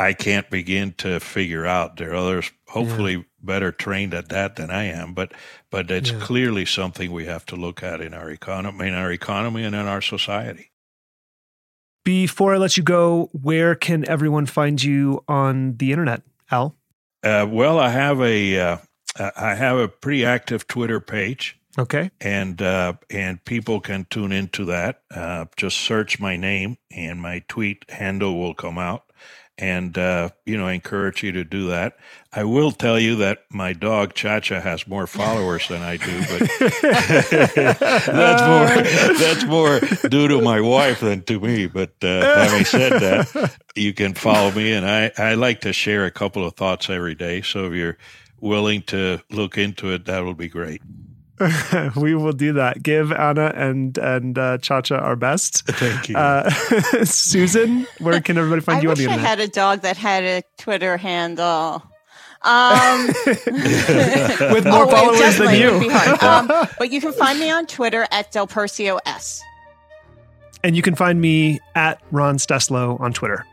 I 0.00 0.12
can't 0.12 0.48
begin 0.48 0.92
to 0.98 1.20
figure 1.20 1.66
out. 1.66 1.96
There 1.96 2.12
are 2.12 2.16
others, 2.16 2.50
hopefully, 2.68 3.16
yeah. 3.16 3.22
better 3.42 3.72
trained 3.72 4.14
at 4.14 4.28
that 4.28 4.56
than 4.56 4.70
I 4.70 4.84
am, 4.84 5.12
but 5.12 5.32
but 5.70 5.90
it's 5.90 6.10
yeah. 6.10 6.20
clearly 6.20 6.64
something 6.64 7.12
we 7.12 7.26
have 7.26 7.44
to 7.46 7.56
look 7.56 7.82
at 7.82 8.00
in 8.00 8.14
our 8.14 8.30
economy, 8.30 8.88
in 8.88 8.94
our 8.94 9.12
economy, 9.12 9.64
and 9.64 9.74
in 9.74 9.86
our 9.86 10.02
society. 10.02 10.70
Before 12.08 12.54
I 12.54 12.56
let 12.56 12.78
you 12.78 12.82
go, 12.82 13.28
where 13.32 13.74
can 13.74 14.08
everyone 14.08 14.46
find 14.46 14.82
you 14.82 15.22
on 15.28 15.76
the 15.76 15.92
internet, 15.92 16.22
Al? 16.50 16.74
Uh, 17.22 17.46
well, 17.46 17.78
I 17.78 17.90
have 17.90 18.22
a 18.22 18.58
uh, 18.58 18.76
uh, 19.18 19.30
I 19.36 19.54
have 19.54 19.76
a 19.76 19.88
pretty 19.88 20.24
active 20.24 20.66
Twitter 20.66 21.00
page. 21.00 21.60
Okay. 21.76 22.10
And 22.18 22.62
uh, 22.62 22.94
and 23.10 23.44
people 23.44 23.80
can 23.80 24.06
tune 24.08 24.32
into 24.32 24.64
that. 24.64 25.02
Uh, 25.14 25.44
just 25.58 25.76
search 25.76 26.18
my 26.18 26.38
name, 26.38 26.78
and 26.90 27.20
my 27.20 27.44
tweet 27.46 27.84
handle 27.90 28.38
will 28.38 28.54
come 28.54 28.78
out. 28.78 29.04
And 29.58 29.98
uh, 29.98 30.30
you 30.46 30.56
know, 30.56 30.68
I 30.68 30.72
encourage 30.74 31.24
you 31.24 31.32
to 31.32 31.42
do 31.42 31.66
that. 31.68 31.96
I 32.32 32.44
will 32.44 32.70
tell 32.70 32.98
you 32.98 33.16
that 33.16 33.40
my 33.50 33.72
dog 33.72 34.14
Chacha 34.14 34.60
has 34.60 34.86
more 34.86 35.08
followers 35.08 35.66
than 35.66 35.82
I 35.82 35.96
do, 35.96 36.20
but 36.20 36.48
that's 38.06 38.42
more 38.42 38.82
that's 39.18 39.44
more 39.44 39.80
due 40.08 40.28
to 40.28 40.40
my 40.40 40.60
wife 40.60 41.00
than 41.00 41.22
to 41.22 41.40
me. 41.40 41.66
But 41.66 41.92
uh, 42.02 42.20
having 42.36 42.64
said 42.64 43.00
that, 43.00 43.56
you 43.74 43.92
can 43.92 44.14
follow 44.14 44.52
me, 44.52 44.72
and 44.72 44.88
I 44.88 45.10
I 45.18 45.34
like 45.34 45.62
to 45.62 45.72
share 45.72 46.06
a 46.06 46.12
couple 46.12 46.46
of 46.46 46.54
thoughts 46.54 46.88
every 46.88 47.16
day. 47.16 47.42
So 47.42 47.66
if 47.66 47.72
you're 47.72 47.98
willing 48.40 48.82
to 48.82 49.20
look 49.30 49.58
into 49.58 49.92
it, 49.92 50.04
that 50.04 50.20
will 50.20 50.34
be 50.34 50.48
great. 50.48 50.82
we 51.96 52.14
will 52.14 52.32
do 52.32 52.54
that. 52.54 52.82
Give 52.82 53.12
Anna 53.12 53.52
and 53.54 53.96
and 53.98 54.38
uh, 54.38 54.58
Chacha 54.58 54.98
our 54.98 55.16
best. 55.16 55.66
Thank 55.66 56.08
you, 56.08 56.16
uh, 56.16 56.50
Susan. 57.04 57.86
Where 57.98 58.20
can 58.20 58.38
everybody 58.38 58.60
find 58.60 58.78
I 58.78 58.82
you 58.82 58.90
on 58.90 58.96
the 58.96 59.04
internet? 59.04 59.24
I 59.24 59.30
actually 59.30 59.42
had 59.42 59.48
a 59.48 59.52
dog 59.52 59.80
that 59.82 59.96
had 59.96 60.24
a 60.24 60.42
Twitter 60.56 60.96
handle. 60.96 61.82
Um, 62.42 63.06
with 63.26 64.64
more 64.64 64.84
oh, 64.84 64.90
followers 64.90 65.38
than 65.38 65.56
you. 65.56 65.90
Um, 66.20 66.46
but 66.78 66.92
you 66.92 67.00
can 67.00 67.12
find 67.12 67.38
me 67.40 67.50
on 67.50 67.66
Twitter 67.66 68.06
at 68.12 68.30
Del 68.30 68.46
Percio 68.46 69.00
S. 69.04 69.42
And 70.62 70.76
you 70.76 70.82
can 70.82 70.94
find 70.94 71.20
me 71.20 71.58
at 71.74 72.00
Ron 72.12 72.36
Steslow 72.36 73.00
on 73.00 73.12
Twitter. 73.12 73.44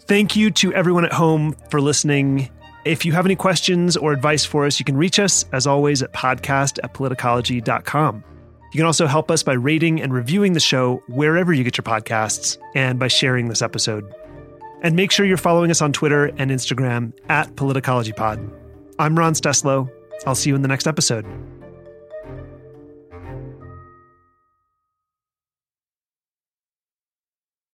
Thank 0.00 0.36
you 0.36 0.50
to 0.52 0.72
everyone 0.72 1.04
at 1.04 1.12
home 1.12 1.54
for 1.70 1.80
listening 1.80 2.48
if 2.84 3.04
you 3.04 3.12
have 3.12 3.26
any 3.26 3.36
questions 3.36 3.96
or 3.96 4.12
advice 4.12 4.44
for 4.44 4.66
us, 4.66 4.78
you 4.78 4.84
can 4.84 4.96
reach 4.96 5.18
us, 5.18 5.44
as 5.52 5.66
always, 5.66 6.02
at 6.02 6.12
podcast 6.12 6.78
at 6.82 6.94
politicology.com. 6.94 8.24
You 8.72 8.78
can 8.78 8.86
also 8.86 9.06
help 9.06 9.30
us 9.30 9.42
by 9.42 9.54
rating 9.54 10.00
and 10.00 10.12
reviewing 10.14 10.52
the 10.52 10.60
show 10.60 11.02
wherever 11.08 11.52
you 11.52 11.64
get 11.64 11.76
your 11.76 11.82
podcasts 11.82 12.56
and 12.74 12.98
by 12.98 13.08
sharing 13.08 13.48
this 13.48 13.62
episode. 13.62 14.14
And 14.82 14.96
make 14.96 15.10
sure 15.10 15.26
you're 15.26 15.36
following 15.36 15.70
us 15.70 15.82
on 15.82 15.92
Twitter 15.92 16.26
and 16.26 16.50
Instagram 16.50 17.12
at 17.28 17.54
politicologypod. 17.56 18.50
I'm 18.98 19.18
Ron 19.18 19.34
Steslow. 19.34 19.90
I'll 20.26 20.34
see 20.34 20.50
you 20.50 20.56
in 20.56 20.62
the 20.62 20.68
next 20.68 20.86
episode. 20.86 21.26